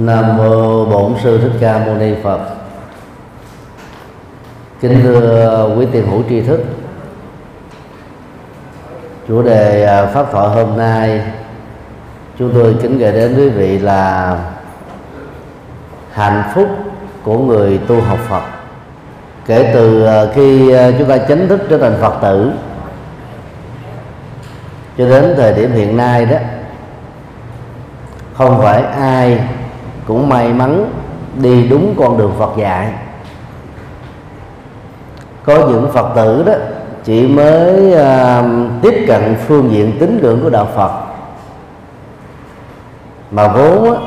Nam 0.00 0.36
mô 0.36 0.84
Bổn 0.84 1.14
sư 1.22 1.38
Thích 1.42 1.52
Ca 1.60 1.78
Mâu 1.78 1.94
Ni 1.94 2.14
Phật. 2.22 2.40
Kính 4.80 5.00
thưa 5.02 5.74
quý 5.78 5.86
tiền 5.92 6.10
hữu 6.10 6.22
tri 6.28 6.40
thức. 6.40 6.64
Chủ 9.28 9.42
đề 9.42 9.84
à, 9.84 10.06
pháp 10.06 10.26
thoại 10.32 10.48
hôm 10.48 10.76
nay 10.76 11.22
chúng 12.38 12.50
tôi 12.54 12.76
kính 12.82 12.98
gửi 12.98 13.12
đến 13.12 13.36
quý 13.36 13.48
vị 13.48 13.78
là 13.78 14.36
hạnh 16.12 16.42
phúc 16.54 16.68
của 17.22 17.38
người 17.38 17.80
tu 17.88 18.00
học 18.00 18.18
Phật. 18.28 18.42
Kể 19.46 19.70
từ 19.74 20.04
à, 20.04 20.24
khi 20.34 20.72
à, 20.72 20.90
chúng 20.98 21.08
ta 21.08 21.18
chính 21.18 21.48
thức 21.48 21.60
trở 21.70 21.78
thành 21.78 21.96
Phật 22.00 22.14
tử, 22.22 22.52
cho 24.98 25.08
đến 25.08 25.34
thời 25.36 25.54
điểm 25.54 25.72
hiện 25.72 25.96
nay 25.96 26.26
đó, 26.26 26.36
không 28.34 28.60
phải 28.62 28.82
ai 28.82 29.40
cũng 30.06 30.28
may 30.28 30.52
mắn 30.52 30.90
đi 31.36 31.68
đúng 31.68 31.94
con 31.98 32.18
đường 32.18 32.34
Phật 32.38 32.50
dạy. 32.56 32.92
Có 35.44 35.54
những 35.54 35.90
Phật 35.92 36.12
tử 36.16 36.42
đó 36.46 36.52
chỉ 37.04 37.28
mới 37.28 37.94
uh, 37.94 38.44
tiếp 38.82 39.04
cận 39.08 39.36
phương 39.46 39.70
diện 39.70 39.96
tín 40.00 40.18
ngưỡng 40.22 40.42
của 40.42 40.50
đạo 40.50 40.68
Phật. 40.74 40.90
Mà 43.30 43.48
vốn 43.48 43.94
á, 43.94 44.00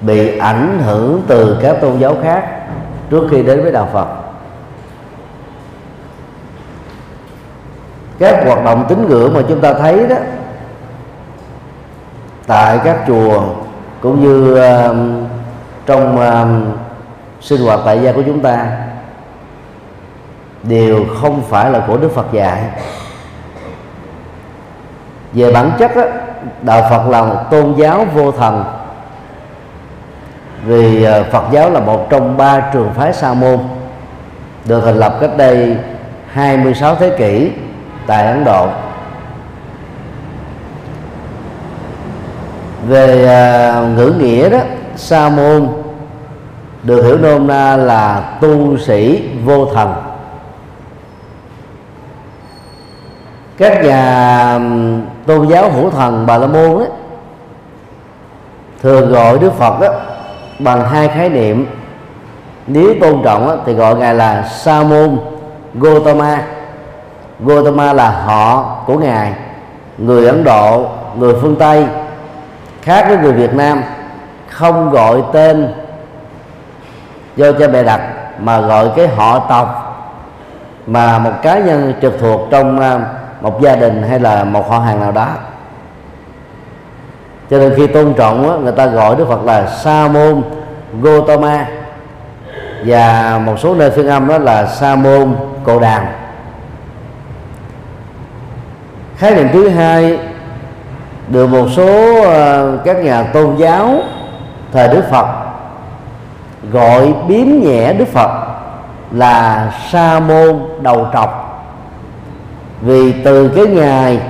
bị 0.00 0.38
ảnh 0.38 0.80
hưởng 0.84 1.22
từ 1.26 1.58
các 1.62 1.76
tôn 1.80 1.98
giáo 1.98 2.16
khác 2.22 2.48
trước 3.10 3.28
khi 3.30 3.42
đến 3.42 3.62
với 3.62 3.72
đạo 3.72 3.88
Phật. 3.92 4.06
Các 8.18 8.44
hoạt 8.46 8.64
động 8.64 8.84
tín 8.88 9.08
ngưỡng 9.08 9.34
mà 9.34 9.40
chúng 9.48 9.60
ta 9.60 9.74
thấy 9.74 10.06
đó 10.08 10.16
tại 12.46 12.80
các 12.84 13.04
chùa 13.06 13.42
cũng 14.02 14.20
như 14.20 14.54
uh, 14.54 14.96
trong 15.86 16.16
uh, 16.16 16.76
sinh 17.40 17.60
hoạt 17.60 17.80
tại 17.84 18.00
gia 18.02 18.12
của 18.12 18.22
chúng 18.26 18.40
ta 18.40 18.66
đều 20.62 21.04
không 21.20 21.42
phải 21.48 21.70
là 21.70 21.84
của 21.86 21.96
Đức 21.96 22.12
Phật 22.14 22.32
dạy. 22.32 22.62
Về 25.32 25.52
bản 25.52 25.70
chất 25.78 25.96
đó, 25.96 26.02
đạo 26.62 26.86
Phật 26.90 27.08
là 27.08 27.22
một 27.22 27.36
tôn 27.50 27.74
giáo 27.78 28.06
vô 28.14 28.32
thần. 28.32 28.64
Vì 30.64 31.04
ờ, 31.04 31.24
Phật 31.32 31.44
giáo 31.52 31.70
là 31.70 31.80
một 31.80 32.06
trong 32.10 32.36
ba 32.36 32.60
trường 32.72 32.90
phái 32.94 33.12
sa 33.12 33.34
môn 33.34 33.58
được 34.64 34.82
thành 34.84 34.96
lập 34.98 35.18
cách 35.20 35.30
đây 35.36 35.76
26 36.32 36.94
thế 36.94 37.10
kỷ 37.18 37.50
tại 38.06 38.26
Ấn 38.26 38.44
Độ. 38.44 38.68
Về 42.88 43.26
à, 43.26 43.80
ngữ 43.96 44.12
nghĩa 44.18 44.48
đó 44.48 44.58
sa 44.96 45.28
môn 45.28 45.68
được 46.82 47.02
hiểu 47.02 47.18
nôm 47.18 47.46
na 47.46 47.76
là 47.76 48.20
tu 48.40 48.78
sĩ 48.78 49.28
vô 49.44 49.66
thần. 49.66 49.94
Các 53.58 53.84
nhà 53.84 54.58
tôn 55.26 55.48
giáo 55.48 55.70
hữu 55.70 55.90
thần 55.90 56.26
bà 56.26 56.38
la 56.38 56.46
môn 56.46 56.78
ấy, 56.78 56.88
thường 58.82 59.12
gọi 59.12 59.38
đức 59.38 59.52
phật 59.52 59.80
đó, 59.80 59.88
bằng 60.58 60.88
hai 60.88 61.08
khái 61.08 61.28
niệm. 61.28 61.66
Nếu 62.66 62.94
tôn 63.00 63.22
trọng 63.24 63.48
đó, 63.48 63.56
thì 63.66 63.72
gọi 63.72 63.94
ngài 63.94 64.14
là 64.14 64.42
sa 64.42 64.82
môn 64.82 65.18
gotama 65.74 66.42
gotama 67.40 67.92
là 67.92 68.10
họ 68.10 68.76
của 68.86 68.98
ngài 68.98 69.32
người 69.98 70.26
ấn 70.26 70.44
độ 70.44 70.86
người 71.18 71.34
phương 71.40 71.56
tây 71.56 71.86
khác 72.82 73.04
với 73.08 73.16
người 73.16 73.32
Việt 73.32 73.54
Nam, 73.54 73.82
không 74.50 74.90
gọi 74.90 75.22
tên 75.32 75.74
do 77.36 77.52
cha 77.52 77.68
mẹ 77.68 77.82
đặt, 77.82 78.00
mà 78.38 78.60
gọi 78.60 78.90
cái 78.96 79.08
họ 79.08 79.38
tộc 79.38 79.78
mà 80.86 81.18
một 81.18 81.32
cá 81.42 81.58
nhân 81.58 81.94
trực 82.02 82.18
thuộc 82.20 82.40
trong 82.50 82.80
à, 82.80 83.00
một 83.40 83.60
gia 83.60 83.76
đình 83.76 84.02
hay 84.02 84.20
là 84.20 84.44
một 84.44 84.70
họ 84.70 84.78
hàng 84.78 85.00
nào 85.00 85.12
đó. 85.12 85.28
Cho 87.50 87.58
nên 87.58 87.74
khi 87.76 87.86
tôn 87.86 88.14
trọng 88.14 88.64
người 88.64 88.72
ta 88.72 88.86
gọi 88.86 89.16
Đức 89.16 89.26
Phật 89.28 89.44
là 89.44 89.66
Sa 89.66 90.08
môn 90.08 90.42
Gotama. 91.00 91.66
Và 92.84 93.38
một 93.44 93.58
số 93.58 93.74
nơi 93.74 93.90
phiên 93.90 94.06
âm 94.06 94.28
đó 94.28 94.38
là 94.38 94.66
Sa 94.66 94.94
môn 94.94 95.36
Cồ 95.64 95.80
Đàm 95.80 96.02
khái 99.22 99.34
niệm 99.34 99.48
thứ 99.52 99.68
hai 99.68 100.18
được 101.32 101.46
một 101.46 101.66
số 101.76 102.22
ờ, 102.22 102.78
các 102.84 102.96
nhà 102.96 103.22
tôn 103.22 103.56
giáo 103.56 103.94
thời 104.72 104.88
Đức 104.88 105.02
Phật 105.10 105.26
gọi 106.72 107.14
biếm 107.28 107.46
nhẹ 107.46 107.92
Đức 107.92 108.08
Phật 108.08 108.30
là 109.10 109.72
sa 109.90 110.20
môn 110.20 110.60
đầu 110.80 111.06
trọc. 111.12 111.62
Vì 112.80 113.12
từ 113.12 113.48
cái 113.48 113.66
ngày 113.66 114.20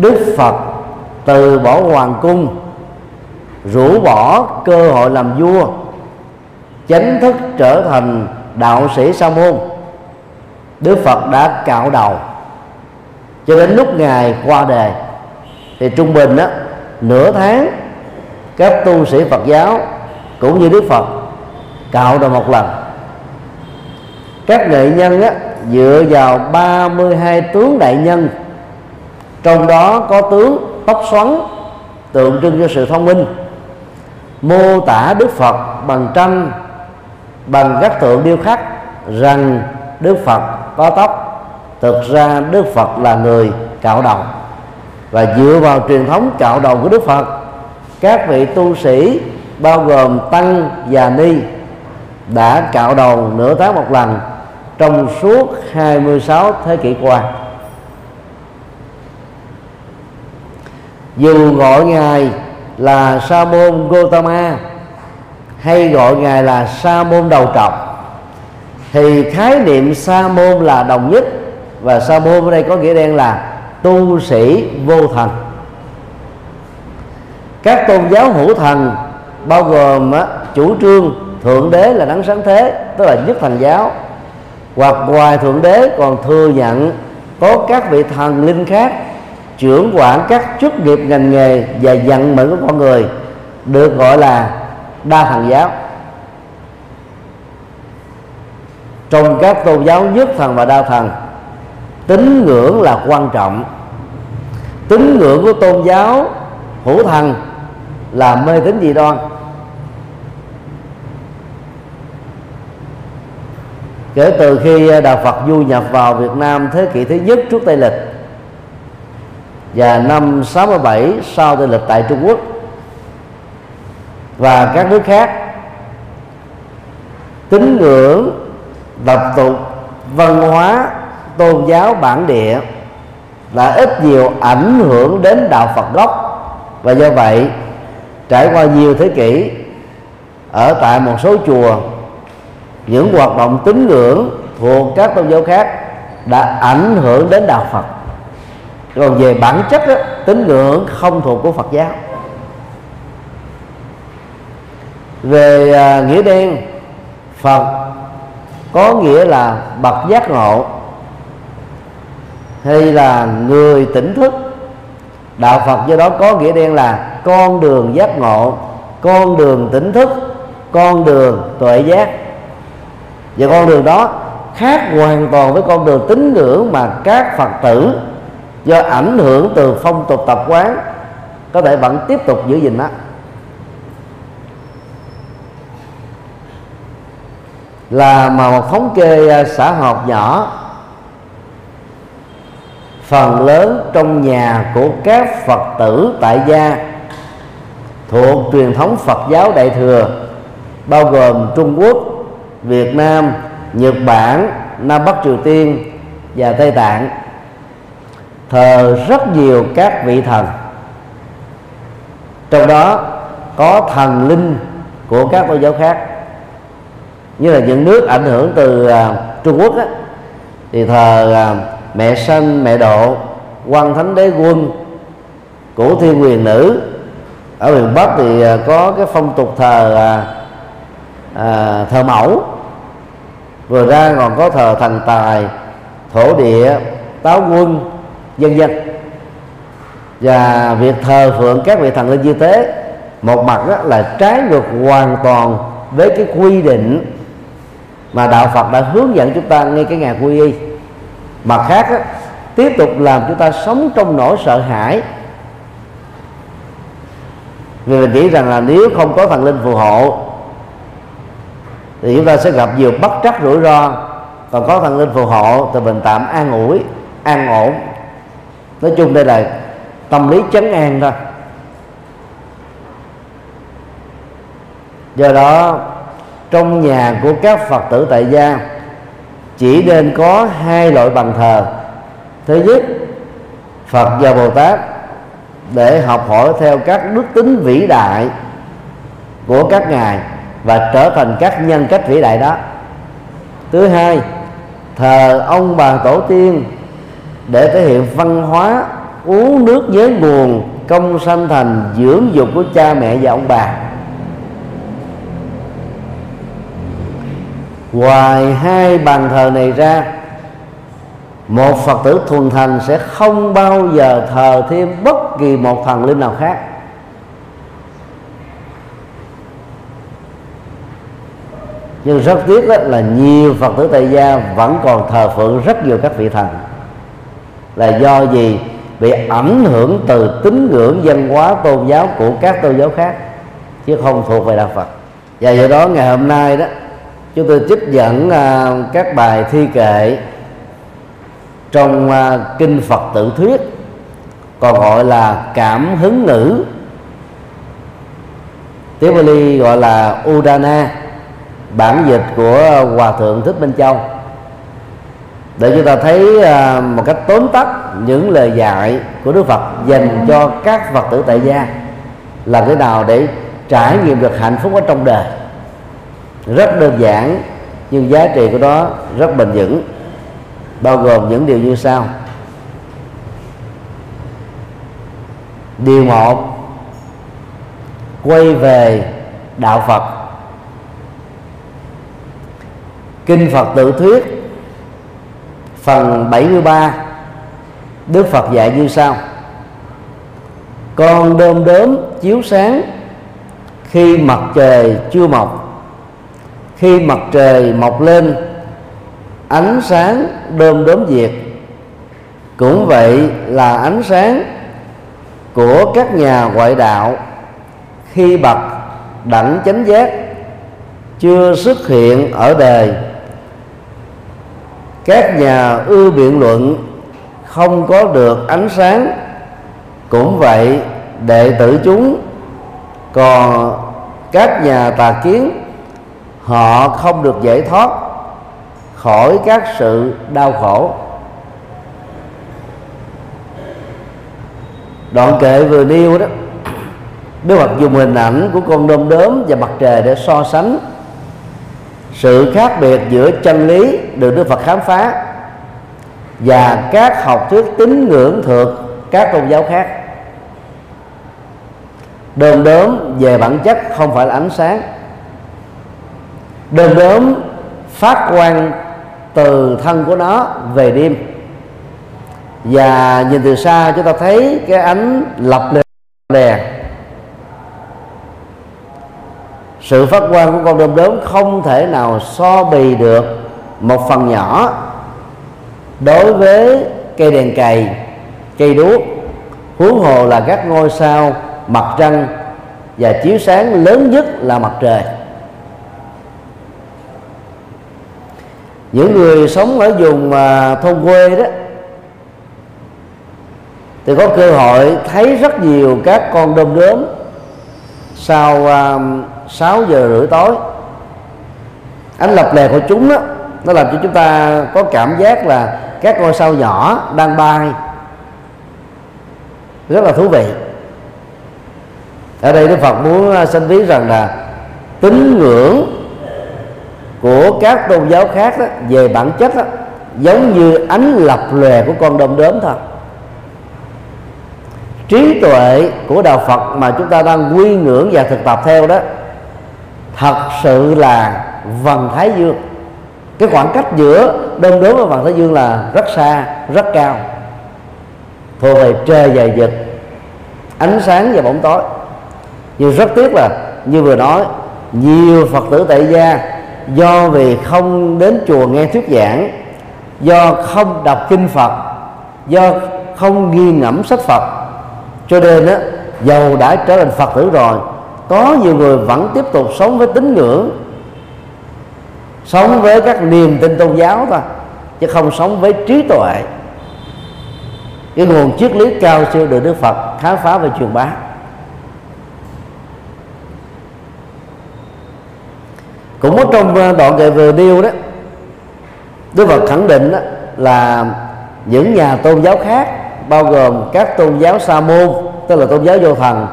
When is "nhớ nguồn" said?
299.88-300.68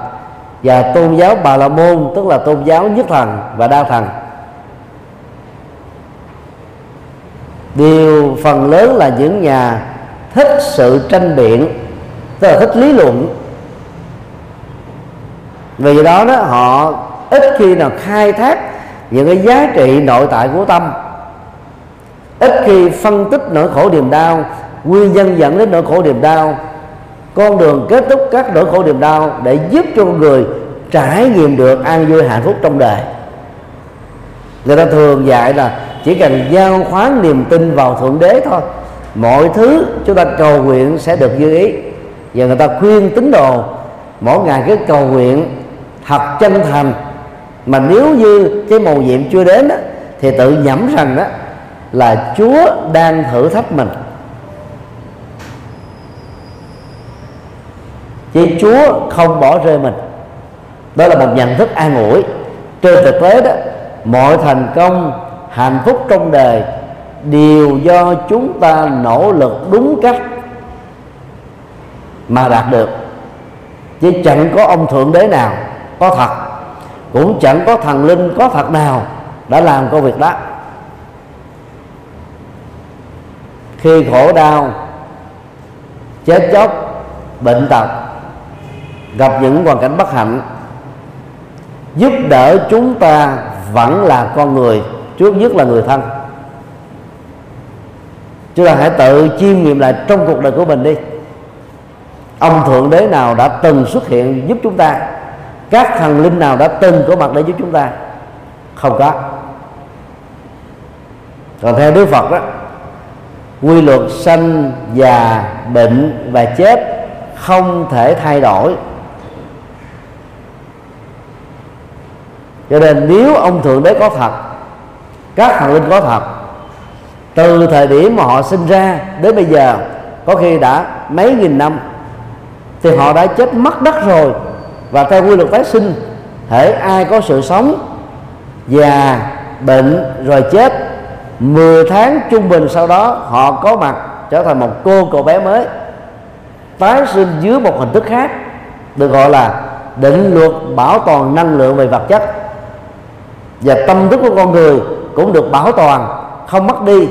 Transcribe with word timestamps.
và 0.63 0.81
tôn 0.81 1.15
giáo 1.15 1.35
bà 1.43 1.57
la 1.57 1.67
môn, 1.67 2.11
tức 2.15 2.25
là 2.27 2.37
tôn 2.37 2.63
giáo 2.63 2.87
nhất 2.87 3.05
thần 3.09 3.39
và 3.57 3.67
đa 3.67 3.83
thần. 3.83 4.05
Điều 7.75 8.37
phần 8.43 8.71
lớn 8.71 8.95
là 8.95 9.09
những 9.19 9.41
nhà 9.41 9.85
thích 10.33 10.57
sự 10.61 11.07
tranh 11.09 11.35
biện, 11.35 11.67
tức 12.39 12.47
là 12.47 12.59
thích 12.59 12.75
lý 12.75 12.91
luận. 12.91 13.35
Vì 15.77 16.03
đó 16.03 16.25
đó, 16.25 16.35
họ 16.35 16.93
ít 17.29 17.43
khi 17.57 17.75
nào 17.75 17.91
khai 17.97 18.33
thác 18.33 18.72
những 19.13 19.27
cái 19.27 19.37
giá 19.37 19.71
trị 19.75 20.01
nội 20.01 20.27
tại 20.31 20.49
của 20.53 20.65
tâm. 20.65 20.91
Ít 22.39 22.51
khi 22.65 22.89
phân 22.89 23.29
tích 23.31 23.41
nỗi 23.51 23.69
khổ 23.73 23.89
niềm 23.89 24.09
đau, 24.09 24.45
nguyên 24.83 25.13
nhân 25.13 25.39
dẫn 25.39 25.57
đến 25.57 25.71
nỗi 25.71 25.83
khổ 25.83 26.03
niềm 26.03 26.21
đau. 26.21 26.57
Con 27.33 27.57
đường 27.57 27.85
kết 27.89 28.05
thúc 28.09 28.21
các 28.31 28.55
nỗi 28.55 28.65
khổ 28.71 28.83
niềm 28.83 28.99
đau 28.99 29.31
để 29.43 29.59
giúp 29.69 29.85
cho 29.95 30.05
người 30.05 30.45
trải 30.91 31.25
nghiệm 31.25 31.57
được 31.57 31.85
an 31.85 32.05
vui 32.05 32.23
hạnh 32.23 32.41
phúc 32.43 32.55
trong 32.61 32.79
đời. 32.79 32.97
Người 34.65 34.77
ta 34.77 34.85
thường 34.85 35.27
dạy 35.27 35.53
là 35.53 35.79
chỉ 36.05 36.15
cần 36.15 36.45
giao 36.49 36.83
khoán 36.89 37.21
niềm 37.21 37.45
tin 37.49 37.75
vào 37.75 37.95
thượng 37.95 38.19
đế 38.19 38.41
thôi, 38.45 38.61
mọi 39.15 39.49
thứ 39.53 39.85
chúng 40.05 40.15
ta 40.15 40.25
cầu 40.25 40.63
nguyện 40.63 40.99
sẽ 40.99 41.15
được 41.15 41.39
như 41.39 41.57
ý. 41.57 41.73
Và 42.33 42.45
người 42.45 42.55
ta 42.55 42.67
khuyên 42.79 43.09
tín 43.15 43.31
đồ, 43.31 43.63
mỗi 44.21 44.39
ngày 44.39 44.63
cứ 44.67 44.77
cầu 44.87 45.07
nguyện 45.07 45.45
thật 46.07 46.37
chân 46.39 46.61
thành 46.71 46.93
mà 47.65 47.79
nếu 47.79 48.15
như 48.15 48.63
cái 48.69 48.79
mầu 48.79 49.01
nhiệm 49.01 49.29
chưa 49.29 49.43
đến 49.43 49.67
đó, 49.67 49.75
thì 50.21 50.37
tự 50.37 50.51
nhẩm 50.51 50.95
rằng 50.95 51.15
đó 51.15 51.23
là 51.91 52.33
Chúa 52.37 52.65
đang 52.93 53.23
thử 53.31 53.49
thách 53.49 53.71
mình. 53.71 53.89
Chứ 58.33 58.47
Chúa 58.61 59.09
không 59.09 59.39
bỏ 59.39 59.59
rơi 59.65 59.79
mình. 59.79 59.93
Đó 60.95 61.07
là 61.07 61.15
một 61.15 61.27
nhận 61.35 61.55
thức 61.57 61.75
an 61.75 62.09
ủi. 62.09 62.23
Trên 62.81 63.05
thực 63.05 63.21
tế 63.21 63.41
đó 63.41 63.51
mọi 64.03 64.37
thành 64.37 64.67
công 64.75 65.11
hạnh 65.49 65.79
phúc 65.85 66.05
trong 66.09 66.31
đời 66.31 66.63
đều 67.23 67.77
do 67.77 68.13
chúng 68.29 68.59
ta 68.59 68.89
nỗ 69.03 69.31
lực 69.31 69.67
đúng 69.71 69.99
cách 70.01 70.21
mà 72.27 72.49
đạt 72.49 72.65
được. 72.71 72.89
Chứ 74.01 74.11
chẳng 74.25 74.49
có 74.55 74.65
ông 74.65 74.87
thượng 74.87 75.11
đế 75.11 75.27
nào 75.27 75.53
có 75.99 76.15
thật 76.15 76.42
cũng 77.13 77.39
chẳng 77.41 77.63
có 77.65 77.77
thần 77.77 78.05
linh, 78.05 78.33
có 78.37 78.49
thật 78.49 78.71
nào 78.71 79.05
đã 79.47 79.61
làm 79.61 79.89
công 79.91 80.01
việc 80.01 80.19
đó. 80.19 80.33
Khi 83.77 84.05
khổ 84.11 84.33
đau, 84.33 84.73
chết 86.25 86.49
chóc, 86.53 86.71
bệnh 87.41 87.67
tật, 87.69 87.87
gặp 89.17 89.31
những 89.41 89.65
hoàn 89.65 89.79
cảnh 89.79 89.97
bất 89.97 90.13
hạnh, 90.13 90.41
giúp 91.95 92.11
đỡ 92.29 92.67
chúng 92.69 92.95
ta 92.95 93.37
vẫn 93.73 94.03
là 94.03 94.31
con 94.35 94.55
người, 94.55 94.83
trước 95.17 95.35
nhất 95.35 95.55
là 95.55 95.63
người 95.63 95.81
thân. 95.81 96.01
Chúng 98.55 98.65
ta 98.65 98.75
hãy 98.75 98.89
tự 98.89 99.29
chiêm 99.39 99.63
nghiệm 99.63 99.79
lại 99.79 99.95
trong 100.07 100.27
cuộc 100.27 100.39
đời 100.41 100.51
của 100.51 100.65
mình 100.65 100.83
đi. 100.83 100.95
Ông 102.39 102.63
thượng 102.65 102.89
đế 102.89 103.07
nào 103.07 103.35
đã 103.35 103.47
từng 103.47 103.85
xuất 103.85 104.07
hiện 104.07 104.49
giúp 104.49 104.57
chúng 104.63 104.77
ta? 104.77 105.12
Các 105.69 105.95
thần 105.97 106.21
linh 106.21 106.39
nào 106.39 106.57
đã 106.57 106.67
từng 106.67 107.03
có 107.07 107.15
mặt 107.15 107.31
để 107.35 107.41
giúp 107.41 107.55
chúng 107.59 107.71
ta? 107.71 107.89
Không 108.75 108.97
có. 108.99 109.13
Còn 111.61 111.75
theo 111.75 111.91
đức 111.91 112.05
phật 112.05 112.31
đó, 112.31 112.39
quy 113.61 113.81
luật 113.81 114.01
sanh 114.11 114.71
già, 114.93 115.43
bệnh 115.73 116.29
và 116.31 116.45
chết 116.45 116.79
không 117.35 117.87
thể 117.91 118.15
thay 118.15 118.41
đổi. 118.41 118.75
Cho 122.69 122.79
nên 122.79 123.07
nếu 123.07 123.35
ông 123.35 123.61
thượng 123.61 123.83
đế 123.83 123.93
có 123.99 124.09
thật, 124.09 124.31
các 125.35 125.59
thần 125.59 125.73
linh 125.73 125.89
có 125.89 126.01
thật, 126.01 126.21
từ 127.35 127.67
thời 127.67 127.87
điểm 127.87 128.15
mà 128.15 128.23
họ 128.23 128.41
sinh 128.41 128.67
ra 128.67 128.99
đến 129.21 129.35
bây 129.35 129.45
giờ, 129.45 129.77
có 130.25 130.35
khi 130.35 130.59
đã 130.59 130.85
mấy 131.09 131.35
nghìn 131.35 131.57
năm, 131.57 131.79
thì 132.83 132.95
họ 132.95 133.13
đã 133.13 133.27
chết 133.27 133.53
mất 133.53 133.81
đất 133.81 134.05
rồi 134.05 134.31
và 134.93 135.03
theo 135.03 135.23
quy 135.23 135.35
luật 135.35 135.51
tái 135.51 135.63
sinh, 135.63 135.93
thể 136.49 136.71
ai 136.71 137.05
có 137.05 137.21
sự 137.21 137.41
sống, 137.41 137.75
già, 138.67 139.31
bệnh, 139.65 140.03
rồi 140.25 140.43
chết 140.51 140.73
10 141.39 141.89
tháng 141.89 142.19
trung 142.31 142.49
bình 142.49 142.67
sau 142.69 142.87
đó, 142.87 143.21
họ 143.29 143.51
có 143.51 143.75
mặt 143.75 143.95
trở 144.29 144.43
thành 144.43 144.59
một 144.59 144.69
cô 144.83 145.05
cậu 145.11 145.23
bé 145.23 145.39
mới. 145.39 145.65
Tái 146.79 147.01
sinh 147.13 147.27
dưới 147.41 147.59
một 147.59 147.79
hình 147.79 147.91
thức 147.93 148.03
khác, 148.05 148.31
được 148.95 149.07
gọi 149.07 149.29
là 149.29 149.61
định 149.95 150.33
luật 150.33 150.51
bảo 150.75 150.99
toàn 150.99 151.35
năng 151.35 151.57
lượng 151.57 151.75
về 151.75 151.87
vật 151.87 152.01
chất. 152.07 152.23
Và 153.61 153.75
tâm 153.87 154.09
thức 154.09 154.19
của 154.21 154.35
con 154.35 154.51
người 154.51 154.81
cũng 155.15 155.33
được 155.33 155.51
bảo 155.51 155.71
toàn, 155.71 156.07
không 156.47 156.67
mất 156.67 156.83
đi, 156.83 157.07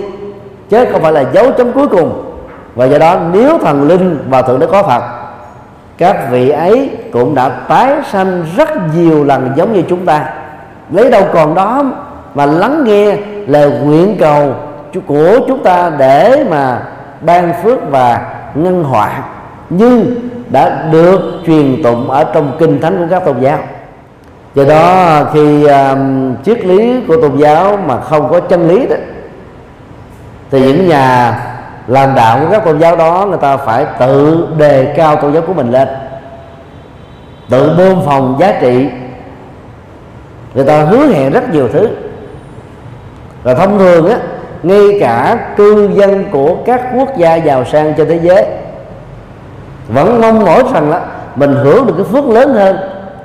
chứ 0.71 0.85
không 0.93 1.03
phải 1.03 1.13
là 1.13 1.25
dấu 1.33 1.53
chấm 1.59 1.73
cuối 1.73 1.89
cùng. 1.89 2.35
Và 2.75 2.85
do 2.85 2.99
đó, 2.99 3.17
nếu 3.33 3.59
thần 3.59 3.89
linh 3.89 4.25
và 4.31 4.43
thượng 4.43 4.59
đế 4.59 4.67
có 4.67 4.83
thật 4.83 5.03
các 6.03 6.31
vị 6.31 6.51
ấy 6.51 6.91
cũng 7.13 7.35
đã 7.35 7.49
tái 7.49 7.95
sanh 8.11 8.45
rất 8.57 8.69
nhiều 8.95 9.25
lần 9.25 9.51
giống 9.57 9.73
như 9.73 9.83
chúng 9.89 10.07
ta. 10.07 10.25
Lấy 10.91 11.11
đâu 11.11 11.23
còn 11.33 11.55
đó 11.55 11.85
mà 12.35 12.47
lắng 12.47 12.85
nghe 12.85 13.17
lời 13.47 13.71
nguyện 13.85 14.17
cầu 14.21 14.55
của 15.07 15.39
chúng 15.49 15.63
ta 15.63 15.91
để 15.99 16.45
mà 16.51 16.83
ban 17.21 17.53
phước 17.63 17.91
và 17.91 18.35
ngân 18.55 18.85
họa. 18.85 19.23
Nhưng 19.71 20.15
đã 20.51 20.89
được 20.93 21.21
truyền 21.47 21.83
tụng 21.83 22.11
ở 22.11 22.25
trong 22.25 22.57
kinh 22.59 22.81
thánh 22.81 22.99
của 22.99 23.07
các 23.11 23.25
tôn 23.25 23.41
giáo. 23.41 23.59
Do 24.55 24.65
đó 24.65 25.21
khi 25.33 25.67
um, 25.67 26.35
triết 26.45 26.65
lý 26.65 27.01
của 27.09 27.17
tôn 27.23 27.37
giáo 27.37 27.79
mà 27.87 28.01
không 28.01 28.31
có 28.31 28.41
chân 28.41 28.69
lý 28.69 28.87
đó 28.87 28.97
thì 30.51 30.61
những 30.61 30.89
nhà 30.89 31.41
làm 31.87 32.15
đạo 32.15 32.39
của 32.41 32.47
các 32.51 32.65
tôn 32.65 32.79
giáo 32.79 32.97
đó, 32.97 33.27
người 33.29 33.39
ta 33.39 33.57
phải 33.57 33.87
tự 33.99 34.47
đề 34.57 34.95
cao 34.97 35.17
tôn 35.17 35.33
giáo 35.33 35.43
của 35.47 35.53
mình 35.53 35.71
lên. 35.71 35.89
Tự 37.51 37.75
bơm 37.79 38.01
phòng 38.07 38.37
giá 38.41 38.53
trị. 38.61 38.89
Người 40.55 40.65
ta 40.65 40.85
hứa 40.85 41.07
hẹn 41.07 41.33
rất 41.33 41.53
nhiều 41.53 41.69
thứ. 41.73 41.89
Và 43.43 43.55
thông 43.55 43.79
thường 43.79 44.11
á, 44.11 44.17
ngay 44.63 44.99
cả 45.01 45.39
cư 45.57 45.91
dân 45.95 46.25
của 46.31 46.57
các 46.67 46.81
quốc 46.97 47.17
gia 47.17 47.35
giàu 47.35 47.65
sang 47.65 47.95
trên 47.95 48.09
thế 48.09 48.19
giới, 48.23 48.47
vẫn 49.89 50.21
mong 50.21 50.45
mỏi 50.45 50.63
rằng 50.75 50.91
là 50.91 51.01
mình 51.37 51.55
hưởng 51.55 51.87
được 51.87 51.95
cái 51.97 52.07
phước 52.13 52.25
lớn 52.25 52.55
hơn, 52.55 52.77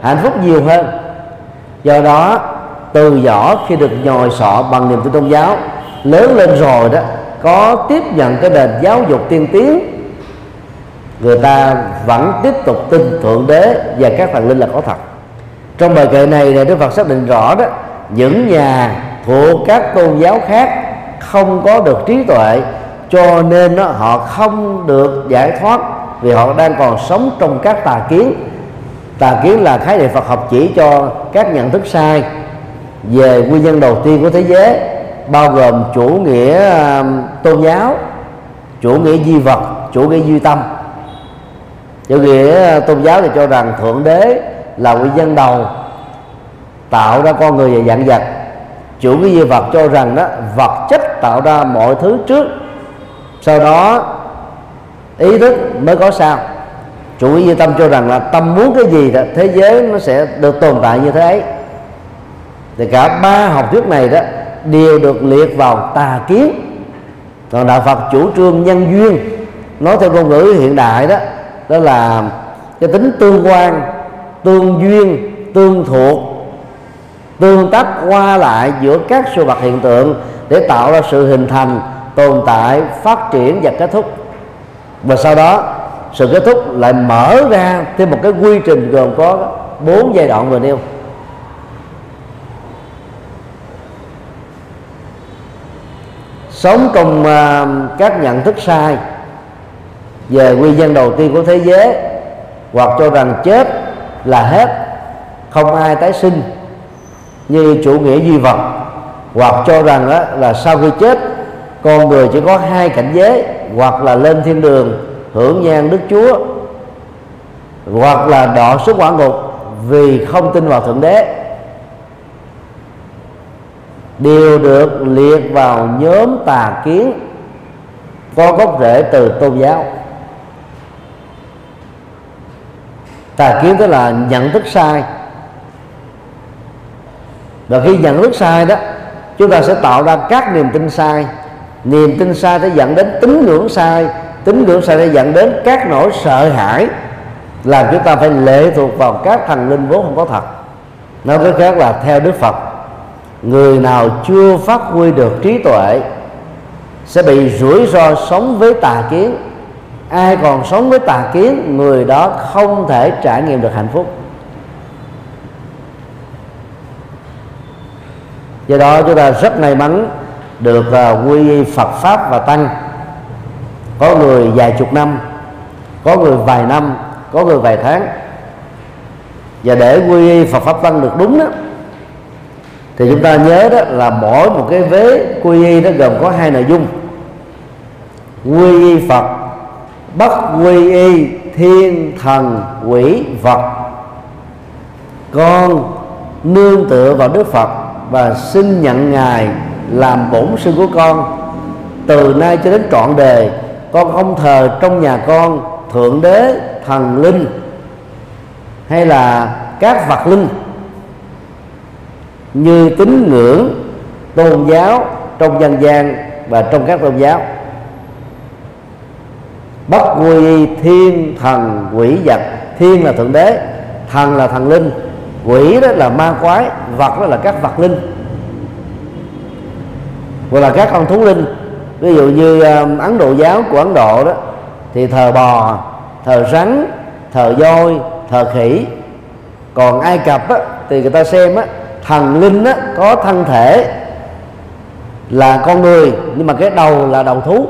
hạnh 0.01 0.17
phúc 0.23 0.33
nhiều 0.43 0.63
hơn. 0.63 0.87
Do 1.83 2.01
đó, 2.01 2.39
từ 2.93 3.11
nhỏ 3.11 3.65
khi 3.67 3.75
được 3.75 3.91
nhồi 4.03 4.29
sọ 4.31 4.63
bằng 4.71 4.89
niềm 4.89 5.01
tin 5.03 5.13
tôn 5.13 5.29
giáo, 5.29 5.57
lớn 6.03 6.35
lên 6.35 6.55
rồi 6.55 6.89
đó 6.89 6.99
có 7.41 7.85
tiếp 7.89 8.03
nhận 8.15 8.37
cái 8.41 8.49
nền 8.49 8.69
giáo 8.81 9.03
dục 9.09 9.21
tiên 9.29 9.47
tiến 9.51 9.79
người 11.19 11.39
ta 11.39 11.75
vẫn 12.05 12.31
tiếp 12.43 12.53
tục 12.65 12.77
tin 12.89 13.01
thượng 13.23 13.47
đế 13.47 13.75
và 13.99 14.09
các 14.17 14.29
thần 14.33 14.47
linh 14.47 14.59
là 14.59 14.67
có 14.73 14.81
thật. 14.81 14.97
Trong 15.77 15.95
bài 15.95 16.07
kệ 16.11 16.25
này 16.25 16.53
là 16.53 16.63
đức 16.63 16.79
phật 16.79 16.93
xác 16.93 17.07
định 17.07 17.25
rõ 17.25 17.55
đó 17.55 17.65
những 18.09 18.47
nhà 18.47 19.03
thuộc 19.25 19.59
các 19.67 19.95
tôn 19.95 20.19
giáo 20.19 20.39
khác 20.47 20.83
không 21.19 21.61
có 21.65 21.81
được 21.81 21.97
trí 22.07 22.23
tuệ 22.23 22.61
cho 23.09 23.41
nên 23.41 23.75
đó, 23.75 23.83
họ 23.83 24.17
không 24.17 24.87
được 24.87 25.25
giải 25.29 25.51
thoát 25.61 25.81
vì 26.21 26.31
họ 26.31 26.53
đang 26.53 26.75
còn 26.79 26.97
sống 27.09 27.31
trong 27.39 27.59
các 27.63 27.83
tà 27.85 28.01
kiến. 28.09 28.33
Tà 29.19 29.39
kiến 29.43 29.63
là 29.63 29.77
khái 29.77 29.97
niệm 29.97 30.09
Phật 30.13 30.27
học 30.27 30.47
chỉ 30.51 30.69
cho 30.75 31.11
các 31.33 31.53
nhận 31.53 31.69
thức 31.69 31.81
sai 31.85 32.23
về 33.03 33.41
nguyên 33.49 33.63
nhân 33.63 33.79
đầu 33.79 33.97
tiên 34.03 34.21
của 34.21 34.29
thế 34.29 34.43
giới 34.43 34.79
bao 35.27 35.51
gồm 35.51 35.83
chủ 35.95 36.07
nghĩa 36.07 36.69
um, 36.97 37.21
tôn 37.43 37.61
giáo, 37.61 37.95
chủ 38.81 38.91
nghĩa 38.91 39.17
di 39.17 39.39
vật, 39.39 39.59
chủ 39.93 40.09
nghĩa 40.09 40.19
duy 40.19 40.39
tâm. 40.39 40.59
Chủ 42.07 42.17
nghĩa 42.17 42.77
uh, 42.77 42.87
tôn 42.87 43.03
giáo 43.03 43.21
thì 43.21 43.29
cho 43.35 43.47
rằng 43.47 43.73
thượng 43.81 44.03
đế 44.03 44.41
là 44.77 44.93
nguyên 44.93 45.15
nhân 45.15 45.35
đầu 45.35 45.65
tạo 46.89 47.21
ra 47.21 47.33
con 47.33 47.57
người 47.57 47.71
và 47.71 47.83
dạng 47.87 48.05
vật. 48.05 48.21
Chủ 48.99 49.17
nghĩa 49.17 49.29
di 49.29 49.43
vật 49.43 49.63
cho 49.73 49.87
rằng 49.87 50.15
đó, 50.15 50.25
vật 50.55 50.87
chất 50.89 51.01
tạo 51.21 51.41
ra 51.41 51.63
mọi 51.63 51.95
thứ 51.95 52.17
trước, 52.27 52.47
sau 53.41 53.59
đó 53.59 54.05
ý 55.17 55.37
thức 55.37 55.55
mới 55.81 55.95
có 55.95 56.11
sao 56.11 56.37
chủ 57.19 57.27
nghĩa 57.27 57.45
duy 57.45 57.53
tâm 57.53 57.73
cho 57.77 57.87
rằng 57.87 58.09
là 58.09 58.19
tâm 58.19 58.55
muốn 58.55 58.75
cái 58.75 58.85
gì 58.85 59.11
đó, 59.11 59.21
thế 59.35 59.47
giới 59.47 59.81
nó 59.81 59.99
sẽ 59.99 60.27
được 60.39 60.59
tồn 60.61 60.75
tại 60.81 60.99
như 60.99 61.11
thế 61.11 61.21
ấy. 61.21 61.41
Thì 62.77 62.87
cả 62.87 63.19
ba 63.23 63.47
học 63.47 63.71
thuyết 63.71 63.87
này 63.87 64.09
đó 64.09 64.19
đều 64.71 64.99
được 64.99 65.23
liệt 65.23 65.57
vào 65.57 65.91
tà 65.95 66.19
kiến. 66.27 66.51
Còn 67.51 67.67
đạo 67.67 67.81
phật 67.85 67.97
chủ 68.11 68.29
trương 68.35 68.63
nhân 68.63 68.87
duyên, 68.91 69.19
nói 69.79 69.97
theo 69.99 70.11
ngôn 70.11 70.29
ngữ 70.29 70.55
hiện 70.59 70.75
đại 70.75 71.07
đó 71.07 71.15
đó 71.69 71.77
là 71.77 72.23
cái 72.79 72.89
tính 72.93 73.11
tương 73.19 73.47
quan, 73.47 73.81
tương 74.43 74.81
duyên, 74.81 75.35
tương 75.53 75.85
thuộc, 75.85 76.19
tương 77.39 77.71
tác 77.71 77.87
qua 78.07 78.37
lại 78.37 78.71
giữa 78.81 78.97
các 79.07 79.25
sự 79.35 79.45
vật 79.45 79.57
hiện 79.61 79.79
tượng 79.79 80.15
để 80.49 80.67
tạo 80.67 80.91
ra 80.91 81.01
sự 81.11 81.27
hình 81.27 81.47
thành, 81.47 81.79
tồn 82.15 82.41
tại, 82.45 82.81
phát 83.03 83.19
triển 83.31 83.59
và 83.63 83.71
kết 83.79 83.91
thúc. 83.91 84.05
Và 85.03 85.15
sau 85.15 85.35
đó, 85.35 85.73
sự 86.13 86.29
kết 86.33 86.43
thúc 86.45 86.57
lại 86.71 86.93
mở 86.93 87.41
ra 87.49 87.85
thêm 87.97 88.11
một 88.11 88.17
cái 88.23 88.31
quy 88.41 88.59
trình 88.65 88.91
gồm 88.91 89.09
có 89.17 89.51
bốn 89.85 90.15
giai 90.15 90.27
đoạn 90.27 90.49
vừa 90.49 90.59
nêu. 90.59 90.79
Sống 96.57 96.89
trong 96.93 97.21
uh, 97.21 97.97
các 97.97 98.21
nhận 98.21 98.43
thức 98.43 98.55
sai 98.59 98.97
về 100.29 100.55
nguyên 100.55 100.77
nhân 100.77 100.93
đầu 100.93 101.11
tiên 101.11 101.33
của 101.33 101.43
thế 101.43 101.59
giới 101.59 101.95
hoặc 102.73 102.89
cho 102.99 103.09
rằng 103.09 103.33
chết 103.43 103.67
là 104.25 104.41
hết 104.41 104.69
không 105.49 105.75
ai 105.75 105.95
tái 105.95 106.13
sinh 106.13 106.41
như 107.49 107.77
chủ 107.83 107.99
nghĩa 107.99 108.19
duy 108.19 108.37
vật 108.37 108.57
hoặc 109.33 109.63
cho 109.67 109.83
rằng 109.83 110.09
đó 110.09 110.19
là 110.37 110.53
sau 110.53 110.77
khi 110.77 110.89
chết 110.99 111.19
con 111.83 112.09
người 112.09 112.29
chỉ 112.33 112.41
có 112.45 112.57
hai 112.57 112.89
cảnh 112.89 113.11
giới 113.13 113.43
hoặc 113.75 114.03
là 114.03 114.15
lên 114.15 114.41
thiên 114.43 114.61
đường 114.61 115.07
hưởng 115.33 115.61
nhan 115.61 115.89
đức 115.89 115.99
chúa 116.09 116.39
hoặc 117.93 118.27
là 118.27 118.45
đọa 118.45 118.77
xuống 118.77 118.99
quả 118.99 119.11
ngục 119.11 119.33
vì 119.89 120.25
không 120.25 120.53
tin 120.53 120.67
vào 120.67 120.81
thượng 120.81 121.01
đế 121.01 121.46
đều 124.19 124.59
được 124.59 125.01
liệt 125.01 125.53
vào 125.53 125.89
nhóm 125.99 126.37
tà 126.45 126.81
kiến, 126.85 127.13
có 128.35 128.51
gốc 128.51 128.77
rễ 128.79 129.01
từ 129.01 129.29
tôn 129.39 129.59
giáo. 129.59 129.85
Tà 133.35 133.59
kiến 133.61 133.75
tức 133.79 133.87
là 133.87 134.13
nhận 134.29 134.51
thức 134.51 134.63
sai. 134.67 135.03
Và 137.67 137.81
khi 137.85 137.97
nhận 137.97 138.21
thức 138.21 138.35
sai 138.35 138.65
đó, 138.65 138.75
chúng 139.37 139.51
ta 139.51 139.61
sẽ 139.61 139.73
tạo 139.73 140.03
ra 140.03 140.17
các 140.29 140.53
niềm 140.53 140.69
tin 140.73 140.89
sai. 140.89 141.25
Niềm 141.83 142.19
tin 142.19 142.33
sai 142.33 142.59
sẽ 142.59 142.69
dẫn 142.69 142.95
đến 142.95 143.07
tín 143.21 143.45
ngưỡng 143.45 143.69
sai, 143.69 144.07
tín 144.43 144.65
ngưỡng 144.65 144.81
sai 144.81 144.97
sẽ 144.97 145.07
dẫn 145.07 145.33
đến 145.33 145.53
các 145.65 145.89
nỗi 145.89 146.11
sợ 146.23 146.49
hãi, 146.49 146.87
làm 147.63 147.85
chúng 147.91 148.03
ta 148.03 148.15
phải 148.15 148.29
lệ 148.29 148.71
thuộc 148.75 148.97
vào 148.97 149.13
các 149.13 149.39
thần 149.47 149.69
linh 149.69 149.87
vốn 149.87 150.03
không 150.03 150.15
có 150.15 150.25
thật. 150.25 150.43
Nói 151.23 151.39
cách 151.43 151.53
khác 151.57 151.77
là 151.77 152.01
theo 152.03 152.19
đức 152.19 152.35
phật 152.39 152.55
người 153.41 153.79
nào 153.79 154.09
chưa 154.27 154.57
phát 154.57 154.81
huy 154.81 155.11
được 155.11 155.33
trí 155.43 155.63
tuệ 155.63 156.01
sẽ 157.05 157.23
bị 157.23 157.49
rủi 157.49 157.87
ro 157.87 158.15
sống 158.29 158.59
với 158.59 158.73
tà 158.73 159.03
kiến. 159.09 159.35
Ai 160.09 160.37
còn 160.37 160.65
sống 160.65 160.89
với 160.89 160.99
tà 160.99 161.29
kiến 161.33 161.77
người 161.77 162.05
đó 162.05 162.29
không 162.53 162.85
thể 162.89 163.11
trải 163.23 163.41
nghiệm 163.41 163.61
được 163.61 163.71
hạnh 163.75 163.87
phúc. 163.93 164.13
Do 168.67 168.77
đó 168.77 169.01
chúng 169.01 169.15
ta 169.15 169.31
rất 169.31 169.59
may 169.59 169.75
mắn 169.75 170.09
được 170.59 170.85
uh, 170.89 171.31
quy 171.31 171.49
y 171.49 171.63
Phật 171.63 171.89
pháp 172.01 172.31
và 172.31 172.39
tăng. 172.39 172.69
Có 173.99 174.15
người 174.15 174.51
vài 174.51 174.75
chục 174.79 174.93
năm 174.93 175.19
có 176.03 176.17
người 176.17 176.37
vài 176.37 176.63
năm 176.63 176.97
có 177.31 177.45
người 177.45 177.59
vài 177.59 177.77
tháng. 177.83 178.07
Và 179.63 179.75
để 179.75 180.01
quy 180.09 180.29
y 180.29 180.45
Phật 180.45 180.59
pháp 180.59 180.81
tăng 180.81 181.01
được 181.01 181.11
đúng 181.17 181.39
đó 181.39 181.45
thì 182.97 183.09
chúng 183.11 183.21
ta 183.21 183.35
nhớ 183.35 183.69
đó 183.69 183.81
là 183.89 184.09
mỗi 184.09 184.49
một 184.49 184.67
cái 184.69 184.81
vế 184.81 185.35
quy 185.43 185.65
y 185.65 185.81
nó 185.81 185.89
gồm 185.97 186.13
có 186.21 186.29
hai 186.29 186.51
nội 186.51 186.65
dung. 186.69 186.87
Quy 188.45 188.79
y 188.79 189.07
Phật, 189.09 189.25
bất 190.15 190.31
quy 190.63 190.91
y 190.91 191.27
thiên 191.55 192.17
thần 192.23 192.61
quỷ 192.87 193.25
vật. 193.41 193.71
Con 195.31 195.93
nương 196.43 196.89
tựa 196.89 197.13
vào 197.13 197.27
Đức 197.27 197.51
Phật 197.51 197.69
và 198.11 198.33
xin 198.33 198.81
nhận 198.81 199.11
ngài 199.11 199.47
làm 199.91 200.31
bổn 200.31 200.47
sư 200.57 200.73
của 200.77 200.87
con. 200.95 201.37
Từ 202.07 202.33
nay 202.37 202.57
cho 202.63 202.71
đến 202.71 202.87
trọn 202.91 203.15
đời, 203.15 203.49
con 203.91 204.11
không 204.11 204.35
thờ 204.35 204.77
trong 204.81 205.01
nhà 205.01 205.17
con 205.27 205.61
thượng 205.93 206.21
đế 206.21 206.59
thần 206.85 207.21
linh 207.21 207.45
hay 208.89 209.05
là 209.05 209.55
các 209.79 210.09
vật 210.09 210.27
linh 210.27 210.47
như 212.63 212.89
tín 212.89 213.29
ngưỡng 213.29 213.83
tôn 214.35 214.67
giáo 214.67 215.05
trong 215.39 215.61
dân 215.61 215.81
gian 215.81 216.15
và 216.49 216.61
trong 216.61 216.85
các 216.85 217.01
tôn 217.01 217.17
giáo. 217.17 217.41
Bất 219.87 220.15
quy 220.19 220.65
thiên 220.65 221.35
thần 221.41 221.87
quỷ 221.95 222.17
vật. 222.25 222.41
Thiên 222.79 223.05
là 223.05 223.11
thượng 223.11 223.31
đế 223.31 223.59
thần 224.11 224.35
là 224.35 224.47
thần 224.47 224.69
linh. 224.69 224.91
Quỷ 225.45 225.79
đó 225.81 225.87
là 225.87 226.09
ma 226.09 226.33
quái 226.41 226.65
vật 226.97 227.19
đó 227.19 227.25
là 227.25 227.37
các 227.37 227.61
vật 227.61 227.79
linh. 227.79 227.95
Hoặc 230.51 230.59
là 230.59 230.69
các 230.69 230.89
con 230.91 231.05
thú 231.05 231.25
linh. 231.25 231.45
Ví 231.99 232.15
dụ 232.15 232.23
như 232.23 232.61
um, 232.61 232.97
ấn 232.97 233.17
độ 233.17 233.31
giáo 233.35 233.63
của 233.71 233.77
ấn 233.77 233.93
độ 233.93 234.23
đó 234.23 234.33
thì 234.93 235.07
thờ 235.07 235.31
bò 235.31 235.79
thờ 236.25 236.45
rắn 236.51 236.85
thờ 237.33 237.55
voi 237.57 237.99
thờ 238.29 238.51
khỉ. 238.53 238.85
Còn 239.73 239.99
ai 240.01 240.17
cập 240.17 240.49
á, 240.49 240.57
thì 240.89 241.01
người 241.01 241.11
ta 241.11 241.23
xem 241.23 241.55
á, 241.55 241.65
thần 242.07 242.41
linh 242.41 242.63
á, 242.63 242.75
có 242.97 243.15
thân 243.15 243.45
thể 243.45 243.93
là 245.29 245.63
con 245.65 245.81
người 245.81 246.13
nhưng 246.35 246.47
mà 246.47 246.53
cái 246.53 246.69
đầu 246.69 247.07
là 247.07 247.23
đầu 247.23 247.41
thú. 247.41 247.67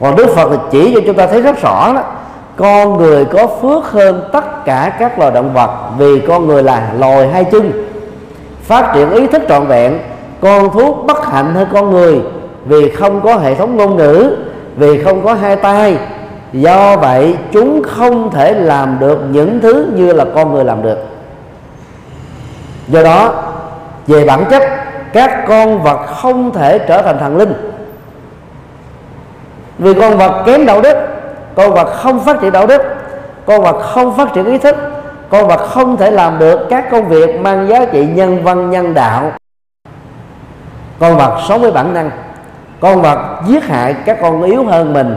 Còn 0.00 0.16
đức 0.16 0.26
phật 0.34 0.48
thì 0.50 0.58
chỉ 0.70 0.94
cho 0.94 1.00
chúng 1.06 1.16
ta 1.16 1.26
thấy 1.26 1.42
rất 1.42 1.62
rõ 1.62 1.92
đó 1.94 2.02
con 2.56 2.96
người 2.96 3.24
có 3.24 3.46
phước 3.46 3.84
hơn 3.84 4.28
tất 4.32 4.64
cả 4.64 4.96
các 4.98 5.18
loài 5.18 5.30
động 5.30 5.54
vật 5.54 5.70
vì 5.98 6.20
con 6.20 6.46
người 6.46 6.62
là 6.62 6.92
loài 6.98 7.28
hai 7.28 7.44
chân. 7.44 7.72
Phát 8.62 8.92
triển 8.94 9.10
ý 9.10 9.26
thức 9.26 9.42
trọn 9.48 9.66
vẹn 9.66 9.98
con 10.40 10.70
thú 10.70 10.94
bất 10.94 11.26
hạnh 11.26 11.54
hơn 11.54 11.68
con 11.72 11.90
người 11.90 12.20
vì 12.64 12.90
không 12.90 13.20
có 13.20 13.36
hệ 13.36 13.54
thống 13.54 13.76
ngôn 13.76 13.96
ngữ 13.96 14.36
vì 14.76 15.02
không 15.02 15.24
có 15.24 15.34
hai 15.34 15.56
tay. 15.56 15.96
Do 16.52 16.96
vậy 16.96 17.36
chúng 17.52 17.82
không 17.82 18.30
thể 18.30 18.54
làm 18.54 18.96
được 19.00 19.18
những 19.30 19.60
thứ 19.60 19.86
như 19.94 20.12
là 20.12 20.24
con 20.34 20.54
người 20.54 20.64
làm 20.64 20.82
được 20.82 20.98
do 22.88 23.02
đó, 23.02 23.34
về 24.06 24.24
bản 24.24 24.44
chất, 24.50 24.62
các 25.12 25.44
con 25.48 25.82
vật 25.82 26.06
không 26.06 26.52
thể 26.52 26.78
trở 26.78 27.02
thành 27.02 27.18
thần 27.18 27.36
linh. 27.36 27.72
Vì 29.78 29.94
con 29.94 30.18
vật 30.18 30.42
kém 30.46 30.66
đạo 30.66 30.80
đức, 30.80 30.96
con 31.54 31.74
vật 31.74 31.92
không 31.94 32.20
phát 32.24 32.40
triển 32.40 32.52
đạo 32.52 32.66
đức, 32.66 32.82
con 33.46 33.62
vật 33.62 33.82
không 33.82 34.16
phát 34.16 34.28
triển 34.34 34.44
ý 34.44 34.58
thức, 34.58 34.76
con 35.28 35.48
vật 35.48 35.66
không 35.68 35.96
thể 35.96 36.10
làm 36.10 36.38
được 36.38 36.66
các 36.70 36.90
công 36.90 37.08
việc 37.08 37.40
mang 37.40 37.68
giá 37.68 37.84
trị 37.84 38.06
nhân 38.06 38.44
văn, 38.44 38.70
nhân 38.70 38.94
đạo. 38.94 39.32
Con 41.00 41.16
vật 41.16 41.40
sống 41.48 41.60
với 41.60 41.72
bản 41.72 41.94
năng, 41.94 42.10
con 42.80 43.02
vật 43.02 43.18
giết 43.46 43.64
hại 43.64 43.94
các 44.04 44.18
con 44.20 44.42
yếu 44.42 44.64
hơn 44.64 44.92
mình 44.92 45.16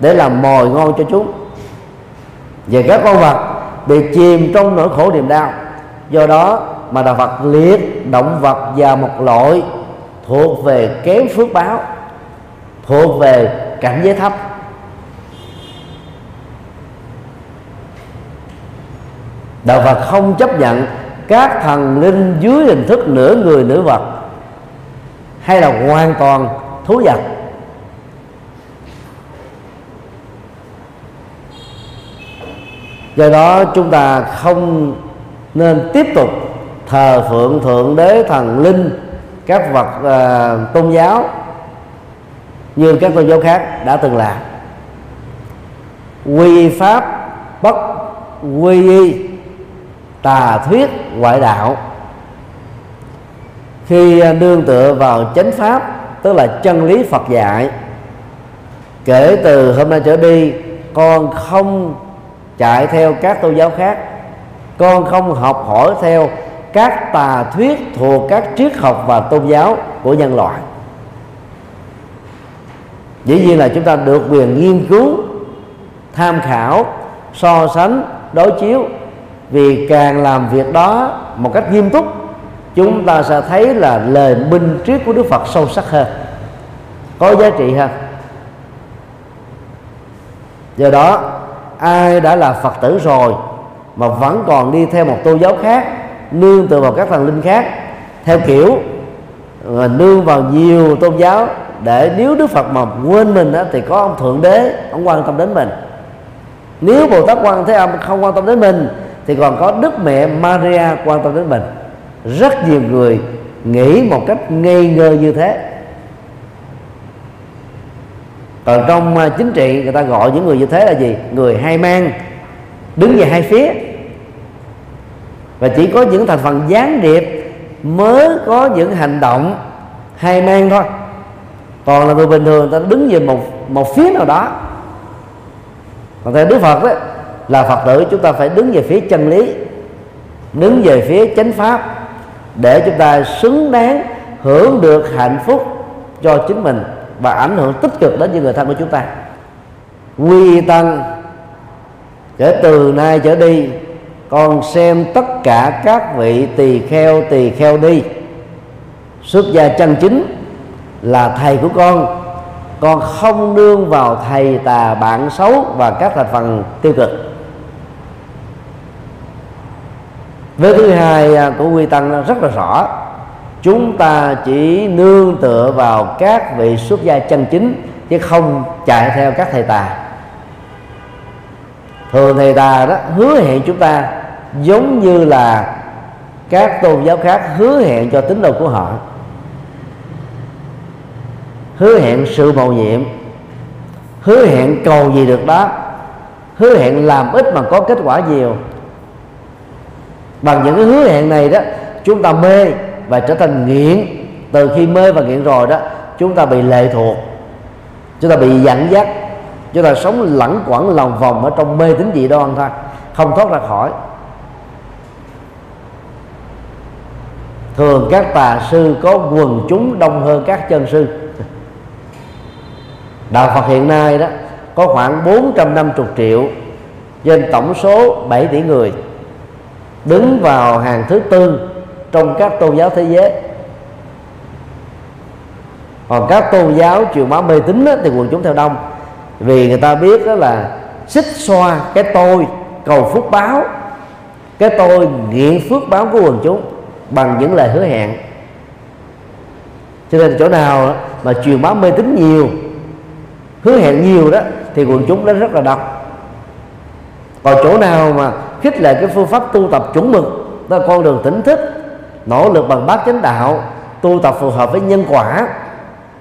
để 0.00 0.14
làm 0.14 0.42
mồi 0.42 0.68
ngon 0.68 0.92
cho 0.98 1.04
chúng. 1.10 1.32
Và 2.66 2.80
các 2.88 3.00
con 3.04 3.18
vật 3.18 3.36
bị 3.86 4.02
chìm 4.14 4.52
trong 4.54 4.76
nỗi 4.76 4.88
khổ 4.96 5.10
niềm 5.12 5.28
đau. 5.28 5.52
Do 6.10 6.26
đó 6.26 6.60
mà 6.92 7.02
đạo 7.02 7.14
Phật 7.14 7.44
liệt, 7.44 8.10
động 8.10 8.38
vật 8.40 8.72
vào 8.76 8.96
một 8.96 9.20
loại 9.20 9.62
thuộc 10.26 10.64
về 10.64 10.96
kém 11.04 11.28
phước 11.28 11.52
báo, 11.52 11.80
thuộc 12.86 13.20
về 13.20 13.50
cảnh 13.80 14.00
giới 14.04 14.14
thấp. 14.14 14.32
Đạo 19.64 19.82
Phật 19.84 20.00
không 20.10 20.34
chấp 20.38 20.60
nhận 20.60 20.86
các 21.28 21.60
thần 21.62 22.00
linh 22.00 22.36
dưới 22.40 22.64
hình 22.64 22.84
thức 22.88 23.08
nửa 23.08 23.34
người 23.34 23.64
nửa 23.64 23.80
vật, 23.80 24.02
hay 25.42 25.60
là 25.60 25.86
hoàn 25.86 26.14
toàn 26.18 26.48
thú 26.84 27.02
vật. 27.04 27.20
Do 33.16 33.28
đó 33.28 33.64
chúng 33.64 33.90
ta 33.90 34.20
không 34.20 34.94
nên 35.54 35.90
tiếp 35.92 36.06
tục 36.14 36.51
thờ 36.92 37.26
phượng 37.30 37.60
thượng 37.62 37.96
đế 37.96 38.24
thần 38.28 38.62
linh 38.62 38.90
các 39.46 39.72
vật 39.72 39.88
uh, 39.98 40.74
tôn 40.74 40.90
giáo 40.90 41.24
như 42.76 42.98
các 43.00 43.12
tôn 43.14 43.28
giáo 43.28 43.40
khác 43.40 43.84
đã 43.86 43.96
từng 43.96 44.16
làm. 44.16 44.36
Quy 46.26 46.68
pháp 46.68 47.28
bất 47.62 47.76
quy 48.60 48.88
y 48.88 49.26
tà 50.22 50.58
thuyết 50.58 50.90
ngoại 51.16 51.40
đạo. 51.40 51.76
Khi 53.86 54.32
nương 54.32 54.62
tựa 54.62 54.94
vào 54.94 55.32
chánh 55.34 55.52
pháp 55.52 55.82
tức 56.22 56.32
là 56.32 56.46
chân 56.62 56.84
lý 56.84 57.02
Phật 57.02 57.22
dạy 57.28 57.70
kể 59.04 59.36
từ 59.44 59.78
hôm 59.78 59.90
nay 59.90 60.00
trở 60.04 60.16
đi 60.16 60.52
con 60.94 61.30
không 61.30 61.94
chạy 62.58 62.86
theo 62.86 63.14
các 63.14 63.42
tôn 63.42 63.54
giáo 63.54 63.70
khác 63.76 63.98
con 64.78 65.04
không 65.04 65.34
học 65.34 65.64
hỏi 65.68 65.94
theo 66.02 66.28
các 66.72 67.12
tà 67.12 67.44
thuyết 67.54 67.78
thuộc 67.98 68.22
các 68.30 68.44
triết 68.56 68.76
học 68.76 69.04
và 69.06 69.20
tôn 69.20 69.46
giáo 69.46 69.76
của 70.02 70.14
nhân 70.14 70.36
loại. 70.36 70.60
Dĩ 73.24 73.46
nhiên 73.46 73.58
là 73.58 73.68
chúng 73.68 73.84
ta 73.84 73.96
được 73.96 74.22
quyền 74.30 74.60
nghiên 74.60 74.86
cứu, 74.86 75.16
tham 76.14 76.40
khảo, 76.40 76.86
so 77.34 77.66
sánh, 77.74 78.02
đối 78.32 78.52
chiếu. 78.60 78.84
Vì 79.50 79.86
càng 79.88 80.22
làm 80.22 80.48
việc 80.48 80.72
đó 80.72 81.20
một 81.36 81.50
cách 81.54 81.72
nghiêm 81.72 81.90
túc, 81.90 82.06
chúng 82.74 83.04
ta 83.06 83.22
sẽ 83.22 83.40
thấy 83.48 83.74
là 83.74 83.98
lời 83.98 84.36
minh 84.50 84.80
triết 84.86 85.00
của 85.06 85.12
đức 85.12 85.26
phật 85.30 85.42
sâu 85.46 85.68
sắc 85.68 85.90
hơn, 85.90 86.06
có 87.18 87.36
giá 87.36 87.50
trị 87.58 87.74
hơn. 87.74 87.90
Do 90.76 90.90
đó, 90.90 91.32
ai 91.78 92.20
đã 92.20 92.36
là 92.36 92.52
phật 92.52 92.80
tử 92.80 92.98
rồi 92.98 93.32
mà 93.96 94.08
vẫn 94.08 94.44
còn 94.46 94.72
đi 94.72 94.86
theo 94.86 95.04
một 95.04 95.16
tôn 95.24 95.38
giáo 95.38 95.56
khác 95.62 96.01
nương 96.32 96.68
tựa 96.68 96.80
vào 96.80 96.92
các 96.92 97.08
thần 97.08 97.26
linh 97.26 97.42
khác 97.42 97.64
theo 98.24 98.38
kiểu 98.46 98.78
và 99.64 99.88
nương 99.88 100.24
vào 100.24 100.42
nhiều 100.42 100.96
tôn 100.96 101.16
giáo 101.16 101.48
để 101.84 102.10
nếu 102.16 102.34
đức 102.34 102.50
phật 102.50 102.72
mà 102.72 102.84
quên 103.06 103.34
mình 103.34 103.52
đó, 103.52 103.62
thì 103.72 103.80
có 103.80 103.96
ông 103.96 104.16
thượng 104.20 104.42
đế 104.42 104.72
ông 104.90 105.08
quan 105.08 105.22
tâm 105.26 105.38
đến 105.38 105.54
mình. 105.54 105.68
Nếu 106.80 107.08
bồ 107.08 107.26
tát 107.26 107.38
quan 107.42 107.64
thế 107.66 107.74
âm 107.74 107.90
không 108.00 108.24
quan 108.24 108.34
tâm 108.34 108.46
đến 108.46 108.60
mình 108.60 108.88
thì 109.26 109.34
còn 109.34 109.56
có 109.60 109.72
đức 109.72 109.92
mẹ 110.04 110.26
maria 110.26 110.82
quan 111.04 111.22
tâm 111.22 111.34
đến 111.34 111.50
mình. 111.50 111.62
Rất 112.24 112.68
nhiều 112.68 112.80
người 112.90 113.20
nghĩ 113.64 114.02
một 114.10 114.20
cách 114.26 114.50
ngây 114.50 114.88
ngơ 114.88 115.10
như 115.10 115.32
thế. 115.32 115.68
Còn 118.64 118.84
trong 118.88 119.18
à, 119.18 119.28
chính 119.28 119.52
trị 119.52 119.82
người 119.82 119.92
ta 119.92 120.02
gọi 120.02 120.30
những 120.30 120.46
người 120.46 120.58
như 120.58 120.66
thế 120.66 120.84
là 120.84 120.92
gì? 120.92 121.16
Người 121.32 121.56
hai 121.56 121.78
mang 121.78 122.12
đứng 122.96 123.16
về 123.16 123.24
hai 123.24 123.42
phía 123.42 123.72
và 125.62 125.68
chỉ 125.68 125.86
có 125.86 126.02
những 126.02 126.26
thành 126.26 126.38
phần 126.38 126.62
gián 126.68 127.00
điệp 127.02 127.52
mới 127.82 128.28
có 128.46 128.68
những 128.76 128.96
hành 128.96 129.20
động 129.20 129.56
hay 130.16 130.42
mang 130.42 130.70
thôi. 130.70 130.82
Còn 131.86 132.08
là 132.08 132.14
người 132.14 132.26
bình 132.26 132.44
thường 132.44 132.70
ta 132.70 132.78
đứng 132.88 133.08
về 133.10 133.20
một 133.20 133.38
một 133.68 133.96
phía 133.96 134.10
nào 134.10 134.24
đó. 134.24 134.48
Còn 136.24 136.34
theo 136.34 136.46
đức 136.46 136.58
phật 136.60 136.84
đó, 136.84 136.90
là 137.48 137.62
phật 137.62 137.78
tử, 137.86 138.06
chúng 138.10 138.20
ta 138.20 138.32
phải 138.32 138.48
đứng 138.48 138.72
về 138.72 138.82
phía 138.82 139.00
chân 139.00 139.30
lý, 139.30 139.54
đứng 140.52 140.82
về 140.84 141.00
phía 141.08 141.34
chánh 141.36 141.52
pháp, 141.52 142.08
để 142.56 142.82
chúng 142.84 142.98
ta 142.98 143.22
xứng 143.22 143.72
đáng 143.72 144.02
hưởng 144.40 144.80
được 144.80 145.06
hạnh 145.16 145.38
phúc 145.46 145.66
cho 146.22 146.44
chính 146.48 146.62
mình 146.62 146.82
và 147.20 147.32
ảnh 147.32 147.56
hưởng 147.56 147.72
tích 147.82 148.00
cực 148.00 148.18
đến 148.18 148.30
những 148.32 148.44
người 148.44 148.52
thân 148.52 148.66
của 148.66 148.74
chúng 148.78 148.88
ta. 148.88 149.04
Quy 150.18 150.60
tăng, 150.60 151.02
kể 152.38 152.60
từ 152.62 152.92
nay 152.96 153.20
trở 153.24 153.36
đi 153.36 153.68
con 154.32 154.62
xem 154.62 155.04
tất 155.14 155.42
cả 155.44 155.80
các 155.84 156.16
vị 156.16 156.46
tỳ 156.56 156.78
kheo 156.78 157.22
tỳ 157.30 157.50
kheo 157.50 157.76
đi. 157.78 158.02
Xuất 159.22 159.44
gia 159.52 159.68
chân 159.68 159.96
chính 160.00 160.36
là 161.02 161.28
thầy 161.28 161.56
của 161.56 161.68
con. 161.68 162.22
Con 162.80 163.00
không 163.00 163.54
nương 163.54 163.88
vào 163.90 164.16
thầy 164.28 164.58
tà 164.64 164.94
bạn 164.94 165.30
xấu 165.30 165.66
và 165.76 165.90
các 165.90 166.12
thành 166.14 166.26
phần 166.32 166.64
tiêu 166.82 166.92
cực. 166.96 167.10
Với 170.56 170.74
thứ 170.74 170.90
hai 170.90 171.36
à, 171.36 171.52
của 171.58 171.68
quy 171.68 171.86
tăng 171.86 172.24
rất 172.26 172.42
là 172.42 172.48
rõ. 172.48 172.88
Chúng 173.62 173.96
ta 173.96 174.34
chỉ 174.44 174.88
nương 174.88 175.36
tựa 175.36 175.72
vào 175.76 176.16
các 176.18 176.56
vị 176.58 176.76
xuất 176.76 177.02
gia 177.02 177.18
chân 177.18 177.46
chính 177.50 177.82
chứ 178.08 178.18
không 178.18 178.64
chạy 178.86 179.10
theo 179.14 179.32
các 179.32 179.48
thầy 179.52 179.62
tà. 179.62 179.96
Thường 182.12 182.36
thầy 182.36 182.54
tà 182.54 182.86
đó 182.86 182.96
hứa 183.16 183.40
hẹn 183.40 183.62
chúng 183.66 183.76
ta 183.76 184.21
giống 184.60 185.00
như 185.00 185.24
là 185.24 185.76
các 186.50 186.82
tôn 186.82 187.04
giáo 187.04 187.16
khác 187.16 187.42
hứa 187.56 187.80
hẹn 187.80 188.10
cho 188.10 188.20
tín 188.20 188.42
đồ 188.42 188.52
của 188.58 188.68
họ. 188.68 188.92
Hứa 191.76 191.98
hẹn 191.98 192.26
sự 192.26 192.52
mầu 192.52 192.72
nhiệm, 192.72 193.00
hứa 194.20 194.46
hẹn 194.46 194.84
cầu 194.84 195.12
gì 195.12 195.26
được 195.26 195.46
đó, 195.46 195.68
hứa 196.56 196.78
hẹn 196.78 197.06
làm 197.06 197.32
ít 197.32 197.54
mà 197.54 197.62
có 197.62 197.80
kết 197.80 197.98
quả 198.04 198.20
nhiều. 198.28 198.56
Bằng 200.42 200.64
những 200.64 200.76
cái 200.76 200.84
hứa 200.84 201.08
hẹn 201.08 201.28
này 201.28 201.48
đó, 201.48 201.58
chúng 202.04 202.22
ta 202.22 202.32
mê 202.32 202.66
và 203.08 203.20
trở 203.20 203.34
thành 203.34 203.66
nghiện. 203.66 204.06
Từ 204.52 204.70
khi 204.76 204.86
mê 204.86 205.12
và 205.12 205.22
nghiện 205.22 205.44
rồi 205.44 205.66
đó, 205.66 205.78
chúng 206.18 206.34
ta 206.34 206.46
bị 206.46 206.62
lệ 206.62 206.90
thuộc, 206.92 207.16
chúng 208.20 208.30
ta 208.30 208.36
bị 208.36 208.60
dẫn 208.60 208.86
dắt 208.90 209.08
chúng 209.72 209.84
ta 209.84 209.94
sống 209.94 210.36
lẳng 210.36 210.64
quẩn 210.66 210.96
lòng 210.96 211.18
vòng 211.18 211.44
ở 211.44 211.50
trong 211.56 211.78
mê 211.78 211.94
tín 211.94 212.10
dị 212.14 212.28
đoan 212.28 212.54
thôi, 212.56 212.68
không 213.14 213.32
thoát 213.36 213.50
ra 213.50 213.58
khỏi. 213.68 213.90
Thường 217.76 218.08
các 218.10 218.34
tà 218.34 218.60
sư 218.70 218.96
có 219.02 219.16
quần 219.16 219.66
chúng 219.68 219.98
đông 219.98 220.22
hơn 220.24 220.44
các 220.46 220.68
chân 220.68 220.86
sư. 220.90 221.06
Đạo 223.30 223.50
Phật 223.54 223.66
hiện 223.66 223.88
nay 223.88 224.18
đó, 224.18 224.26
có 224.74 224.86
khoảng 224.86 225.24
450 225.24 226.06
triệu, 226.16 226.44
trên 227.24 227.48
tổng 227.52 227.74
số 227.74 228.26
7 228.28 228.46
tỷ 228.46 228.62
người, 228.62 228.92
đứng 230.04 230.38
vào 230.42 230.78
hàng 230.78 231.04
thứ 231.08 231.20
tư 231.30 231.68
trong 232.12 232.34
các 232.38 232.52
tôn 232.60 232.76
giáo 232.76 232.90
thế 232.90 233.02
giới. 233.02 233.32
Còn 236.08 236.26
các 236.28 236.52
tôn 236.52 236.74
giáo 236.74 237.04
truyền 237.14 237.28
bá 237.28 237.40
mê 237.40 237.60
tín 237.60 237.86
thì 238.04 238.10
quần 238.10 238.28
chúng 238.30 238.42
theo 238.42 238.54
đông. 238.54 238.76
Vì 239.40 239.68
người 239.68 239.80
ta 239.80 239.94
biết 239.94 240.26
đó 240.26 240.34
là 240.34 240.78
xích 241.06 241.24
xoa 241.26 241.80
cái 241.94 242.04
tôi 242.14 242.46
cầu 242.84 243.10
phúc 243.14 243.28
báo, 243.30 243.64
cái 244.58 244.70
tôi 244.78 245.08
nghiện 245.30 245.60
phước 245.70 245.82
báo 245.88 246.06
của 246.12 246.20
quần 246.22 246.40
chúng 246.42 246.62
bằng 247.14 247.36
những 247.40 247.54
lời 247.54 247.68
hứa 247.68 247.84
hẹn 247.84 248.14
cho 250.12 250.18
nên 250.18 250.36
chỗ 250.38 250.48
nào 250.48 250.94
mà 251.24 251.32
truyền 251.44 251.62
bá 251.62 251.74
mê 251.74 251.90
tín 251.90 252.14
nhiều, 252.14 252.48
hứa 253.62 253.78
hẹn 253.78 254.02
nhiều 254.02 254.30
đó, 254.30 254.40
thì 254.74 254.84
quần 254.84 255.04
chúng 255.08 255.24
nó 255.24 255.32
rất 255.32 255.54
là 255.54 255.60
độc. 255.60 256.08
còn 257.42 257.56
chỗ 257.62 257.78
nào 257.78 258.12
mà 258.12 258.32
khích 258.62 258.80
lệ 258.80 258.94
cái 258.94 259.06
phương 259.06 259.26
pháp 259.26 259.52
tu 259.52 259.68
tập 259.70 259.90
chuẩn 259.94 260.12
mực, 260.12 260.24
đó 260.68 260.78
là 260.78 260.86
con 260.86 261.02
đường 261.02 261.20
tỉnh 261.24 261.42
thức, 261.42 261.60
nỗ 262.26 262.52
lực 262.52 262.68
bằng 262.68 262.86
bát 262.86 263.00
chánh 263.06 263.22
đạo, 263.22 263.64
tu 264.02 264.18
tập 264.18 264.36
phù 264.40 264.50
hợp 264.50 264.72
với 264.72 264.80
nhân 264.80 265.04
quả, 265.08 265.48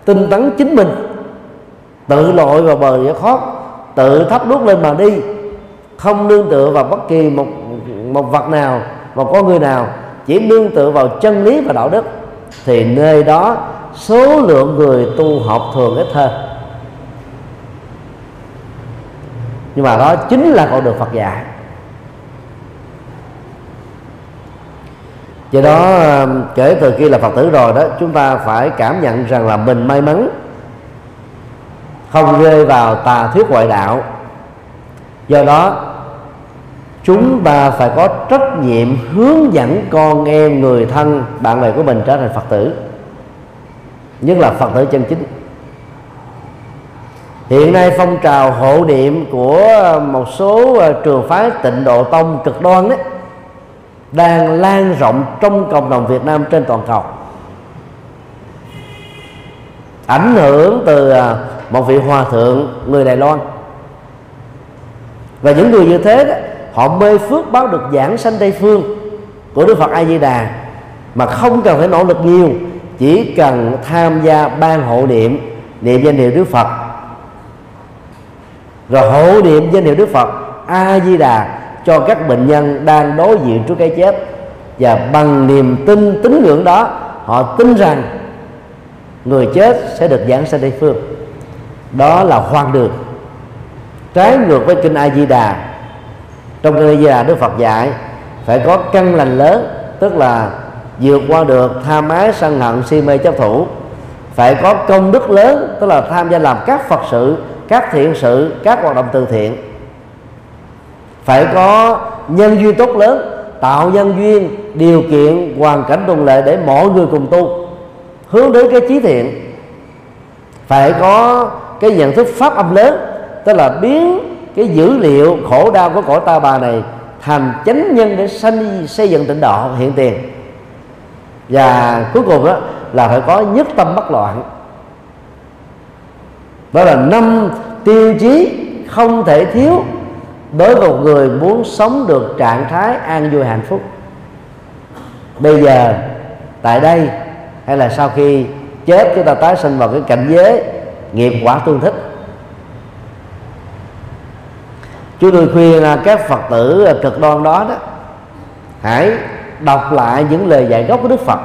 tinh 0.06 0.27
tấn 0.30 0.51
chính 0.58 0.75
mình, 0.75 0.89
tự 2.08 2.32
lội 2.32 2.62
vào 2.62 2.75
bờ 2.75 3.04
giải 3.04 3.13
thoát 3.21 3.39
tự 3.95 4.27
thắp 4.30 4.47
đuốc 4.47 4.63
lên 4.63 4.82
mà 4.82 4.93
đi 4.93 5.21
không 5.97 6.27
nương 6.27 6.49
tựa 6.49 6.69
vào 6.69 6.84
bất 6.84 7.08
kỳ 7.08 7.30
một 7.30 7.45
một 8.12 8.21
vật 8.21 8.49
nào, 8.49 8.82
một 9.15 9.30
con 9.34 9.47
người 9.47 9.60
nào 9.60 9.88
chỉ 10.32 10.39
nương 10.39 10.72
tựa 10.72 10.91
vào 10.91 11.08
chân 11.08 11.44
lý 11.44 11.62
và 11.62 11.74
đạo 11.74 11.89
đức, 11.89 12.06
thì 12.65 12.84
nơi 12.84 13.24
đó 13.24 13.58
số 13.96 14.41
lượng 14.41 14.76
người 14.76 15.08
tu 15.17 15.39
học 15.39 15.62
thường 15.74 15.98
ít 15.98 16.08
hơn. 16.13 16.32
Nhưng 19.76 19.86
mà 19.86 19.98
đó 19.98 20.15
chính 20.15 20.52
là 20.52 20.67
con 20.72 20.84
đường 20.84 20.96
Phật 21.00 21.13
dạy. 21.13 21.44
Do 25.52 25.62
đó 25.62 26.00
kể 26.56 26.78
từ 26.82 26.94
khi 26.98 27.10
là 27.10 27.17
Phật 27.17 27.36
tử 27.36 27.50
rồi 27.50 27.74
đó, 27.74 27.82
chúng 28.00 28.12
ta 28.12 28.36
phải 28.36 28.70
cảm 28.70 29.02
nhận 29.02 29.26
rằng 29.26 29.48
là 29.48 29.58
mình 29.58 29.88
may 29.88 30.02
mắn 30.02 30.30
không 32.12 32.44
rơi 32.44 32.65
vào 32.65 32.96
tà 32.96 33.28
thuyết 33.34 33.50
ngoại 33.50 33.67
đạo. 33.67 34.04
Do 35.28 35.44
đó 35.44 35.90
chúng 37.04 37.44
ta 37.44 37.70
phải 37.72 37.92
có 37.96 38.08
trách 38.30 38.60
nhiệm 38.64 38.88
hướng 39.14 39.54
dẫn 39.54 39.86
con 39.90 40.26
em 40.26 40.62
người 40.62 40.86
thân 40.86 41.24
bạn 41.40 41.62
bè 41.62 41.72
của 41.72 41.84
mình 41.84 42.02
trở 42.06 42.18
thành 42.18 42.30
phật 42.36 42.44
tử. 42.50 42.74
Nhất 44.22 44.38
là 44.38 44.52
phật 44.52 44.70
tử 44.76 44.86
chân 44.86 45.04
chính. 45.10 45.24
Hiện 47.50 47.74
nay 47.74 47.92
phong 47.98 48.18
trào 48.22 48.52
hộ 48.52 48.86
niệm 48.86 49.26
của 49.32 49.58
ờ, 49.84 50.00
một 50.00 50.26
số 50.38 50.80
ờ, 50.80 50.94
trường 51.04 51.28
phái 51.28 51.52
tịnh 51.64 51.84
độ 51.84 52.04
tông 52.04 52.40
cực 52.44 52.62
đoan 52.62 52.90
đấy 52.90 52.98
đang 54.12 54.52
lan 54.62 54.96
rộng 55.00 55.26
trong 55.42 55.72
cộng 55.72 55.90
đồng 55.90 56.08
Việt 56.08 56.26
Nam 56.26 56.46
trên 56.52 56.66
toàn 56.66 56.82
cầu. 56.88 57.04
Ảnh 60.06 60.36
hưởng 60.36 60.84
từ 60.86 61.10
ờ, 61.10 61.38
một 61.70 61.82
vị 61.82 61.98
hòa 61.98 62.26
thượng 62.32 62.68
người 62.88 63.06
Đài 63.06 63.18
Loan. 63.18 63.40
Và 65.42 65.52
những 65.52 65.72
người 65.72 65.86
như 65.86 65.98
thế 65.98 66.24
đó, 66.26 66.34
họ 66.73 66.97
mê 66.97 67.17
phước 67.17 67.51
báo 67.51 67.67
được 67.67 67.81
giảng 67.93 68.17
sanh 68.17 68.34
tây 68.39 68.51
phương 68.51 68.97
của 69.53 69.65
Đức 69.65 69.77
Phật 69.77 69.91
A 69.91 70.03
Di 70.05 70.17
Đà 70.17 70.49
mà 71.15 71.25
không 71.25 71.62
cần 71.62 71.79
phải 71.79 71.88
nỗ 71.88 72.03
lực 72.03 72.17
nhiều, 72.25 72.49
chỉ 72.97 73.34
cần 73.38 73.77
tham 73.89 74.21
gia 74.23 74.47
ban 74.47 74.84
hộ 74.84 75.05
niệm 75.07 75.39
niệm 75.81 76.03
danh 76.03 76.15
hiệu 76.15 76.31
Đức 76.31 76.43
Phật. 76.43 76.67
Rồi 78.89 79.12
hộ 79.12 79.41
niệm 79.41 79.71
danh 79.71 79.84
hiệu 79.84 79.95
Đức 79.95 80.10
Phật 80.13 80.29
A 80.67 80.99
Di 80.99 81.17
Đà 81.17 81.60
cho 81.86 81.99
các 81.99 82.27
bệnh 82.27 82.47
nhân 82.47 82.86
đang 82.86 83.17
đối 83.17 83.38
diện 83.45 83.63
trước 83.67 83.75
cái 83.79 83.93
chết. 83.97 84.27
Và 84.79 84.95
bằng 85.13 85.47
niềm 85.47 85.84
tin 85.88 86.19
tín 86.23 86.43
ngưỡng 86.43 86.63
đó, 86.63 86.99
họ 87.25 87.55
tin 87.57 87.75
rằng 87.75 88.03
người 89.25 89.49
chết 89.53 89.77
sẽ 89.99 90.07
được 90.07 90.21
giảng 90.29 90.45
sanh 90.45 90.62
tây 90.62 90.73
phương. 90.79 90.97
Đó 91.91 92.23
là 92.23 92.38
hoang 92.38 92.73
đường. 92.73 92.91
Trái 94.13 94.38
ngược 94.38 94.65
với 94.65 94.75
kinh 94.75 94.93
A 94.93 95.10
Di 95.10 95.25
Đà 95.25 95.70
trong 96.62 96.76
cái 96.76 96.97
Di 96.97 97.06
Đà 97.06 97.24
Đức 97.24 97.39
Phật 97.39 97.52
dạy, 97.58 97.89
phải 98.45 98.62
có 98.65 98.78
căn 98.78 99.15
lành 99.15 99.38
lớn, 99.38 99.67
tức 100.00 100.15
là 100.15 100.50
vượt 101.00 101.21
qua 101.30 101.43
được 101.43 101.71
tham 101.86 102.10
ái 102.10 102.34
sân 102.34 102.62
hận, 102.62 102.84
si 102.88 103.02
mê 103.02 103.17
chấp 103.17 103.38
thủ. 103.38 103.65
Phải 104.36 104.56
có 104.56 104.74
công 104.74 105.12
đức 105.12 105.30
lớn, 105.30 105.78
tức 105.80 105.88
là 105.88 106.02
tham 106.02 106.30
gia 106.30 106.39
làm 106.39 106.58
các 106.65 106.89
phật 106.89 107.00
sự, 107.12 107.38
các 107.67 107.89
thiện 107.91 108.15
sự, 108.15 108.54
các 108.63 108.82
hoạt 108.82 108.95
động 108.95 109.08
từ 109.12 109.26
thiện. 109.26 109.58
Phải 111.24 111.47
có 111.54 112.00
nhân 112.28 112.62
duyên 112.62 112.76
tốt 112.76 112.89
lớn, 112.89 113.43
tạo 113.62 113.89
nhân 113.89 114.13
duyên, 114.17 114.50
điều 114.74 115.02
kiện, 115.02 115.56
hoàn 115.60 115.84
cảnh 115.84 116.04
thuận 116.08 116.26
lợi 116.26 116.41
để 116.45 116.58
mọi 116.65 116.89
người 116.89 117.06
cùng 117.12 117.28
tu, 117.32 117.67
hướng 118.30 118.52
đến 118.52 118.67
cái 118.71 118.82
trí 118.89 119.00
thiện. 119.00 119.54
Phải 120.67 120.93
có 121.00 121.45
cái 121.80 121.91
nhận 121.91 122.13
thức 122.13 122.28
pháp 122.36 122.56
âm 122.56 122.76
lớn, 122.76 122.97
tức 123.45 123.54
là 123.54 123.69
biến 123.82 124.31
cái 124.56 124.68
dữ 124.68 124.98
liệu 124.98 125.38
khổ 125.50 125.72
đau 125.72 125.90
của 125.90 126.02
cõi 126.02 126.20
ta 126.26 126.40
bà 126.40 126.58
này 126.58 126.84
thành 127.22 127.54
chánh 127.66 127.96
nhân 127.96 128.18
để 128.18 128.28
sanh 128.28 128.88
xây 128.88 129.10
dựng 129.10 129.26
tịnh 129.26 129.42
độ 129.42 129.70
hiện 129.78 129.94
tiền. 129.96 130.14
Và 131.50 132.06
cuối 132.14 132.24
cùng 132.24 132.46
đó 132.46 132.58
là 132.94 133.08
phải 133.08 133.22
có 133.28 133.42
nhất 133.42 133.68
tâm 133.76 133.96
bất 133.96 134.12
loạn. 134.12 134.44
Đó 136.74 136.84
là 136.84 136.96
năm 136.96 137.50
tiêu 137.84 138.16
chí 138.20 138.60
không 138.90 139.26
thể 139.26 139.46
thiếu 139.46 139.84
đối 140.58 140.76
với 140.76 140.90
một 140.90 140.98
người 141.04 141.30
muốn 141.30 141.64
sống 141.64 142.06
được 142.08 142.36
trạng 142.38 142.66
thái 142.70 142.96
an 142.96 143.32
vui 143.32 143.46
hạnh 143.46 143.62
phúc. 143.70 143.82
Bây 145.40 145.64
giờ, 145.64 145.94
tại 146.62 146.80
đây, 146.80 147.10
hay 147.66 147.78
là 147.78 147.90
sau 147.90 148.10
khi 148.16 148.46
chết 148.86 149.12
chúng 149.16 149.26
ta 149.26 149.34
tái 149.34 149.56
sinh 149.56 149.78
vào 149.78 149.90
cái 149.90 150.02
cảnh 150.08 150.28
giới 150.30 150.64
nghiệp 151.14 151.34
quả 151.44 151.60
tương 151.66 151.80
thích 151.80 152.11
chúng 155.21 155.31
tôi 155.31 155.49
khuyên 155.53 155.84
các 156.03 156.27
phật 156.27 156.39
tử 156.49 156.88
cực 157.03 157.19
đoan 157.19 157.43
đó 157.43 157.65
đó, 157.69 157.75
hãy 158.81 159.12
đọc 159.60 159.93
lại 159.93 160.25
những 160.29 160.49
lời 160.49 160.67
dạy 160.69 160.84
gốc 160.84 160.99
của 161.01 161.07
đức 161.07 161.25
phật 161.25 161.39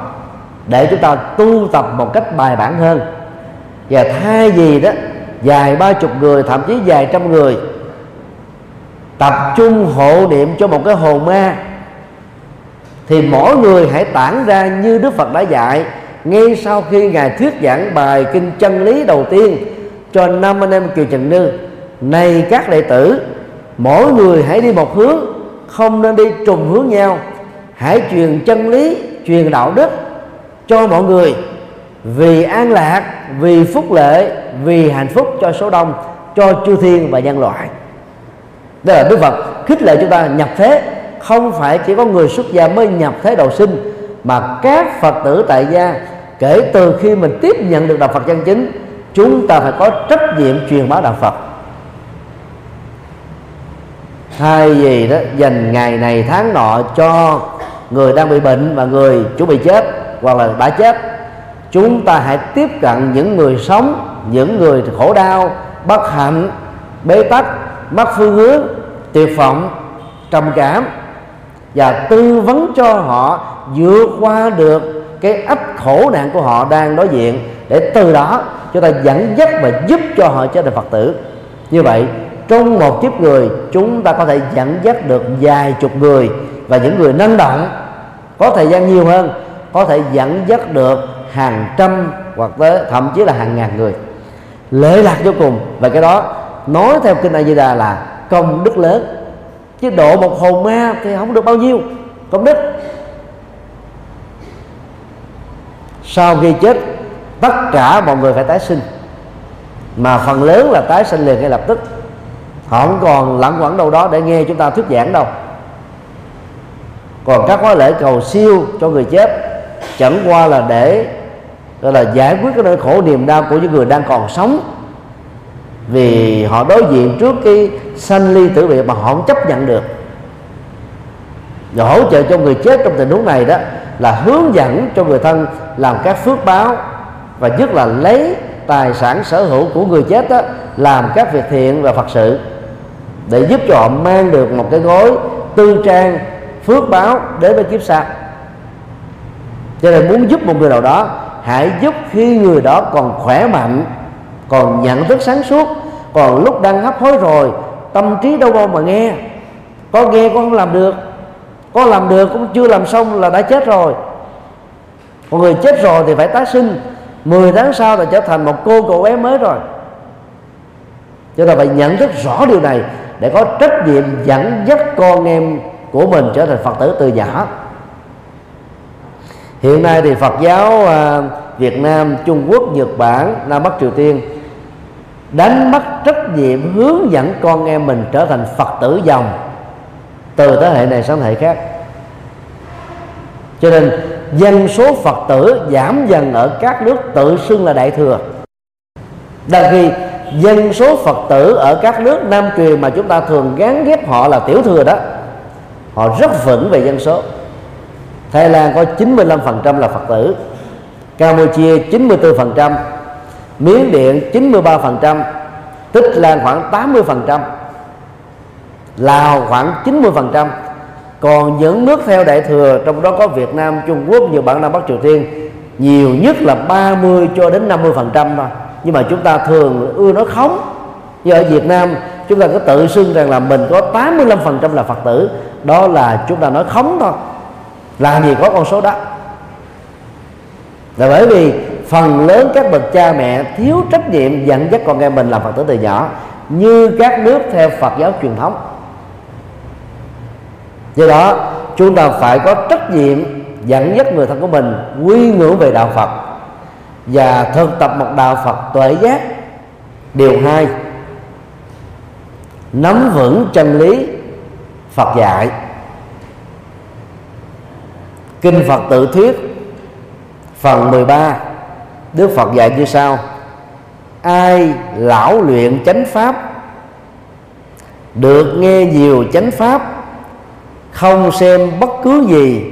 để 0.67 0.87
chúng 0.89 0.99
ta 0.99 1.15
tu 1.15 1.67
tập 1.67 1.85
một 1.93 2.13
cách 2.13 2.37
bài 2.37 2.55
bản 2.55 2.79
hơn. 2.79 2.99
Và 3.89 4.03
thay 4.03 4.51
vì 4.51 4.79
đó 4.79 4.89
vài 5.41 5.75
ba 5.75 5.93
chục 5.93 6.11
người, 6.21 6.43
thậm 6.43 6.61
chí 6.67 6.79
vài 6.85 7.09
trăm 7.11 7.31
người, 7.31 7.57
tập 9.17 9.33
trung 9.57 9.85
hộ 9.95 10.27
niệm 10.27 10.55
cho 10.59 10.67
một 10.67 10.81
cái 10.85 10.95
hồn 10.95 11.25
ma, 11.25 11.55
thì 13.07 13.21
mỗi 13.21 13.57
người 13.57 13.87
hãy 13.87 14.05
tản 14.05 14.45
ra 14.45 14.67
như 14.67 14.97
đức 14.97 15.13
phật 15.17 15.33
đã 15.33 15.41
dạy 15.41 15.83
ngay 16.23 16.55
sau 16.55 16.83
khi 16.91 17.11
ngài 17.11 17.29
thuyết 17.29 17.53
giảng 17.63 17.93
bài 17.93 18.25
kinh 18.33 18.51
chân 18.59 18.85
lý 18.85 19.03
đầu 19.03 19.25
tiên 19.29 19.57
cho 20.13 20.27
năm 20.27 20.63
anh 20.63 20.71
em 20.71 20.89
kiều 20.95 21.05
trần 21.05 21.29
nư. 21.29 21.51
Này 22.01 22.45
các 22.49 22.69
đệ 22.69 22.81
tử 22.81 23.21
mỗi 23.77 24.11
người 24.11 24.43
hãy 24.43 24.61
đi 24.61 24.71
một 24.71 24.95
hướng, 24.95 25.17
không 25.67 26.01
nên 26.01 26.15
đi 26.15 26.23
trùng 26.45 26.71
hướng 26.71 26.89
nhau. 26.89 27.17
Hãy 27.75 28.01
truyền 28.11 28.39
chân 28.45 28.69
lý, 28.69 28.97
truyền 29.27 29.51
đạo 29.51 29.71
đức 29.75 29.89
cho 30.67 30.87
mọi 30.87 31.03
người. 31.03 31.35
Vì 32.03 32.43
an 32.43 32.71
lạc, 32.71 33.03
vì 33.39 33.63
phúc 33.63 33.91
lệ, 33.91 34.31
vì 34.63 34.89
hạnh 34.89 35.07
phúc 35.07 35.27
cho 35.41 35.51
số 35.51 35.69
đông, 35.69 35.93
cho 36.35 36.53
chư 36.65 36.75
thiên 36.75 37.11
và 37.11 37.19
nhân 37.19 37.39
loại. 37.39 37.67
Đó 38.83 38.93
là 38.93 39.07
đức 39.09 39.19
phật 39.19 39.65
khích 39.65 39.81
lệ 39.81 39.97
chúng 40.01 40.09
ta 40.09 40.27
nhập 40.27 40.49
thế. 40.57 40.81
Không 41.19 41.51
phải 41.59 41.77
chỉ 41.77 41.95
có 41.95 42.05
người 42.05 42.29
xuất 42.29 42.51
gia 42.51 42.67
mới 42.67 42.87
nhập 42.87 43.13
thế 43.23 43.35
đầu 43.35 43.51
sinh, 43.51 43.93
mà 44.23 44.57
các 44.63 45.01
phật 45.01 45.15
tử 45.23 45.45
tại 45.47 45.67
gia, 45.71 45.95
kể 46.39 46.69
từ 46.73 46.95
khi 47.01 47.15
mình 47.15 47.37
tiếp 47.41 47.55
nhận 47.69 47.87
được 47.87 47.99
đạo 47.99 48.09
phật 48.13 48.27
chân 48.27 48.41
chính, 48.45 48.71
chúng 49.13 49.47
ta 49.47 49.59
phải 49.59 49.71
có 49.79 49.89
trách 50.09 50.39
nhiệm 50.39 50.55
truyền 50.69 50.89
bá 50.89 51.01
đạo 51.01 51.15
phật 51.21 51.33
thay 54.37 54.73
vì 54.73 55.07
đó, 55.07 55.17
dành 55.37 55.71
ngày 55.71 55.97
này, 55.97 56.25
tháng 56.29 56.53
nọ 56.53 56.81
cho 56.95 57.41
người 57.89 58.13
đang 58.13 58.29
bị 58.29 58.39
bệnh 58.39 58.75
và 58.75 58.85
người 58.85 59.23
chuẩn 59.37 59.49
bị 59.49 59.57
chết 59.57 59.85
hoặc 60.21 60.37
là 60.37 60.49
đã 60.59 60.69
chết, 60.69 60.97
chúng 61.71 62.05
ta 62.05 62.19
hãy 62.19 62.37
tiếp 62.37 62.69
cận 62.81 63.13
những 63.13 63.37
người 63.37 63.57
sống, 63.57 64.17
những 64.31 64.59
người 64.59 64.83
khổ 64.97 65.13
đau, 65.13 65.51
bất 65.87 66.11
hạnh, 66.11 66.49
bế 67.03 67.23
tắc 67.23 67.45
mất 67.91 68.09
phương 68.17 68.35
hướng, 68.35 68.67
tuyệt 69.13 69.37
vọng, 69.37 69.69
trầm 70.31 70.51
cảm 70.55 70.85
và 71.75 71.91
tư 72.09 72.41
vấn 72.41 72.73
cho 72.75 72.93
họ 72.93 73.39
vượt 73.75 74.09
qua 74.19 74.49
được 74.49 74.81
cái 75.21 75.43
ách 75.43 75.77
khổ 75.83 76.09
nạn 76.09 76.29
của 76.33 76.41
họ 76.41 76.67
đang 76.69 76.95
đối 76.95 77.07
diện 77.07 77.39
để 77.69 77.91
từ 77.93 78.13
đó 78.13 78.41
chúng 78.73 78.81
ta 78.81 78.89
dẫn 79.03 79.33
dắt 79.37 79.49
và 79.61 79.71
giúp 79.87 79.99
cho 80.17 80.27
họ 80.27 80.47
trở 80.47 80.61
thành 80.61 80.73
phật 80.75 80.85
tử. 80.91 81.15
Như 81.71 81.83
vậy 81.83 82.05
trong 82.47 82.79
một 82.79 82.99
kiếp 83.01 83.21
người, 83.21 83.49
chúng 83.71 84.03
ta 84.03 84.13
có 84.13 84.25
thể 84.25 84.41
dẫn 84.55 84.79
dắt 84.83 85.07
được 85.07 85.23
vài 85.41 85.75
chục 85.81 85.95
người. 85.95 86.29
Và 86.67 86.77
những 86.77 86.99
người 86.99 87.13
năng 87.13 87.37
động 87.37 87.69
có 88.37 88.49
thời 88.55 88.67
gian 88.67 88.87
nhiều 88.87 89.05
hơn, 89.05 89.31
có 89.73 89.85
thể 89.85 90.01
dẫn 90.11 90.43
dắt 90.47 90.73
được 90.73 90.99
hàng 91.31 91.67
trăm 91.77 92.11
hoặc 92.35 92.51
tới 92.57 92.79
thậm 92.89 93.11
chí 93.15 93.23
là 93.23 93.33
hàng 93.33 93.55
ngàn 93.55 93.77
người. 93.77 93.93
Lễ 94.71 95.03
lạc 95.03 95.17
vô 95.23 95.31
cùng. 95.39 95.59
Và 95.79 95.89
cái 95.89 96.01
đó, 96.01 96.35
nói 96.67 96.99
theo 97.03 97.15
kinh 97.15 97.33
A 97.33 97.43
Di 97.43 97.55
Đà 97.55 97.75
là 97.75 98.05
công 98.29 98.63
đức 98.63 98.77
lớn. 98.77 99.05
Chứ 99.81 99.89
độ 99.89 100.17
một 100.17 100.39
hồn 100.39 100.63
ma 100.63 100.95
thì 101.03 101.15
không 101.15 101.33
được 101.33 101.45
bao 101.45 101.55
nhiêu. 101.55 101.79
Công 102.31 102.43
đức. 102.43 102.57
Sau 106.03 106.37
khi 106.41 106.53
chết, 106.61 106.77
tất 107.41 107.53
cả 107.71 108.01
mọi 108.01 108.17
người 108.17 108.33
phải 108.33 108.43
tái 108.43 108.59
sinh. 108.59 108.79
Mà 109.97 110.17
phần 110.17 110.43
lớn 110.43 110.71
là 110.71 110.81
tái 110.81 111.05
sinh 111.05 111.25
liền 111.25 111.41
ngay 111.41 111.49
lập 111.49 111.61
tức 111.67 111.79
họ 112.67 112.87
không 112.87 112.99
còn 113.01 113.39
lãng 113.39 113.57
quẩn 113.61 113.77
đâu 113.77 113.89
đó 113.89 114.09
để 114.11 114.21
nghe 114.21 114.43
chúng 114.43 114.57
ta 114.57 114.69
thuyết 114.69 114.85
giảng 114.89 115.11
đâu. 115.11 115.25
Còn 117.25 117.47
các 117.47 117.59
khóa 117.59 117.75
lễ 117.75 117.93
cầu 117.99 118.21
siêu 118.21 118.65
cho 118.81 118.89
người 118.89 119.03
chết, 119.03 119.29
chẳng 119.97 120.23
qua 120.25 120.47
là 120.47 120.65
để, 120.69 121.05
gọi 121.81 121.93
là 121.93 122.01
giải 122.13 122.37
quyết 122.43 122.51
cái 122.55 122.63
nỗi 122.63 122.77
khổ 122.77 123.01
niềm 123.01 123.25
đau 123.25 123.45
của 123.49 123.57
những 123.57 123.71
người 123.71 123.85
đang 123.85 124.03
còn 124.07 124.29
sống. 124.29 124.59
Vì 125.87 126.43
họ 126.45 126.63
đối 126.63 126.83
diện 126.91 127.17
trước 127.19 127.35
cái 127.43 127.71
sanh 127.95 128.33
ly 128.33 128.49
tử 128.49 128.67
biệt 128.67 128.83
mà 128.87 128.93
họ 128.93 129.03
không 129.03 129.23
chấp 129.27 129.49
nhận 129.49 129.65
được. 129.65 129.83
Và 131.73 131.83
hỗ 131.83 132.09
trợ 132.11 132.23
cho 132.23 132.37
người 132.37 132.55
chết 132.55 132.81
trong 132.83 132.93
tình 132.97 133.09
huống 133.09 133.25
này 133.25 133.45
đó 133.45 133.57
là 133.99 134.11
hướng 134.11 134.55
dẫn 134.55 134.89
cho 134.95 135.03
người 135.03 135.19
thân 135.19 135.47
làm 135.77 135.95
các 136.03 136.13
phước 136.25 136.45
báo 136.45 136.75
và 137.39 137.47
nhất 137.47 137.73
là 137.73 137.85
lấy 137.85 138.35
tài 138.67 138.93
sản 138.93 139.23
sở 139.23 139.43
hữu 139.43 139.67
của 139.73 139.85
người 139.85 140.03
chết 140.03 140.29
đó 140.29 140.41
làm 140.77 141.11
các 141.15 141.33
việc 141.33 141.43
thiện 141.49 141.81
và 141.81 141.93
phật 141.93 142.05
sự 142.09 142.39
để 143.29 143.45
giúp 143.45 143.61
cho 143.67 143.75
họ 143.75 143.89
mang 143.89 144.31
được 144.31 144.51
một 144.51 144.65
cái 144.71 144.79
gói 144.79 145.11
tư 145.55 145.81
trang, 145.85 146.19
phước 146.65 146.89
báo 146.89 147.19
đến 147.39 147.55
với 147.55 147.63
kiếp 147.63 147.81
sau. 147.81 148.03
Cho 149.81 149.91
nên 149.91 150.07
muốn 150.07 150.31
giúp 150.31 150.43
một 150.43 150.53
người 150.59 150.69
nào 150.69 150.81
đó, 150.81 151.09
hãy 151.43 151.71
giúp 151.81 151.93
khi 152.11 152.37
người 152.37 152.61
đó 152.61 152.81
còn 152.81 153.13
khỏe 153.19 153.47
mạnh, 153.47 153.85
còn 154.49 154.81
nhận 154.81 155.03
thức 155.03 155.21
sáng 155.21 155.43
suốt, 155.43 155.67
còn 156.13 156.43
lúc 156.43 156.61
đang 156.61 156.81
hấp 156.81 156.99
hối 156.99 157.17
rồi, 157.17 157.51
tâm 157.93 158.17
trí 158.21 158.37
đâu 158.37 158.53
đâu 158.53 158.67
mà 158.67 158.81
nghe. 158.81 159.13
Có 159.91 160.07
nghe 160.07 160.29
có 160.29 160.35
không 160.35 160.53
làm 160.53 160.73
được, 160.73 160.95
có 161.73 161.85
làm 161.85 162.09
được 162.09 162.29
cũng 162.33 162.47
chưa 162.53 162.67
làm 162.67 162.85
xong 162.85 163.21
là 163.21 163.29
đã 163.29 163.41
chết 163.41 163.65
rồi. 163.65 163.93
Còn 165.31 165.41
người 165.41 165.53
chết 165.53 165.81
rồi 165.81 166.03
thì 166.07 166.15
phải 166.15 166.27
tái 166.27 166.45
sinh 166.45 166.79
10 167.25 167.51
tháng 167.51 167.73
sau 167.73 167.97
là 167.97 168.05
trở 168.05 168.19
thành 168.19 168.45
một 168.45 168.55
cô 168.65 168.81
cậu 168.81 169.03
bé 169.03 169.15
mới 169.15 169.37
rồi. 169.37 169.57
Cho 171.37 171.45
nên 171.45 171.57
phải 171.57 171.67
nhận 171.67 171.97
thức 171.97 172.11
rõ 172.23 172.45
điều 172.45 172.61
này 172.61 172.81
để 173.19 173.29
có 173.33 173.45
trách 173.59 173.87
nhiệm 173.87 174.03
dẫn 174.25 174.63
dắt 174.67 174.79
con 174.97 175.25
em 175.25 175.59
của 175.91 176.07
mình 176.07 176.25
trở 176.33 176.45
thành 176.45 176.57
phật 176.63 176.73
tử 176.79 176.95
từ 176.99 177.07
nhỏ. 177.07 177.47
Hiện 179.61 179.83
nay 179.83 180.01
thì 180.01 180.15
phật 180.15 180.33
giáo 180.41 180.85
à, 180.85 181.21
việt 181.57 181.79
nam, 181.79 182.15
trung 182.25 182.47
quốc, 182.49 182.63
nhật 182.73 182.87
bản, 182.97 183.35
nam 183.47 183.63
bắc, 183.63 183.73
triều 183.79 183.91
tiên 183.91 184.21
đánh 185.31 185.71
mất 185.71 185.81
trách 186.05 186.37
nhiệm 186.37 186.73
hướng 186.73 187.11
dẫn 187.11 187.33
con 187.41 187.65
em 187.65 187.85
mình 187.85 188.05
trở 188.11 188.25
thành 188.25 188.45
phật 188.57 188.77
tử 188.81 189.01
dòng 189.03 189.29
từ 190.35 190.59
thế 190.61 190.69
hệ 190.69 190.85
này 190.85 191.03
sang 191.03 191.19
thế 191.19 191.25
hệ 191.25 191.35
khác. 191.35 191.57
Cho 193.61 193.69
nên 193.69 193.91
dân 194.33 194.67
số 194.67 194.95
phật 194.95 195.17
tử 195.27 195.61
giảm 195.71 196.07
dần 196.07 196.33
ở 196.33 196.57
các 196.61 196.81
nước 196.81 196.97
tự 197.15 197.37
xưng 197.37 197.65
là 197.65 197.73
đại 197.73 197.91
thừa. 197.91 198.19
Đang 199.47 199.71
khi 199.71 199.89
dân 200.39 200.73
số 200.73 200.95
phật 200.95 201.17
tử 201.29 201.53
ở 201.53 201.79
các 201.81 202.01
nước 202.01 202.23
nam 202.23 202.45
truyền 202.57 202.81
mà 202.81 202.89
chúng 202.89 203.07
ta 203.07 203.19
thường 203.19 203.55
gắn 203.57 203.85
ghép 203.85 204.07
họ 204.07 204.27
là 204.27 204.39
tiểu 204.39 204.61
thừa 204.61 204.83
đó 204.83 204.95
họ 205.93 206.17
rất 206.19 206.45
vững 206.45 206.69
về 206.69 206.85
dân 206.85 206.99
số. 206.99 207.21
Thái 208.31 208.49
Lan 208.49 208.73
có 208.75 208.85
95% 208.97 209.79
là 209.79 209.87
Phật 209.87 210.07
tử 210.09 210.35
Campuchia 211.17 211.77
94% 211.77 212.73
Miến 213.59 213.91
Điện 213.91 214.21
93% 214.33 215.21
Tích 215.91 216.11
Lan 216.15 216.39
khoảng 216.43 216.71
80% 216.71 217.39
Lào 218.97 219.45
khoảng 219.49 219.73
90% 219.85 220.47
Còn 221.19 221.57
những 221.57 221.85
nước 221.85 222.01
theo 222.05 222.23
đại 222.23 222.41
thừa 222.41 222.79
Trong 222.85 223.01
đó 223.01 223.15
có 223.19 223.27
Việt 223.27 223.53
Nam, 223.55 223.79
Trung 223.87 224.05
Quốc, 224.07 224.23
Nhật 224.31 224.45
Bản, 224.45 224.61
Nam 224.61 224.71
Bắc 224.71 224.79
Triều 224.87 224.97
Tiên 224.97 225.49
Nhiều 225.77 226.09
nhất 226.09 226.41
là 226.41 226.55
30 226.55 227.29
cho 227.35 227.49
đến 227.49 227.69
50% 227.69 228.35
thôi. 228.37 228.45
Nhưng 228.87 228.93
mà 228.93 229.03
chúng 229.09 229.21
ta 229.21 229.37
thường 229.37 229.93
ưa 229.95 230.13
nói 230.13 230.25
khống. 230.25 230.59
Như 231.23 231.33
ở 231.33 231.43
Việt 231.43 231.65
Nam, 231.65 231.95
chúng 232.29 232.39
ta 232.39 232.47
có 232.47 232.59
tự 232.59 232.87
xưng 232.87 233.13
rằng 233.13 233.29
là 233.29 233.39
mình 233.39 233.67
có 233.69 233.81
85% 233.93 234.73
là 234.73 234.83
Phật 234.83 234.97
tử. 235.05 235.29
Đó 235.63 235.87
là 235.87 236.25
chúng 236.29 236.37
ta 236.37 236.49
nói 236.49 236.63
khống 236.69 236.97
thôi. 236.99 237.11
Làm 237.99 238.23
gì 238.23 238.35
có 238.41 238.49
con 238.49 238.65
số 238.65 238.81
đó. 238.81 238.93
Là 240.97 241.07
bởi 241.09 241.27
vì 241.27 241.53
phần 241.87 242.27
lớn 242.27 242.51
các 242.53 242.71
bậc 242.71 242.93
cha 242.93 243.13
mẹ 243.13 243.43
thiếu 243.57 243.83
trách 243.91 244.09
nhiệm 244.09 244.45
dẫn 244.45 244.67
dắt 244.71 244.81
con 244.85 244.99
em 244.99 245.15
mình 245.15 245.29
làm 245.29 245.41
phật 245.41 245.51
tử 245.55 245.65
từ 245.67 245.73
nhỏ, 245.73 246.09
như 246.49 246.95
các 246.99 247.19
nước 247.19 247.39
theo 247.51 247.69
phật 247.69 247.93
giáo 247.99 248.11
truyền 248.21 248.35
thống. 248.35 248.57
Do 250.95 251.07
đó, 251.07 251.51
chúng 251.75 251.95
ta 251.95 252.09
phải 252.09 252.39
có 252.39 252.55
trách 252.69 252.91
nhiệm 252.93 253.17
dẫn 253.65 253.97
dắt 253.97 254.13
người 254.13 254.25
thân 254.25 254.41
của 254.41 254.47
mình 254.47 254.73
quy 255.03 255.31
ngưỡng 255.31 255.57
về 255.57 255.71
đạo 255.71 255.89
phật 255.95 256.26
và 257.07 257.43
thân 257.43 257.71
tập 257.79 257.91
một 257.99 258.07
đạo 258.15 258.37
phật 258.45 258.57
tuệ 258.73 258.95
giác. 259.01 259.21
Điều 260.13 260.41
hai, 260.41 260.67
nắm 262.73 263.11
vững 263.13 263.49
chân 263.53 263.79
lý 263.79 264.07
phật 264.91 265.15
dạy. 265.17 265.49
Kinh 268.41 268.63
phật 268.67 268.81
tự 268.89 269.09
thuyết, 269.13 269.35
phần 270.59 270.91
13 270.91 271.35
Đức 272.13 272.33
Phật 272.35 272.53
dạy 272.53 272.71
như 272.77 272.85
sau. 272.85 273.19
Ai 274.21 274.73
lão 274.95 275.41
luyện 275.41 275.83
chánh 275.85 276.05
pháp, 276.05 276.35
được 278.15 278.53
nghe 278.57 278.85
nhiều 278.85 279.23
chánh 279.33 279.51
pháp, 279.51 279.81
không 280.91 281.31
xem 281.31 281.79
bất 281.79 281.89
cứ 282.03 282.25
gì 282.27 282.71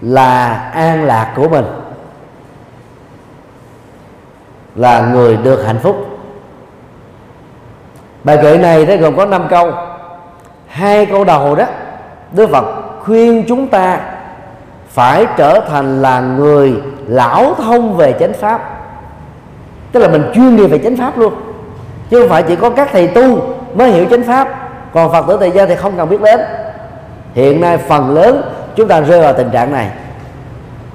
là 0.00 0.54
an 0.74 1.04
lạc 1.04 1.32
của 1.36 1.48
mình 1.48 1.64
là 4.76 5.00
người 5.12 5.36
được 5.36 5.64
hạnh 5.66 5.78
phúc. 5.82 5.96
Bài 8.24 8.38
kệ 8.42 8.58
này 8.58 8.86
nó 8.86 8.96
gồm 8.96 9.16
có 9.16 9.26
5 9.26 9.46
câu. 9.50 9.70
Hai 10.66 11.06
câu 11.06 11.24
đầu 11.24 11.54
đó, 11.54 11.64
Đức 12.32 12.50
Phật 12.50 12.64
khuyên 13.00 13.44
chúng 13.48 13.68
ta 13.68 14.00
phải 14.88 15.26
trở 15.36 15.60
thành 15.68 16.02
là 16.02 16.20
người 16.20 16.74
lão 17.06 17.54
thông 17.54 17.96
về 17.96 18.14
chánh 18.20 18.32
pháp. 18.32 18.80
Tức 19.92 20.00
là 20.00 20.08
mình 20.08 20.30
chuyên 20.34 20.56
nghiệp 20.56 20.66
về 20.66 20.78
chánh 20.78 20.96
pháp 20.96 21.18
luôn. 21.18 21.34
Chứ 22.10 22.20
không 22.20 22.28
phải 22.28 22.42
chỉ 22.42 22.56
có 22.56 22.70
các 22.70 22.88
thầy 22.92 23.08
tu 23.08 23.40
mới 23.74 23.90
hiểu 23.90 24.04
chánh 24.10 24.22
pháp. 24.22 24.48
Còn 24.94 25.12
phật 25.12 25.24
tử 25.28 25.36
tại 25.40 25.50
gia 25.50 25.66
thì 25.66 25.74
không 25.74 25.92
cần 25.96 26.08
biết 26.08 26.20
đến. 26.20 26.40
Hiện 27.34 27.60
nay 27.60 27.78
phần 27.78 28.14
lớn 28.14 28.42
chúng 28.76 28.88
ta 28.88 29.00
rơi 29.00 29.20
vào 29.20 29.32
tình 29.32 29.50
trạng 29.50 29.72
này. 29.72 29.90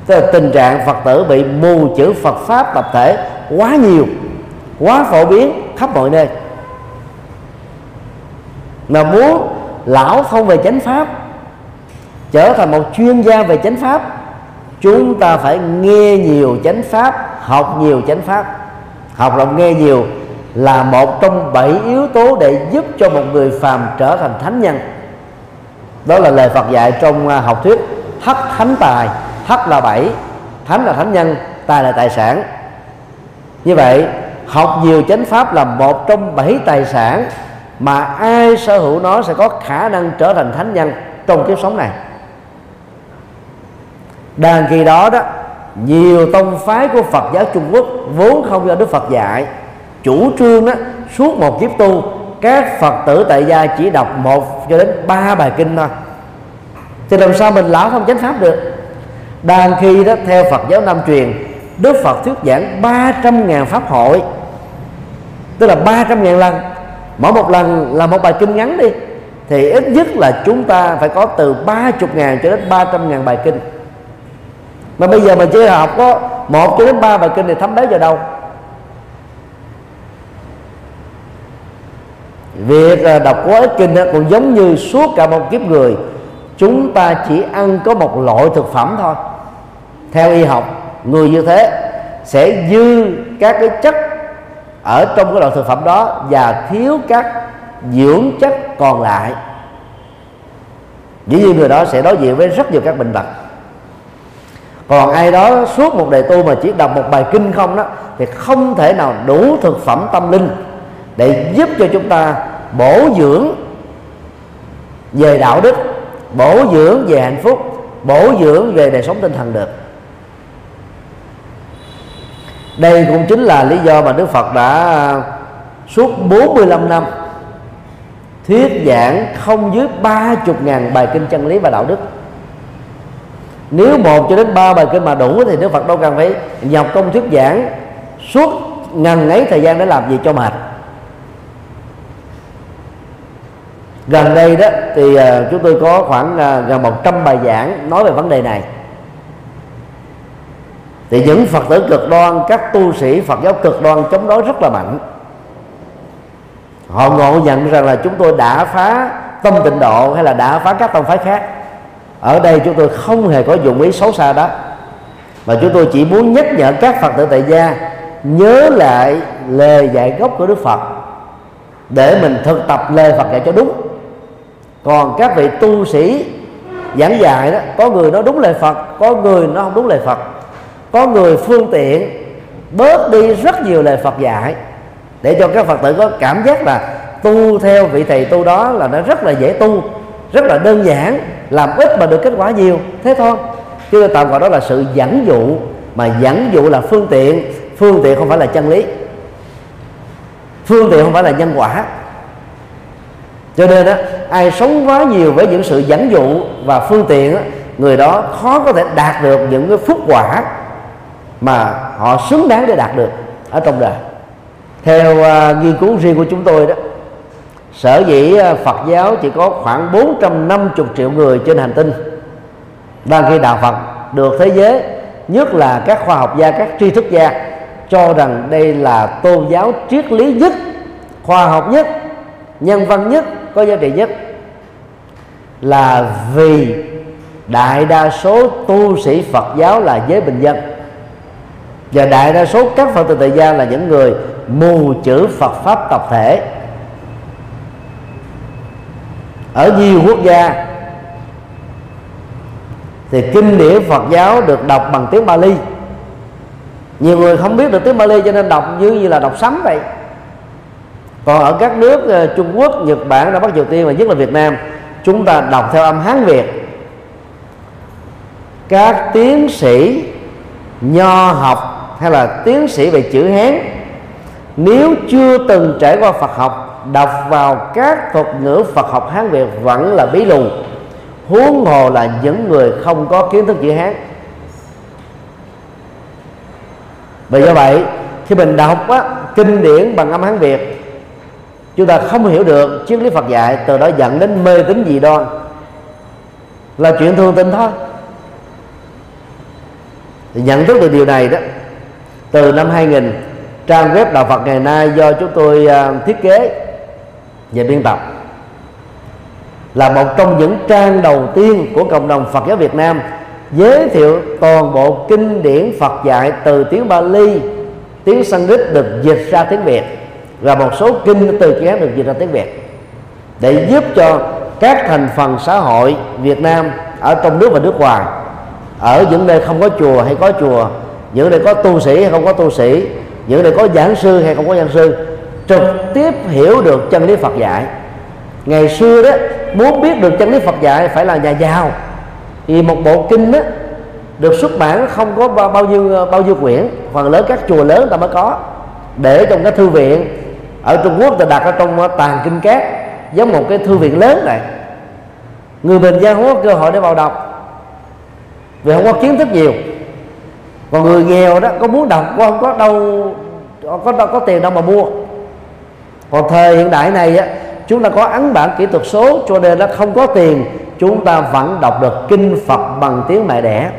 Tức 0.05 0.15
là 0.15 0.31
tình 0.33 0.51
trạng 0.51 0.85
phật 0.85 0.97
tử 1.05 1.25
bị 1.29 1.43
mù 1.43 1.95
chữ 1.97 2.13
phật 2.23 2.35
pháp 2.47 2.73
tập 2.73 2.89
thể 2.93 3.17
quá 3.57 3.75
nhiều, 3.75 4.05
quá 4.79 5.03
phổ 5.03 5.25
biến 5.25 5.73
khắp 5.77 5.95
mọi 5.95 6.09
nơi. 6.09 6.27
Mà 8.87 9.03
muốn 9.03 9.47
lão 9.85 10.23
không 10.23 10.47
về 10.47 10.57
chánh 10.63 10.79
pháp, 10.79 11.07
trở 12.31 12.53
thành 12.53 12.71
một 12.71 12.83
chuyên 12.93 13.21
gia 13.21 13.43
về 13.43 13.57
chánh 13.63 13.75
pháp, 13.75 14.01
chúng 14.81 15.19
ta 15.19 15.37
phải 15.37 15.59
nghe 15.59 16.17
nhiều 16.17 16.57
chánh 16.63 16.83
pháp, 16.83 17.39
học 17.41 17.77
nhiều 17.79 18.01
chánh 18.07 18.21
pháp. 18.21 18.45
Học 19.15 19.37
lòng 19.37 19.57
nghe 19.57 19.73
nhiều 19.73 20.05
là 20.55 20.83
một 20.83 21.21
trong 21.21 21.53
bảy 21.53 21.79
yếu 21.85 22.07
tố 22.07 22.37
để 22.39 22.67
giúp 22.71 22.85
cho 22.99 23.09
một 23.09 23.23
người 23.33 23.51
phàm 23.61 23.87
trở 23.97 24.17
thành 24.17 24.33
thánh 24.41 24.61
nhân. 24.61 24.79
Đó 26.05 26.19
là 26.19 26.29
lời 26.29 26.49
Phật 26.49 26.71
dạy 26.71 26.91
trong 27.01 27.27
à, 27.27 27.39
học 27.39 27.63
thuyết 27.63 27.79
thất 28.25 28.37
thánh 28.57 28.75
tài 28.79 29.07
thất 29.47 29.67
là 29.67 29.81
bảy, 29.81 30.09
thánh 30.65 30.85
là 30.85 30.93
thánh 30.93 31.13
nhân, 31.13 31.35
tài 31.67 31.83
là 31.83 31.91
tài 31.91 32.09
sản 32.09 32.43
như 33.67 33.75
vậy, 33.75 34.05
học 34.45 34.79
nhiều 34.83 35.01
chánh 35.07 35.25
pháp 35.25 35.53
là 35.53 35.65
một 35.65 36.07
trong 36.07 36.35
bảy 36.35 36.59
tài 36.65 36.85
sản 36.85 37.25
mà 37.79 38.03
ai 38.03 38.57
sở 38.57 38.79
hữu 38.79 38.99
nó 38.99 39.21
sẽ 39.21 39.33
có 39.33 39.49
khả 39.49 39.89
năng 39.89 40.11
trở 40.17 40.33
thành 40.33 40.53
thánh 40.57 40.73
nhân 40.73 40.91
trong 41.27 41.47
kiếp 41.47 41.59
sống 41.59 41.77
này. 41.77 41.89
Đàn 44.37 44.65
kỳ 44.69 44.83
đó 44.83 45.09
đó, 45.09 45.21
nhiều 45.85 46.31
tông 46.33 46.59
phái 46.65 46.87
của 46.87 47.03
Phật 47.03 47.23
giáo 47.33 47.43
Trung 47.53 47.69
Quốc 47.71 47.85
vốn 48.15 48.45
không 48.49 48.67
do 48.67 48.75
Đức 48.75 48.91
Phật 48.91 49.09
dạy, 49.09 49.45
chủ 50.03 50.31
trương 50.39 50.65
đó, 50.65 50.73
suốt 51.17 51.37
một 51.37 51.61
kiếp 51.61 51.71
tu, 51.77 52.03
các 52.41 52.79
Phật 52.79 52.95
tử 53.05 53.25
tại 53.29 53.45
gia 53.45 53.65
chỉ 53.65 53.89
đọc 53.89 54.17
một 54.17 54.69
cho 54.69 54.77
đến 54.77 54.89
ba 55.07 55.35
bài 55.35 55.51
kinh 55.57 55.75
thôi. 55.75 55.87
Thì 57.09 57.17
làm 57.17 57.33
sao 57.33 57.51
mình 57.51 57.65
lão 57.65 57.89
không 57.89 58.05
chánh 58.07 58.17
pháp 58.17 58.35
được? 58.39 58.73
Đàn 59.43 59.73
khi 59.81 60.03
đó, 60.03 60.13
theo 60.27 60.43
Phật 60.51 60.61
giáo 60.69 60.81
Nam 60.81 60.97
truyền 61.07 61.33
Đức 61.77 61.95
Phật 62.03 62.23
thuyết 62.25 62.33
giảng 62.43 62.81
300.000 62.81 63.65
pháp 63.65 63.89
hội. 63.89 64.21
Tức 65.59 65.67
là 65.67 65.75
300.000 65.75 66.37
lần. 66.37 66.55
Mỗi 67.17 67.33
một 67.33 67.49
lần 67.49 67.95
là 67.95 68.07
một 68.07 68.21
bài 68.23 68.33
kinh 68.39 68.55
ngắn 68.55 68.77
đi. 68.77 68.87
Thì 69.49 69.69
ít 69.69 69.87
nhất 69.87 70.07
là 70.15 70.43
chúng 70.45 70.63
ta 70.63 70.95
phải 70.95 71.09
có 71.09 71.25
từ 71.25 71.55
30.000 71.65 72.37
cho 72.43 72.49
đến 72.49 72.69
300.000 72.69 73.23
bài 73.23 73.37
kinh. 73.43 73.59
Mà 74.97 75.07
bây 75.07 75.21
giờ 75.21 75.35
mà 75.35 75.45
chỉ 75.45 75.65
học 75.65 75.89
có 75.97 76.19
một 76.47 76.75
cho 76.79 76.85
đến 76.85 77.01
ba 77.01 77.17
bài 77.17 77.29
kinh 77.35 77.47
thì 77.47 77.53
thấm 77.53 77.75
béo 77.75 77.87
vào 77.87 77.99
đâu? 77.99 78.19
Việc 82.67 83.03
à, 83.03 83.19
đọc 83.19 83.37
quá 83.45 83.59
ít 83.59 83.71
kinh 83.77 83.95
còn 83.95 84.29
giống 84.29 84.53
như 84.53 84.75
suốt 84.75 85.13
cả 85.15 85.27
một 85.27 85.51
kiếp 85.51 85.61
người, 85.61 85.95
chúng 86.57 86.93
ta 86.93 87.25
chỉ 87.29 87.43
ăn 87.53 87.79
có 87.85 87.93
một 87.93 88.19
loại 88.19 88.45
thực 88.55 88.73
phẩm 88.73 88.95
thôi. 88.99 89.15
Theo 90.11 90.31
y 90.31 90.43
học 90.43 90.76
người 91.07 91.29
như 91.29 91.41
thế 91.41 91.89
sẽ 92.25 92.67
dư 92.71 93.05
các 93.39 93.55
cái 93.59 93.69
chất 93.81 93.95
ở 94.83 95.05
trong 95.15 95.31
cái 95.31 95.39
loại 95.39 95.51
thực 95.55 95.67
phẩm 95.67 95.83
đó 95.85 96.25
và 96.29 96.67
thiếu 96.69 96.99
các 97.07 97.25
dưỡng 97.93 98.31
chất 98.41 98.53
còn 98.77 99.01
lại. 99.01 99.31
Dĩ 101.27 101.37
nhiên 101.37 101.57
người 101.57 101.69
đó 101.69 101.85
sẽ 101.85 102.01
đối 102.01 102.17
diện 102.17 102.35
với 102.35 102.47
rất 102.47 102.71
nhiều 102.71 102.81
các 102.85 102.97
bệnh 102.97 103.13
tật. 103.13 103.25
Còn 104.87 105.11
ai 105.11 105.31
đó 105.31 105.65
suốt 105.65 105.95
một 105.95 106.09
đời 106.09 106.23
tu 106.23 106.43
mà 106.43 106.55
chỉ 106.63 106.71
đọc 106.77 106.91
một 106.95 107.03
bài 107.11 107.25
kinh 107.31 107.51
không 107.51 107.75
đó, 107.75 107.85
thì 108.17 108.25
không 108.25 108.75
thể 108.75 108.93
nào 108.93 109.13
đủ 109.25 109.57
thực 109.61 109.85
phẩm 109.85 110.07
tâm 110.13 110.31
linh 110.31 110.49
để 111.17 111.51
giúp 111.55 111.69
cho 111.79 111.85
chúng 111.93 112.09
ta 112.09 112.35
bổ 112.77 112.99
dưỡng 113.17 113.47
về 115.13 115.37
đạo 115.37 115.61
đức, 115.61 115.75
bổ 116.33 116.59
dưỡng 116.71 117.05
về 117.07 117.21
hạnh 117.21 117.37
phúc, 117.43 117.59
bổ 118.03 118.31
dưỡng 118.39 118.73
về 118.73 118.89
đời 118.89 119.03
sống 119.03 119.17
tinh 119.21 119.33
thần 119.37 119.53
được 119.53 119.69
đây 122.77 123.05
cũng 123.07 123.25
chính 123.29 123.43
là 123.43 123.63
lý 123.63 123.77
do 123.83 124.01
mà 124.01 124.13
Đức 124.13 124.29
Phật 124.29 124.53
đã 124.53 124.67
à, 124.83 125.21
suốt 125.87 126.11
45 126.29 126.89
năm 126.89 127.03
thuyết 128.47 128.83
giảng 128.85 129.25
không 129.39 129.75
dưới 129.75 129.87
ba 130.01 130.35
chục 130.45 130.63
ngàn 130.63 130.93
bài 130.93 131.07
kinh 131.13 131.27
chân 131.29 131.47
lý 131.47 131.59
và 131.59 131.69
đạo 131.69 131.85
đức. 131.85 131.99
Nếu 133.71 133.97
một 133.97 134.27
cho 134.29 134.35
đến 134.35 134.53
ba 134.53 134.73
bài 134.73 134.85
kinh 134.91 135.05
mà 135.05 135.15
đủ 135.15 135.43
thì 135.45 135.57
Đức 135.57 135.71
Phật 135.71 135.87
đâu 135.87 135.97
cần 135.97 136.15
phải 136.15 136.33
nhọc 136.61 136.87
công 136.93 137.11
thuyết 137.11 137.23
giảng, 137.31 137.69
suốt 138.33 138.49
ngần 138.93 139.29
ấy 139.29 139.45
thời 139.49 139.61
gian 139.61 139.77
để 139.77 139.85
làm 139.85 140.09
gì 140.09 140.17
cho 140.23 140.33
mệt. 140.33 140.53
Gần 144.07 144.35
đây 144.35 144.55
đó 144.55 144.67
thì 144.95 145.15
à, 145.15 145.41
chúng 145.51 145.59
tôi 145.63 145.77
có 145.81 146.03
khoảng 146.07 146.37
à, 146.37 146.59
gần 146.59 146.81
100 146.81 147.23
bài 147.23 147.37
giảng 147.45 147.89
nói 147.89 148.03
về 148.03 148.11
vấn 148.11 148.29
đề 148.29 148.41
này 148.41 148.63
thì 151.09 151.23
những 151.25 151.45
phật 151.45 151.63
tử 151.69 151.85
cực 151.89 152.09
đoan, 152.09 152.39
các 152.47 152.73
tu 152.73 152.93
sĩ 152.93 153.21
phật 153.21 153.39
giáo 153.43 153.53
cực 153.53 153.81
đoan 153.81 154.03
chống 154.11 154.27
đối 154.27 154.41
rất 154.41 154.61
là 154.61 154.69
mạnh. 154.69 154.99
Họ 156.89 157.09
ngộ 157.09 157.39
nhận 157.39 157.69
rằng 157.71 157.85
là 157.85 157.95
chúng 157.95 158.13
tôi 158.17 158.33
đã 158.37 158.65
phá 158.65 159.09
tâm 159.43 159.53
tịnh 159.63 159.79
độ 159.79 160.13
hay 160.13 160.23
là 160.23 160.33
đã 160.33 160.59
phá 160.59 160.73
các 160.73 160.93
tông 160.93 161.05
phái 161.05 161.17
khác. 161.17 161.43
Ở 162.19 162.39
đây 162.39 162.61
chúng 162.65 162.73
tôi 162.73 162.89
không 162.89 163.29
hề 163.29 163.43
có 163.43 163.53
dụng 163.53 163.81
ý 163.81 163.91
xấu 163.91 164.11
xa 164.11 164.33
đó. 164.33 164.47
Mà 165.45 165.55
chúng 165.61 165.71
tôi 165.73 165.89
chỉ 165.93 166.05
muốn 166.05 166.33
nhắc 166.33 166.45
nhở 166.57 166.73
các 166.81 167.01
phật 167.01 167.11
tử 167.17 167.27
tại 167.29 167.43
gia 167.47 167.75
nhớ 168.23 168.69
lại 168.69 169.21
lời 169.49 169.89
dạy 169.93 170.15
gốc 170.19 170.31
của 170.37 170.47
đức 170.47 170.63
phật 170.63 170.79
để 171.89 172.17
mình 172.21 172.37
thực 172.43 172.67
tập 172.67 172.87
lời 172.93 173.13
phật 173.17 173.27
dạy 173.31 173.41
cho 173.45 173.51
đúng. 173.51 173.71
Còn 174.83 175.15
các 175.17 175.35
vị 175.35 175.49
tu 175.59 175.85
sĩ 175.85 176.25
giảng 176.99 177.19
dạy 177.19 177.51
đó, 177.51 177.59
có 177.77 177.89
người 177.89 178.11
nói 178.11 178.23
đúng 178.23 178.39
lời 178.39 178.53
phật, 178.53 178.77
có 178.99 179.15
người 179.15 179.47
nó 179.47 179.61
không 179.61 179.73
đúng 179.75 179.87
lời 179.87 179.99
phật 180.05 180.17
có 180.97 181.07
người 181.07 181.37
phương 181.37 181.67
tiện 181.71 182.09
bớt 182.71 183.11
đi 183.11 183.33
rất 183.33 183.65
nhiều 183.65 183.81
lời 183.81 183.97
phật 184.03 184.19
dạy 184.19 184.55
để 185.21 185.35
cho 185.39 185.47
các 185.47 185.65
phật 185.65 185.81
tử 185.83 185.95
có 185.97 186.09
cảm 186.19 186.43
giác 186.45 186.63
là 186.63 186.99
tu 187.23 187.59
theo 187.59 187.85
vị 187.85 188.03
thầy 188.03 188.25
tu 188.25 188.43
đó 188.43 188.71
là 188.71 188.87
nó 188.87 189.01
rất 189.01 189.23
là 189.23 189.31
dễ 189.31 189.53
tu 189.53 189.83
rất 190.33 190.45
là 190.45 190.57
đơn 190.57 190.85
giản 190.85 191.19
làm 191.49 191.69
ít 191.77 191.99
mà 191.99 192.05
được 192.05 192.21
kết 192.23 192.33
quả 192.37 192.51
nhiều. 192.51 192.79
Thế 193.03 193.15
thôi. 193.17 193.37
Chứ 193.91 194.07
tạm 194.07 194.29
gọi 194.29 194.39
đó 194.39 194.49
là 194.49 194.59
sự 194.59 194.85
dẫn 194.93 195.23
dụ 195.27 195.55
mà 195.95 196.09
dẫn 196.21 196.49
dụ 196.53 196.69
là 196.69 196.81
phương 196.81 197.07
tiện. 197.09 197.43
Phương 197.77 198.01
tiện 198.03 198.19
không 198.19 198.29
phải 198.29 198.37
là 198.37 198.45
chân 198.45 198.69
lý. 198.69 198.83
Phương 200.65 200.91
tiện 200.91 201.03
không 201.03 201.13
phải 201.13 201.23
là 201.23 201.31
nhân 201.31 201.53
quả. 201.55 201.83
Cho 203.57 203.67
nên 203.67 203.85
á 203.85 203.97
ai 204.29 204.51
sống 204.51 204.89
quá 204.89 205.03
nhiều 205.03 205.31
với 205.31 205.47
những 205.47 205.63
sự 205.63 205.79
dẫn 205.79 206.11
dụ 206.11 206.41
và 206.65 206.79
phương 206.79 207.05
tiện 207.07 207.35
á, 207.35 207.41
người 207.77 207.97
đó 207.97 208.23
khó 208.41 208.59
có 208.59 208.73
thể 208.73 208.83
đạt 208.95 209.23
được 209.23 209.39
những 209.51 209.69
cái 209.69 209.77
phúc 209.77 209.97
quả 210.07 210.43
mà 211.41 211.89
họ 211.97 212.21
xứng 212.29 212.47
đáng 212.47 212.65
để 212.67 212.75
đạt 212.75 212.95
được 212.95 213.09
ở 213.49 213.59
trong 213.59 213.79
đời. 213.79 213.93
Theo 214.83 215.15
uh, 215.17 215.63
nghiên 215.63 215.77
cứu 215.77 215.97
riêng 215.97 216.15
của 216.15 216.25
chúng 216.29 216.43
tôi 216.43 216.67
đó 216.67 216.75
sở 217.73 218.03
dĩ 218.07 218.39
uh, 218.51 218.59
Phật 218.59 218.77
giáo 218.87 219.15
chỉ 219.21 219.29
có 219.35 219.49
khoảng 219.49 219.91
450 219.91 220.85
triệu 220.97 221.11
người 221.11 221.39
trên 221.45 221.57
hành 221.57 221.73
tinh. 221.73 221.91
Đang 223.05 223.25
khi 223.29 223.39
đạo 223.39 223.57
Phật 223.61 223.75
được 224.13 224.35
thế 224.39 224.47
giới 224.47 224.81
nhất 225.27 225.53
là 225.53 225.83
các 225.85 226.05
khoa 226.05 226.15
học 226.15 226.37
gia 226.37 226.51
các 226.51 226.69
tri 226.79 226.89
thức 226.89 227.05
gia 227.11 227.31
cho 227.89 228.13
rằng 228.13 228.47
đây 228.49 228.73
là 228.73 229.07
tôn 229.07 229.47
giáo 229.49 229.73
triết 229.89 230.11
lý 230.11 230.33
nhất 230.33 230.53
khoa 231.23 231.47
học 231.47 231.69
nhất 231.71 231.87
nhân 232.59 232.85
văn 232.85 233.09
nhất 233.09 233.25
có 233.55 233.65
giá 233.65 233.75
trị 233.75 233.91
nhất 233.91 234.09
là 235.61 236.05
vì 236.35 236.75
đại 237.47 237.85
đa 237.85 238.09
số 238.09 238.49
tu 238.49 238.97
sĩ 238.97 239.21
Phật 239.31 239.45
giáo 239.57 239.81
là 239.81 240.05
giới 240.07 240.21
bình 240.21 240.39
dân 240.41 240.57
và 241.91 242.05
đại 242.05 242.33
đa 242.33 242.45
số 242.45 242.69
các 242.69 242.93
Phật 242.93 243.03
tử 243.07 243.17
tại 243.19 243.31
gia 243.31 243.53
là 243.53 243.65
những 243.65 243.87
người 243.87 244.13
mù 244.47 244.93
chữ 245.03 245.27
Phật 245.39 245.51
pháp 245.63 245.89
tập 245.89 246.07
thể. 246.09 246.41
Ở 249.53 249.71
nhiều 249.79 250.01
quốc 250.07 250.23
gia 250.23 250.65
thì 253.11 253.23
kinh 253.33 253.57
điển 253.57 253.83
Phật 253.89 254.03
giáo 254.09 254.41
được 254.41 254.67
đọc 254.67 254.89
bằng 254.93 255.07
tiếng 255.11 255.25
Bali. 255.25 255.53
Nhiều 256.99 257.17
người 257.17 257.37
không 257.37 257.57
biết 257.57 257.71
được 257.71 257.83
tiếng 257.83 257.97
Bali 257.97 258.21
cho 258.25 258.31
nên 258.31 258.49
đọc 258.49 258.65
như 258.79 258.91
như 258.91 259.07
là 259.07 259.19
đọc 259.19 259.37
sấm 259.37 259.61
vậy. 259.63 259.79
Còn 261.25 261.41
ở 261.41 261.57
các 261.59 261.77
nước 261.77 262.09
ờ, 262.09 262.27
Trung 262.37 262.59
Quốc, 262.59 262.75
Nhật 262.85 262.97
Bản 263.07 263.33
Đông 263.33 263.41
Bắc 263.41 263.55
Triều 263.55 263.65
Tiên 263.65 263.85
và 263.85 263.91
nhất 263.91 264.07
là 264.07 264.15
Việt 264.15 264.31
Nam, 264.31 264.57
chúng 265.03 265.25
ta 265.25 265.41
đọc 265.41 265.69
theo 265.73 265.83
âm 265.83 265.99
Hán 265.99 266.25
Việt. 266.25 266.45
Các 268.67 269.09
tiến 269.13 269.49
sĩ 269.49 270.03
nho 270.81 271.31
học 271.31 271.76
hay 271.99 272.11
là 272.11 272.41
tiến 272.45 272.67
sĩ 272.67 272.89
về 272.89 273.01
chữ 273.01 273.27
Hán 273.27 273.59
nếu 274.57 274.95
chưa 275.09 275.47
từng 275.47 275.77
trải 275.79 275.97
qua 275.99 276.11
Phật 276.11 276.31
học 276.35 276.85
đọc 276.93 277.09
vào 277.29 277.71
các 277.75 278.13
thuật 278.13 278.27
ngữ 278.41 278.63
Phật 278.73 278.87
học 278.87 279.11
Hán 279.13 279.29
Việt 279.29 279.45
vẫn 279.61 279.95
là 279.95 280.05
bí 280.05 280.25
lù. 280.25 280.43
Huống 281.27 281.65
hồ 281.65 281.89
là 281.89 282.19
những 282.23 282.49
người 282.49 282.71
không 282.83 283.07
có 283.09 283.27
kiến 283.27 283.45
thức 283.45 283.57
chữ 283.61 283.71
Hán. 283.71 283.93
Vì 287.29 287.41
do 287.41 287.53
vậy 287.53 287.83
khi 288.27 288.35
mình 288.35 288.57
đọc 288.57 288.89
á, 288.89 289.03
kinh 289.35 289.63
điển 289.63 289.95
bằng 289.95 290.11
âm 290.11 290.23
Hán 290.23 290.37
Việt 290.37 290.77
chúng 291.77 291.87
ta 291.87 291.99
không 291.99 292.25
hiểu 292.25 292.43
được 292.43 292.85
triết 292.87 292.99
lý 292.99 293.09
Phật 293.09 293.27
dạy 293.29 293.57
từ 293.67 293.77
đó 293.77 293.89
dẫn 293.97 294.19
đến 294.19 294.43
mê 294.43 294.63
tín 294.63 294.83
dị 294.87 294.99
đoan. 294.99 295.25
Là 296.77 296.91
chuyện 296.99 297.15
thường 297.15 297.35
tình 297.35 297.51
thôi. 297.51 297.69
Thì 300.33 300.41
nhận 300.41 300.65
thức 300.65 300.81
được 300.81 300.91
điều 300.91 301.05
này 301.05 301.27
đó 301.29 301.37
từ 302.31 302.51
năm 302.51 302.69
2000 302.69 303.13
trang 303.67 303.95
web 303.95 304.13
đạo 304.13 304.25
Phật 304.29 304.41
ngày 304.45 304.59
nay 304.59 304.91
do 304.95 305.13
chúng 305.13 305.29
tôi 305.35 305.67
à, 305.67 305.93
thiết 306.05 306.21
kế 306.21 306.63
và 307.51 307.63
biên 307.69 307.83
tập 307.83 307.99
là 309.75 309.89
một 309.89 310.05
trong 310.17 310.37
những 310.37 310.57
trang 310.67 311.01
đầu 311.01 311.23
tiên 311.35 311.67
của 311.75 311.83
cộng 311.83 312.07
đồng 312.07 312.25
Phật 312.33 312.43
giáo 312.47 312.57
Việt 312.57 312.75
Nam 312.75 313.01
giới 313.51 313.89
thiệu 313.89 314.21
toàn 314.41 314.73
bộ 314.73 315.05
kinh 315.09 315.43
điển 315.43 315.73
Phật 315.79 315.93
dạy 316.05 316.31
từ 316.43 316.63
tiếng 316.63 316.87
Bali, 316.87 317.41
tiếng 318.03 318.23
Sanskrit 318.23 318.59
được 318.73 318.85
dịch 319.01 319.27
ra 319.31 319.43
tiếng 319.43 319.63
Việt 319.63 319.83
và 320.41 320.55
một 320.55 320.69
số 320.79 320.95
kinh 321.05 321.37
từ 321.39 321.59
tiếng 321.59 321.79
được 321.79 321.89
dịch 321.95 322.05
ra 322.05 322.13
tiếng 322.13 322.31
Việt 322.31 322.63
để 323.39 323.67
giúp 323.69 323.83
cho 323.95 324.19
các 324.59 324.85
thành 324.87 325.09
phần 325.15 325.37
xã 325.45 325.59
hội 325.59 325.95
Việt 326.21 326.41
Nam 326.41 326.71
ở 326.99 327.15
trong 327.15 327.39
nước 327.39 327.49
và 327.53 327.59
nước 327.59 327.79
ngoài 327.79 328.05
ở 328.79 329.05
những 329.11 329.27
nơi 329.27 329.41
không 329.41 329.61
có 329.61 329.69
chùa 329.79 330.01
hay 330.01 330.15
có 330.15 330.31
chùa 330.39 330.67
những 331.17 331.29
nơi 331.29 331.39
có 331.39 331.53
tu 331.53 331.79
sĩ 331.79 332.01
hay 332.01 332.11
không 332.11 332.25
có 332.25 332.33
tu 332.33 332.49
sĩ? 332.49 332.87
Những 333.27 333.43
nơi 333.43 333.51
có 333.51 333.67
giảng 333.75 333.95
sư 333.95 334.23
hay 334.23 334.35
không 334.35 334.47
có 334.47 334.55
giảng 334.55 334.69
sư? 334.73 334.95
Trực 335.47 335.61
tiếp 335.93 336.13
hiểu 336.29 336.61
được 336.61 336.89
chân 336.91 337.07
lý 337.07 337.15
Phật 337.15 337.37
dạy. 337.37 337.65
Ngày 338.45 338.69
xưa 338.69 339.03
đó 339.03 339.09
muốn 339.53 339.81
biết 339.81 340.01
được 340.01 340.13
chân 340.19 340.31
lý 340.31 340.39
Phật 340.39 340.55
dạy 340.61 340.87
phải 340.87 341.05
là 341.05 341.17
nhà 341.17 341.29
giàu. 341.29 341.71
Thì 342.47 342.61
một 342.61 342.75
bộ 342.83 343.07
kinh 343.09 343.31
đó 343.31 343.39
được 344.19 344.33
xuất 344.41 344.59
bản 344.59 344.87
không 344.87 345.13
có 345.17 345.27
bao, 345.27 345.49
bao 345.49 345.65
nhiêu 345.65 346.05
bao 346.11 346.21
nhiêu 346.21 346.35
quyển. 346.35 346.67
Phần 346.93 347.11
lớn 347.11 347.25
các 347.27 347.39
chùa 347.47 347.63
lớn 347.63 347.87
ta 347.91 347.97
mới 347.97 348.09
có. 348.09 348.37
Để 348.97 349.25
trong 349.25 349.43
cái 349.43 349.51
thư 349.51 349.67
viện 349.67 350.07
ở 350.63 350.77
Trung 350.83 350.99
Quốc 351.01 351.19
ta 351.19 351.25
đặt 351.25 351.43
ở 351.43 351.51
trong 351.51 351.79
ờ, 351.79 351.87
tàn 351.87 352.19
kinh 352.23 352.39
cát 352.39 352.63
giống 353.13 353.31
một 353.31 353.43
cái 353.49 353.57
thư 353.57 353.77
viện 353.77 353.99
lớn 353.99 354.25
này. 354.25 354.39
Người 355.63 355.79
bình 355.79 355.99
dân 355.99 356.15
không 356.15 356.33
có 356.33 356.41
cơ 356.43 356.53
hội 356.53 356.71
để 356.71 356.79
vào 356.79 356.95
đọc. 356.95 357.43
Vì 358.63 358.73
không 358.73 358.83
có 358.83 358.93
kiến 358.93 359.17
thức 359.17 359.27
nhiều 359.31 359.53
còn 360.71 360.83
người 360.83 361.03
nghèo 361.03 361.39
đó 361.39 361.49
có 361.59 361.67
muốn 361.67 361.89
đọc 361.89 362.05
có 362.17 362.25
không 362.25 362.39
có 362.41 362.53
đâu 362.57 363.15
có 363.85 363.91
đâu 363.91 364.07
có 364.07 364.19
tiền 364.19 364.41
đâu 364.41 364.51
mà 364.51 364.61
mua. 364.61 364.85
Còn 366.11 366.29
thời 366.29 366.57
hiện 366.57 366.71
đại 366.71 366.91
này 366.91 367.17
á 367.17 367.27
chúng 367.67 367.83
ta 367.83 367.89
có 367.89 368.03
ấn 368.03 368.33
bản 368.33 368.49
kỹ 368.57 368.65
thuật 368.65 368.83
số 368.85 369.19
cho 369.27 369.39
nên 369.39 369.59
nó 369.59 369.67
không 369.77 369.93
có 369.93 370.07
tiền 370.07 370.45
chúng 370.79 371.05
ta 371.05 371.21
vẫn 371.21 371.57
đọc 371.61 371.81
được 371.81 371.93
kinh 372.09 372.39
Phật 372.47 372.79
bằng 372.79 373.03
tiếng 373.07 373.27
mẹ 373.27 373.41
đẻ. 373.41 373.69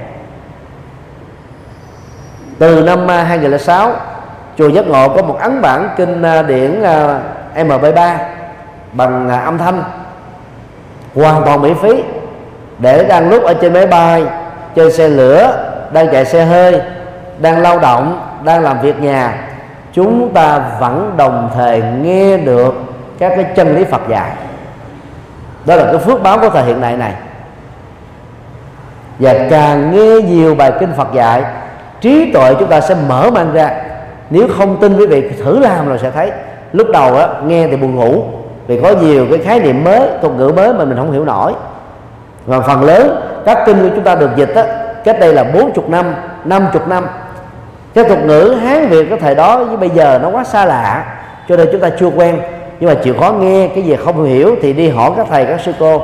Từ 2.59 2.82
năm 2.82 3.09
2006 3.09 3.93
chùa 4.59 4.68
Giác 4.68 4.86
Ngộ 4.86 5.09
có 5.09 5.22
một 5.22 5.36
ấn 5.41 5.62
bản 5.62 5.89
kinh 5.97 6.22
à, 6.22 6.43
điển 6.43 6.82
à, 6.82 7.20
MP3 7.55 8.16
bằng 8.93 9.28
à, 9.28 9.41
âm 9.41 9.59
thanh. 9.59 9.82
Hoàn 11.14 11.43
toàn 11.45 11.62
miễn 11.62 11.74
phí. 11.74 12.03
Để 12.78 13.05
đang 13.05 13.30
lúc 13.30 13.43
ở 13.43 13.55
trên 13.55 13.72
máy 13.72 13.86
bay 13.86 14.24
trên 14.74 14.93
xe 14.93 15.09
lửa 15.09 15.68
đang 15.93 16.09
chạy 16.12 16.24
xe 16.24 16.45
hơi 16.45 16.80
đang 17.39 17.62
lao 17.62 17.78
động 17.78 18.20
đang 18.45 18.62
làm 18.62 18.80
việc 18.80 19.03
nhà 19.03 19.49
chúng 19.93 20.34
ta 20.34 20.59
vẫn 20.80 21.14
đồng 21.16 21.51
thời 21.55 21.82
nghe 22.03 22.36
được 22.36 22.74
các 23.18 23.32
cái 23.36 23.45
chân 23.57 23.76
lý 23.76 23.84
Phật 23.84 24.01
dạy. 24.09 24.30
Đó 25.66 25.76
là 25.76 25.84
cái 25.84 25.99
phước 25.99 26.22
báo 26.22 26.39
của 26.39 26.49
thời 26.49 26.64
hiện 26.64 26.80
đại 26.80 26.97
này. 26.97 27.12
Và 29.18 29.34
càng 29.51 29.91
nghe 29.91 30.22
nhiều 30.28 30.55
bài 30.55 30.72
kinh 30.80 30.93
Phật 30.97 31.09
dạy 31.12 31.45
trí 32.01 32.32
tuệ 32.32 32.55
chúng 32.59 32.68
ta 32.68 32.80
sẽ 32.80 32.95
mở 33.09 33.30
mang 33.30 33.53
ra. 33.53 33.70
Nếu 34.30 34.49
không 34.59 34.80
tin 34.80 34.97
quý 34.97 35.07
vị 35.07 35.30
thử 35.45 35.59
làm 35.59 35.89
rồi 35.89 35.99
sẽ 35.99 36.11
thấy. 36.11 36.30
Lúc 36.72 36.86
đầu 36.93 37.16
á, 37.16 37.28
nghe 37.47 37.68
thì 37.68 37.76
buồn 37.76 37.97
ngủ 37.97 38.24
vì 38.66 38.80
có 38.80 38.91
nhiều 39.01 39.26
cái 39.30 39.39
khái 39.39 39.61
niệm 39.61 39.84
mới 39.84 40.09
thuật 40.20 40.32
ngữ 40.32 40.53
mới 40.57 40.72
mà 40.72 40.84
mình 40.84 40.97
không 40.97 41.12
hiểu 41.12 41.24
nổi. 41.24 41.53
Và 42.47 42.61
phần 42.61 42.82
lớn 42.82 43.20
các 43.47 43.59
kinh 43.66 43.82
của 43.82 43.95
chúng 43.95 44.05
ta 44.05 44.14
được 44.14 44.30
dịch 44.36 44.55
á, 44.55 44.64
cách 45.05 45.21
đây 45.21 45.33
là 45.33 45.45
40 45.45 45.85
năm 45.89 46.15
50 46.45 46.83
năm. 46.87 47.07
Cái 47.95 48.05
thuật 48.05 48.25
ngữ, 48.25 48.57
hán 48.63 48.89
việt 48.89 49.07
cái 49.09 49.19
thời 49.19 49.35
đó 49.35 49.65
với 49.65 49.77
bây 49.77 49.91
giờ 49.91 50.19
nó 50.23 50.31
quá 50.31 50.45
xa 50.45 50.65
lạ, 50.65 51.05
cho 51.49 51.57
nên 51.57 51.69
chúng 51.73 51.81
ta 51.81 51.91
chưa 52.01 52.11
quen. 52.17 52.41
Nhưng 52.81 52.91
mà 52.91 53.01
chịu 53.03 53.15
khó 53.21 53.33
nghe 53.33 53.69
cái 53.75 53.85
gì 53.85 53.97
không 54.05 54.25
hiểu 54.25 54.57
thì 54.63 54.73
đi 54.73 54.89
hỏi 54.89 55.11
các 55.17 55.27
thầy, 55.31 55.45
các 55.45 55.61
sư 55.61 55.73
cô. 55.79 56.03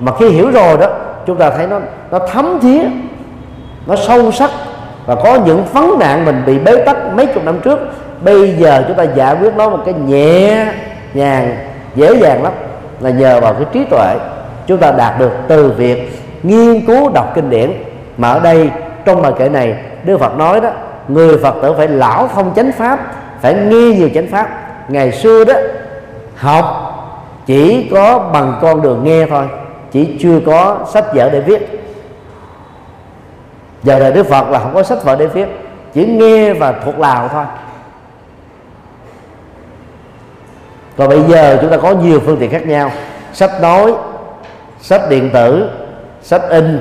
Mà 0.00 0.12
khi 0.18 0.28
hiểu 0.28 0.50
rồi 0.50 0.76
đó, 0.76 0.86
chúng 1.26 1.36
ta 1.36 1.50
thấy 1.50 1.66
nó 1.66 1.80
nó 2.10 2.18
thấm 2.18 2.58
thía, 2.62 2.82
nó 3.86 3.96
sâu 3.96 4.32
sắc 4.32 4.50
và 5.06 5.14
có 5.14 5.38
những 5.46 5.64
vấn 5.72 5.98
nạn 5.98 6.24
mình 6.24 6.42
bị 6.46 6.58
bế 6.58 6.76
tắc 6.76 6.96
mấy 7.14 7.26
chục 7.26 7.44
năm 7.44 7.60
trước. 7.60 7.78
Bây 8.20 8.52
giờ 8.52 8.84
chúng 8.88 8.96
ta 8.96 9.02
giải 9.02 9.36
quyết 9.40 9.56
nó 9.56 9.70
một 9.70 9.78
cái 9.84 9.94
nhẹ 9.94 10.66
nhàng, 11.14 11.56
dễ 11.94 12.14
dàng 12.14 12.42
lắm 12.42 12.52
là 13.00 13.10
nhờ 13.10 13.40
vào 13.40 13.54
cái 13.54 13.64
trí 13.72 13.84
tuệ 13.84 14.14
chúng 14.66 14.78
ta 14.78 14.92
đạt 14.92 15.18
được 15.18 15.32
từ 15.48 15.70
việc 15.70 16.20
nghiên 16.42 16.86
cứu 16.86 17.10
đọc 17.14 17.32
kinh 17.34 17.50
điển 17.50 17.72
mà 18.16 18.28
ở 18.28 18.40
đây, 18.40 18.70
trong 19.04 19.22
bài 19.22 19.32
kệ 19.38 19.48
này, 19.48 19.76
Đức 20.04 20.18
Phật 20.18 20.36
nói 20.36 20.60
đó, 20.60 20.70
người 21.08 21.38
Phật 21.38 21.54
tử 21.62 21.74
phải 21.76 21.88
lão 21.88 22.28
thông 22.28 22.54
chánh 22.54 22.72
pháp, 22.72 23.14
phải 23.40 23.54
nghe 23.54 23.96
nhiều 23.98 24.08
chánh 24.14 24.26
pháp. 24.26 24.48
Ngày 24.88 25.12
xưa 25.12 25.44
đó, 25.44 25.54
học 26.36 26.90
chỉ 27.46 27.88
có 27.92 28.18
bằng 28.18 28.58
con 28.62 28.82
đường 28.82 29.04
nghe 29.04 29.26
thôi, 29.26 29.44
chỉ 29.92 30.16
chưa 30.20 30.40
có 30.46 30.78
sách 30.92 31.14
vở 31.14 31.30
để 31.30 31.40
viết. 31.40 31.80
Giờ 33.82 33.98
đời 33.98 34.12
Đức 34.12 34.26
Phật 34.26 34.50
là 34.50 34.58
không 34.58 34.74
có 34.74 34.82
sách 34.82 35.04
vở 35.04 35.16
để 35.16 35.26
viết, 35.26 35.48
chỉ 35.94 36.06
nghe 36.06 36.52
và 36.52 36.74
thuộc 36.84 36.98
lào 36.98 37.28
thôi. 37.28 37.44
Còn 40.96 41.08
bây 41.08 41.22
giờ 41.22 41.58
chúng 41.60 41.70
ta 41.70 41.76
có 41.76 41.90
nhiều 41.90 42.20
phương 42.20 42.36
tiện 42.40 42.50
khác 42.50 42.66
nhau. 42.66 42.90
Sách 43.32 43.50
nói, 43.62 43.94
sách 44.80 45.02
điện 45.10 45.30
tử, 45.32 45.70
sách 46.22 46.42
in 46.48 46.80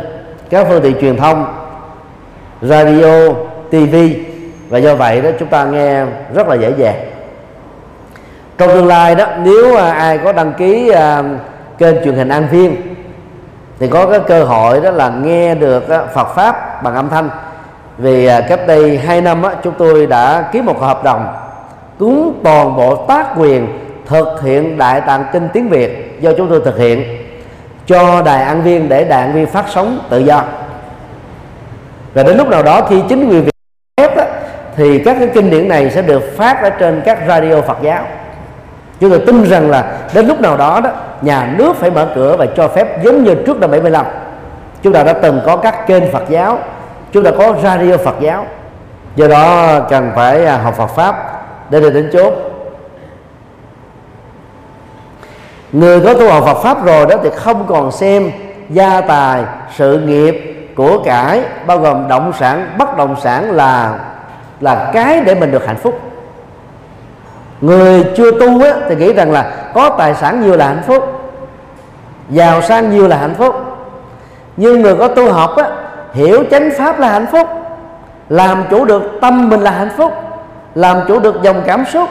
các 0.54 0.68
phương 0.70 0.82
tiện 0.82 0.96
truyền 1.02 1.18
thông 1.18 1.46
radio 2.62 3.30
tv 3.70 3.96
và 4.70 4.78
do 4.78 4.96
vậy 4.96 5.22
đó 5.22 5.30
chúng 5.40 5.48
ta 5.48 5.66
nghe 5.66 6.06
rất 6.34 6.48
là 6.48 6.56
dễ 6.56 6.74
dàng. 6.78 6.96
Trong 8.58 8.70
tương 8.70 8.88
lai 8.88 9.16
đó 9.16 9.26
nếu 9.44 9.76
ai 9.78 10.18
có 10.18 10.32
đăng 10.32 10.54
ký 10.54 10.90
à, 10.90 11.24
kênh 11.78 12.04
truyền 12.04 12.16
hình 12.16 12.30
an 12.30 12.48
viên 12.52 12.76
thì 13.80 13.88
có 13.88 14.06
cái 14.06 14.20
cơ 14.20 14.44
hội 14.44 14.82
đó 14.82 14.92
là 14.92 15.10
nghe 15.10 15.56
được 15.56 15.90
à, 15.90 16.06
Phật 16.14 16.36
pháp 16.36 16.84
bằng 16.84 16.96
âm 16.96 17.10
thanh. 17.10 17.30
Vì 17.98 18.26
à, 18.26 18.42
cách 18.42 18.68
đây 18.68 18.98
2 18.98 19.22
năm 19.22 19.44
á, 19.44 19.56
chúng 19.64 19.74
tôi 19.78 20.06
đã 20.06 20.50
ký 20.52 20.62
một 20.62 20.82
hợp 20.82 21.04
đồng 21.04 21.28
cúng 22.00 22.40
toàn 22.44 22.76
bộ 22.76 22.96
tác 22.96 23.28
quyền 23.38 23.68
thực 24.06 24.42
hiện 24.44 24.78
đại 24.78 25.02
tạng 25.02 25.26
kinh 25.34 25.50
tiếng 25.54 25.70
Việt 25.70 26.18
do 26.22 26.32
chúng 26.38 26.50
tôi 26.50 26.62
thực 26.66 26.78
hiện 26.78 27.23
cho 27.88 28.22
đài 28.22 28.44
an 28.44 28.64
viên 28.64 28.90
để 28.90 29.04
đài 29.04 29.22
an 29.22 29.34
viên 29.34 29.46
phát 29.46 29.66
sóng 29.70 30.00
tự 30.10 30.20
do. 30.20 30.44
Và 32.14 32.24
đến 32.24 32.38
lúc 32.38 32.48
nào 32.50 32.64
đó 32.64 32.82
khi 32.90 33.04
chính 33.10 33.30
quyền 33.30 33.44
Việt 33.44 33.52
phép 33.98 34.16
đó, 34.18 34.24
thì 34.76 35.00
các 35.06 35.16
cái 35.20 35.30
kinh 35.34 35.50
điển 35.50 35.68
này 35.68 35.92
sẽ 35.92 36.02
được 36.02 36.38
phát 36.38 36.62
ở 36.62 36.70
trên 36.70 37.02
các 37.06 37.20
radio 37.28 37.62
Phật 37.62 37.78
giáo. 37.82 38.04
Chúng 39.00 39.10
tôi 39.10 39.20
tin 39.26 39.44
rằng 39.44 39.70
là 39.70 39.98
đến 40.14 40.28
lúc 40.28 40.42
nào 40.42 40.58
đó 40.58 40.82
đó 40.84 40.90
nhà 41.22 41.54
nước 41.58 41.76
phải 41.78 41.92
mở 41.92 42.08
cửa 42.16 42.36
và 42.38 42.46
cho 42.56 42.68
phép 42.68 43.04
giống 43.04 43.24
như 43.24 43.36
trước 43.36 43.60
năm 43.60 43.72
75 43.72 44.06
chúng 44.84 44.94
ta 44.94 45.04
đã 45.04 45.14
từng 45.14 45.42
có 45.46 45.58
các 45.58 45.88
kênh 45.88 46.12
Phật 46.12 46.24
giáo 46.30 46.60
chúng 47.12 47.24
ta 47.24 47.32
có 47.38 47.56
radio 47.64 47.98
Phật 47.98 48.16
giáo. 48.20 48.46
Do 49.16 49.28
đó 49.28 49.80
cần 49.90 50.12
phải 50.16 50.46
à, 50.46 50.58
học 50.58 50.76
Phật 50.78 50.88
pháp 50.88 51.44
để 51.70 51.82
được 51.82 51.90
đến 51.90 52.10
chốt 52.14 52.34
người 55.74 56.02
có 56.02 56.14
tu 56.14 56.30
học 56.30 56.44
Phật 56.46 56.64
pháp 56.64 56.86
rồi 56.86 57.06
đó 57.06 57.16
thì 57.24 57.30
không 57.36 57.66
còn 57.68 57.92
xem 57.92 58.32
gia 58.70 59.02
tài 59.02 59.44
sự 59.76 60.00
nghiệp 60.00 60.56
của 60.76 61.04
cải 61.06 61.42
bao 61.68 61.78
gồm 61.78 62.08
động 62.08 62.34
sản 62.40 62.70
bất 62.78 62.98
động 62.98 63.16
sản 63.22 63.52
là 63.52 64.00
là 64.60 64.90
cái 64.94 65.22
để 65.26 65.36
mình 65.36 65.52
được 65.52 65.66
hạnh 65.66 65.76
phúc. 65.76 66.00
Người 67.62 68.04
chưa 68.18 68.32
tu 68.32 68.64
á, 68.64 68.74
thì 68.90 68.96
nghĩ 68.96 69.14
rằng 69.14 69.32
là 69.32 69.52
có 69.74 69.90
tài 69.90 70.16
sản 70.16 70.42
nhiều 70.42 70.58
là 70.58 70.68
hạnh 70.68 70.84
phúc 70.88 71.04
giàu 72.30 72.62
sang 72.62 72.92
nhiều 72.92 73.08
là 73.08 73.18
hạnh 73.18 73.36
phúc. 73.36 73.56
Nhưng 74.58 74.82
người 74.82 74.96
có 74.96 75.08
tu 75.08 75.32
học 75.32 75.56
á, 75.58 75.66
hiểu 76.14 76.44
chánh 76.52 76.70
pháp 76.78 77.00
là 77.00 77.10
hạnh 77.10 77.26
phúc 77.32 77.48
làm 78.30 78.64
chủ 78.70 78.86
được 78.86 79.04
tâm 79.22 79.50
mình 79.50 79.62
là 79.62 79.72
hạnh 79.72 79.92
phúc 79.98 80.14
làm 80.76 80.98
chủ 81.08 81.20
được 81.20 81.42
dòng 81.42 81.62
cảm 81.66 81.86
xúc 81.86 82.10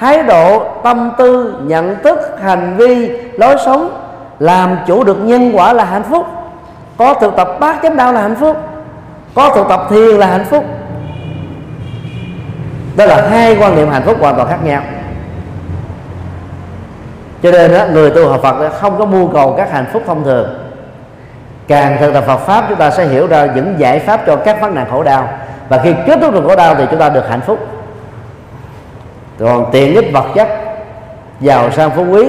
thái 0.00 0.22
độ 0.22 0.64
tâm 0.82 1.12
tư 1.18 1.54
nhận 1.62 2.02
thức 2.02 2.18
hành 2.42 2.76
vi 2.76 3.10
lối 3.38 3.56
sống 3.64 4.00
làm 4.38 4.78
chủ 4.86 5.04
được 5.04 5.16
nhân 5.16 5.52
quả 5.54 5.72
là 5.72 5.84
hạnh 5.84 6.02
phúc. 6.02 6.26
Có 6.96 7.14
thực 7.14 7.36
tập 7.36 7.48
bát 7.60 7.76
chánh 7.82 7.96
đạo 7.96 8.12
là 8.12 8.22
hạnh 8.22 8.36
phúc. 8.40 8.56
Có 9.34 9.50
thực 9.54 9.68
tập 9.68 9.86
thiền 9.90 10.16
là 10.16 10.26
hạnh 10.26 10.44
phúc. 10.44 10.64
Đó 12.96 13.06
là 13.06 13.28
hai 13.30 13.56
quan 13.60 13.76
niệm 13.76 13.90
hạnh 13.90 14.02
phúc 14.02 14.16
hoàn 14.20 14.36
toàn 14.36 14.48
khác 14.48 14.58
nhau. 14.64 14.82
Cho 17.42 17.50
nên 17.50 17.74
đó, 17.74 17.86
người 17.92 18.10
tu 18.10 18.28
học 18.28 18.40
Phật 18.42 18.70
không 18.70 18.98
có 18.98 19.04
mưu 19.04 19.28
cầu 19.28 19.54
các 19.56 19.72
hạnh 19.72 19.86
phúc 19.92 20.02
thông 20.06 20.24
thường. 20.24 20.58
Càng 21.68 21.96
thực 22.00 22.14
tập 22.14 22.24
Phật 22.26 22.36
pháp 22.36 22.64
chúng 22.68 22.78
ta 22.78 22.90
sẽ 22.90 23.06
hiểu 23.06 23.26
ra 23.26 23.46
những 23.54 23.74
giải 23.78 23.98
pháp 23.98 24.20
cho 24.26 24.36
các 24.36 24.60
vấn 24.60 24.74
nạn 24.74 24.86
khổ 24.90 25.02
đau. 25.02 25.28
Và 25.68 25.80
khi 25.84 25.94
kết 26.06 26.18
thúc 26.20 26.34
được 26.34 26.44
khổ 26.46 26.56
đau 26.56 26.74
thì 26.74 26.84
chúng 26.90 27.00
ta 27.00 27.08
được 27.08 27.28
hạnh 27.28 27.40
phúc 27.40 27.58
còn 29.38 29.70
tiện 29.72 29.94
ích 29.94 30.12
vật 30.12 30.24
chất, 30.34 30.48
giàu 31.40 31.70
sang 31.70 31.90
phú 31.90 32.04
quý, 32.10 32.24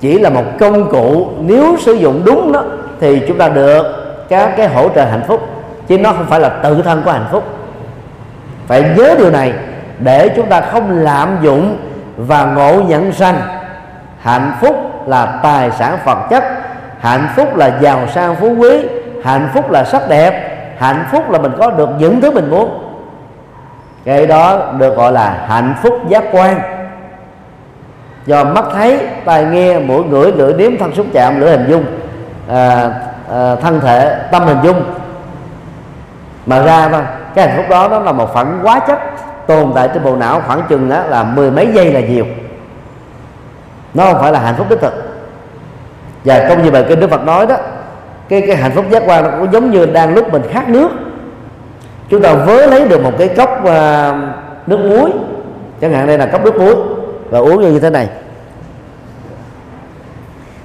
chỉ 0.00 0.18
là 0.18 0.30
một 0.30 0.44
công 0.58 0.90
cụ 0.90 1.28
nếu 1.40 1.76
sử 1.80 1.92
dụng 1.92 2.22
đúng 2.24 2.52
đó, 2.52 2.62
thì 3.00 3.22
chúng 3.28 3.38
ta 3.38 3.48
được 3.48 3.82
các 4.28 4.54
cái 4.56 4.68
hỗ 4.68 4.88
trợ 4.88 5.04
hạnh 5.04 5.22
phúc. 5.28 5.48
Chứ 5.88 5.98
nó 5.98 6.12
không 6.12 6.26
phải 6.26 6.40
là 6.40 6.48
tự 6.48 6.82
thân 6.82 7.02
của 7.04 7.10
hạnh 7.10 7.26
phúc. 7.30 7.44
Phải 8.66 8.84
nhớ 8.96 9.14
điều 9.18 9.30
này, 9.30 9.52
để 9.98 10.28
chúng 10.36 10.46
ta 10.46 10.60
không 10.60 10.90
lạm 10.90 11.36
dụng 11.42 11.76
và 12.16 12.44
ngộ 12.44 12.82
nhận 12.88 13.10
rằng 13.10 13.36
hạnh 14.20 14.52
phúc 14.60 14.76
là 15.08 15.40
tài 15.42 15.70
sản 15.70 15.98
vật 16.04 16.18
chất, 16.30 16.44
hạnh 17.00 17.28
phúc 17.36 17.56
là 17.56 17.78
giàu 17.80 18.00
sang 18.14 18.36
phú 18.36 18.54
quý, 18.58 18.82
hạnh 19.24 19.48
phúc 19.54 19.70
là 19.70 19.84
sắc 19.84 20.08
đẹp, 20.08 20.58
hạnh 20.78 21.04
phúc 21.12 21.30
là 21.30 21.38
mình 21.38 21.52
có 21.58 21.70
được 21.70 21.88
những 21.98 22.20
thứ 22.20 22.30
mình 22.30 22.50
muốn 22.50 22.83
cái 24.04 24.26
đó 24.26 24.72
được 24.78 24.96
gọi 24.96 25.12
là 25.12 25.44
hạnh 25.48 25.74
phúc 25.82 25.94
giác 26.08 26.24
quan. 26.32 26.60
Do 28.26 28.44
mắt 28.44 28.64
thấy 28.74 28.98
tai 29.24 29.44
nghe 29.44 29.78
mũi 29.78 30.04
ngửi 30.04 30.32
lưỡi 30.32 30.54
nếm 30.54 30.78
thân 30.78 30.94
xúc 30.94 31.06
chạm 31.12 31.40
lưỡi 31.40 31.50
hình 31.50 31.66
dung 31.68 31.84
à, 32.48 32.90
à, 33.30 33.54
thân 33.54 33.80
thể 33.80 34.18
tâm 34.32 34.42
hình 34.46 34.58
dung. 34.62 34.82
Mà 36.46 36.62
ra 36.62 36.88
mà 36.88 37.06
cái 37.34 37.48
hạnh 37.48 37.56
phúc 37.56 37.66
đó 37.70 37.88
nó 37.88 37.98
là 37.98 38.12
một 38.12 38.34
phản 38.34 38.60
quá 38.62 38.80
chất 38.80 38.98
tồn 39.46 39.72
tại 39.74 39.88
trên 39.94 40.04
bộ 40.04 40.16
não 40.16 40.42
khoảng 40.46 40.62
chừng 40.68 40.88
đó 40.88 41.02
là 41.08 41.22
mười 41.22 41.50
mấy 41.50 41.68
giây 41.72 41.92
là 41.92 42.00
nhiều. 42.00 42.26
Nó 43.94 44.04
không 44.04 44.20
phải 44.20 44.32
là 44.32 44.38
hạnh 44.38 44.54
phúc 44.58 44.66
đích 44.70 44.80
thực. 44.80 44.94
Và 46.24 46.46
trong 46.48 46.62
như 46.62 46.70
bài 46.70 46.84
kinh 46.88 47.00
đức 47.00 47.10
phật 47.10 47.24
nói 47.24 47.46
đó 47.46 47.56
cái 48.28 48.42
cái 48.46 48.56
hạnh 48.56 48.72
phúc 48.74 48.84
giác 48.90 49.02
quan 49.06 49.24
nó 49.24 49.30
cũng 49.30 49.52
giống 49.52 49.70
như 49.70 49.86
đang 49.86 50.14
lúc 50.14 50.32
mình 50.32 50.42
khát 50.52 50.68
nước 50.68 50.88
chúng 52.08 52.22
ta 52.22 52.34
vớ 52.34 52.66
lấy 52.66 52.88
được 52.88 53.02
một 53.02 53.12
cái 53.18 53.28
cốc 53.28 53.60
uh, 53.62 53.68
nước 54.66 54.78
muối. 54.78 55.10
Chẳng 55.80 55.92
hạn 55.92 56.06
đây 56.06 56.18
là 56.18 56.26
cốc 56.26 56.44
nước 56.44 56.56
muối. 56.56 56.74
Và 57.30 57.38
uống 57.38 57.60
như 57.60 57.80
thế 57.80 57.90
này. 57.90 58.08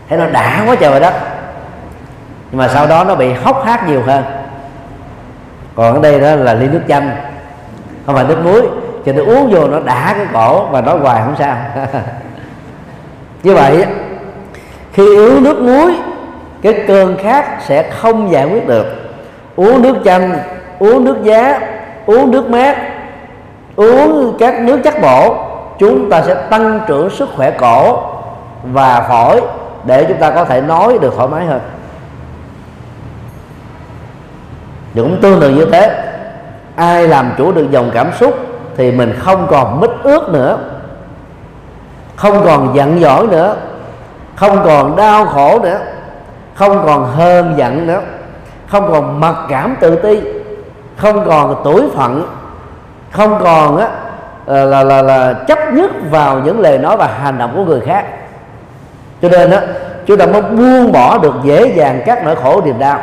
Thấy 0.10 0.18
nó 0.18 0.28
đã 0.28 0.64
quá 0.68 0.76
trời 0.76 1.00
đất 1.00 1.14
nhưng 2.52 2.60
mà 2.60 2.68
sau 2.68 2.88
đó 2.88 3.04
nó 3.04 3.16
bị 3.16 3.34
hốc 3.34 3.66
hác 3.66 3.88
nhiều 3.88 4.02
hơn. 4.06 4.24
Còn 5.76 5.96
ở 5.96 6.02
đây 6.02 6.20
đó 6.20 6.36
là 6.36 6.54
ly 6.54 6.68
nước 6.68 6.82
chanh. 6.88 7.12
Không 8.06 8.16
phải 8.16 8.26
nước 8.26 8.38
muối. 8.44 8.62
Cho 9.06 9.12
nên 9.12 9.26
uống 9.26 9.52
vô 9.52 9.68
nó 9.68 9.80
đã 9.80 10.14
cái 10.18 10.26
cổ 10.34 10.66
và 10.66 10.82
nói 10.82 11.00
hoài 11.00 11.22
không 11.26 11.36
sao. 11.40 11.58
Như 13.44 13.54
vậy 13.54 13.86
khi 14.94 15.16
uống 15.16 15.44
nước 15.44 15.62
muối 15.62 15.96
cái 16.62 16.84
cơn 16.88 17.18
khát 17.18 17.46
sẽ 17.68 17.92
không 17.92 18.32
giải 18.32 18.46
quyết 18.46 18.68
được. 18.68 18.86
Uống 19.56 19.82
nước 19.82 19.98
chanh 20.06 20.38
uống 20.80 21.04
nước 21.04 21.24
giá, 21.24 21.60
uống 22.06 22.32
nước 22.32 22.50
mát, 22.50 22.78
uống 23.76 24.36
các 24.40 24.60
nước 24.60 24.80
chất 24.84 24.94
bổ 25.02 25.36
chúng 25.80 26.10
ta 26.10 26.22
sẽ 26.22 26.34
tăng 26.34 26.80
trưởng 26.88 27.10
sức 27.10 27.30
khỏe 27.36 27.52
cổ 27.52 28.04
và 28.64 29.02
phổi 29.02 29.42
để 29.84 30.06
chúng 30.06 30.18
ta 30.18 30.32
có 30.32 30.46
thể 30.46 30.62
nói 30.62 30.98
được 31.02 31.14
thoải 31.16 31.28
mái 31.28 31.46
hơn. 31.46 31.60
Cũng 34.96 35.22
tương 35.22 35.42
tự 35.42 35.50
như 35.50 35.66
thế, 35.72 36.04
ai 36.76 37.08
làm 37.08 37.32
chủ 37.38 37.52
được 37.52 37.72
dòng 37.72 37.92
cảm 37.94 38.12
xúc 38.20 38.38
thì 38.78 38.92
mình 38.92 39.14
không 39.20 39.48
còn 39.50 39.80
mít 39.80 39.90
ướt 40.04 40.30
nữa, 40.30 40.58
không 42.16 42.42
còn 42.46 42.76
giận 42.76 43.00
dỗi 43.00 43.28
nữa, 43.28 43.56
không 44.36 44.62
còn 44.66 44.96
đau 44.96 45.26
khổ 45.26 45.60
nữa, 45.60 45.80
không 46.56 46.84
còn 46.86 47.06
hơn 47.06 47.54
giận 47.58 47.88
nữa, 47.88 48.02
không 48.68 48.92
còn 48.92 49.20
mặc 49.20 49.36
cảm 49.50 49.76
tự 49.80 49.96
ti 49.96 50.39
không 51.00 51.26
còn 51.26 51.62
tuổi 51.64 51.90
phận 51.96 52.28
không 53.12 53.40
còn 53.44 53.78
á 53.78 53.88
là, 54.46 54.66
là 54.66 54.84
là 54.84 55.02
là 55.02 55.34
chấp 55.34 55.74
nhất 55.74 55.92
vào 56.12 56.40
những 56.40 56.60
lời 56.60 56.78
nói 56.78 56.98
và 56.98 57.08
hành 57.08 57.38
động 57.38 57.54
của 57.56 57.66
người 57.66 57.82
khác. 57.86 58.06
Cho 59.22 59.30
nên 59.30 59.52
á 59.52 59.62
chúng 60.06 60.18
ta 60.18 60.26
mới 60.26 60.42
buông 60.42 60.92
bỏ 60.92 61.18
được 61.18 61.34
dễ 61.44 61.74
dàng 61.76 62.02
các 62.06 62.26
nỗi 62.26 62.36
khổ 62.36 62.62
niềm 62.66 62.80
đau. 62.80 63.00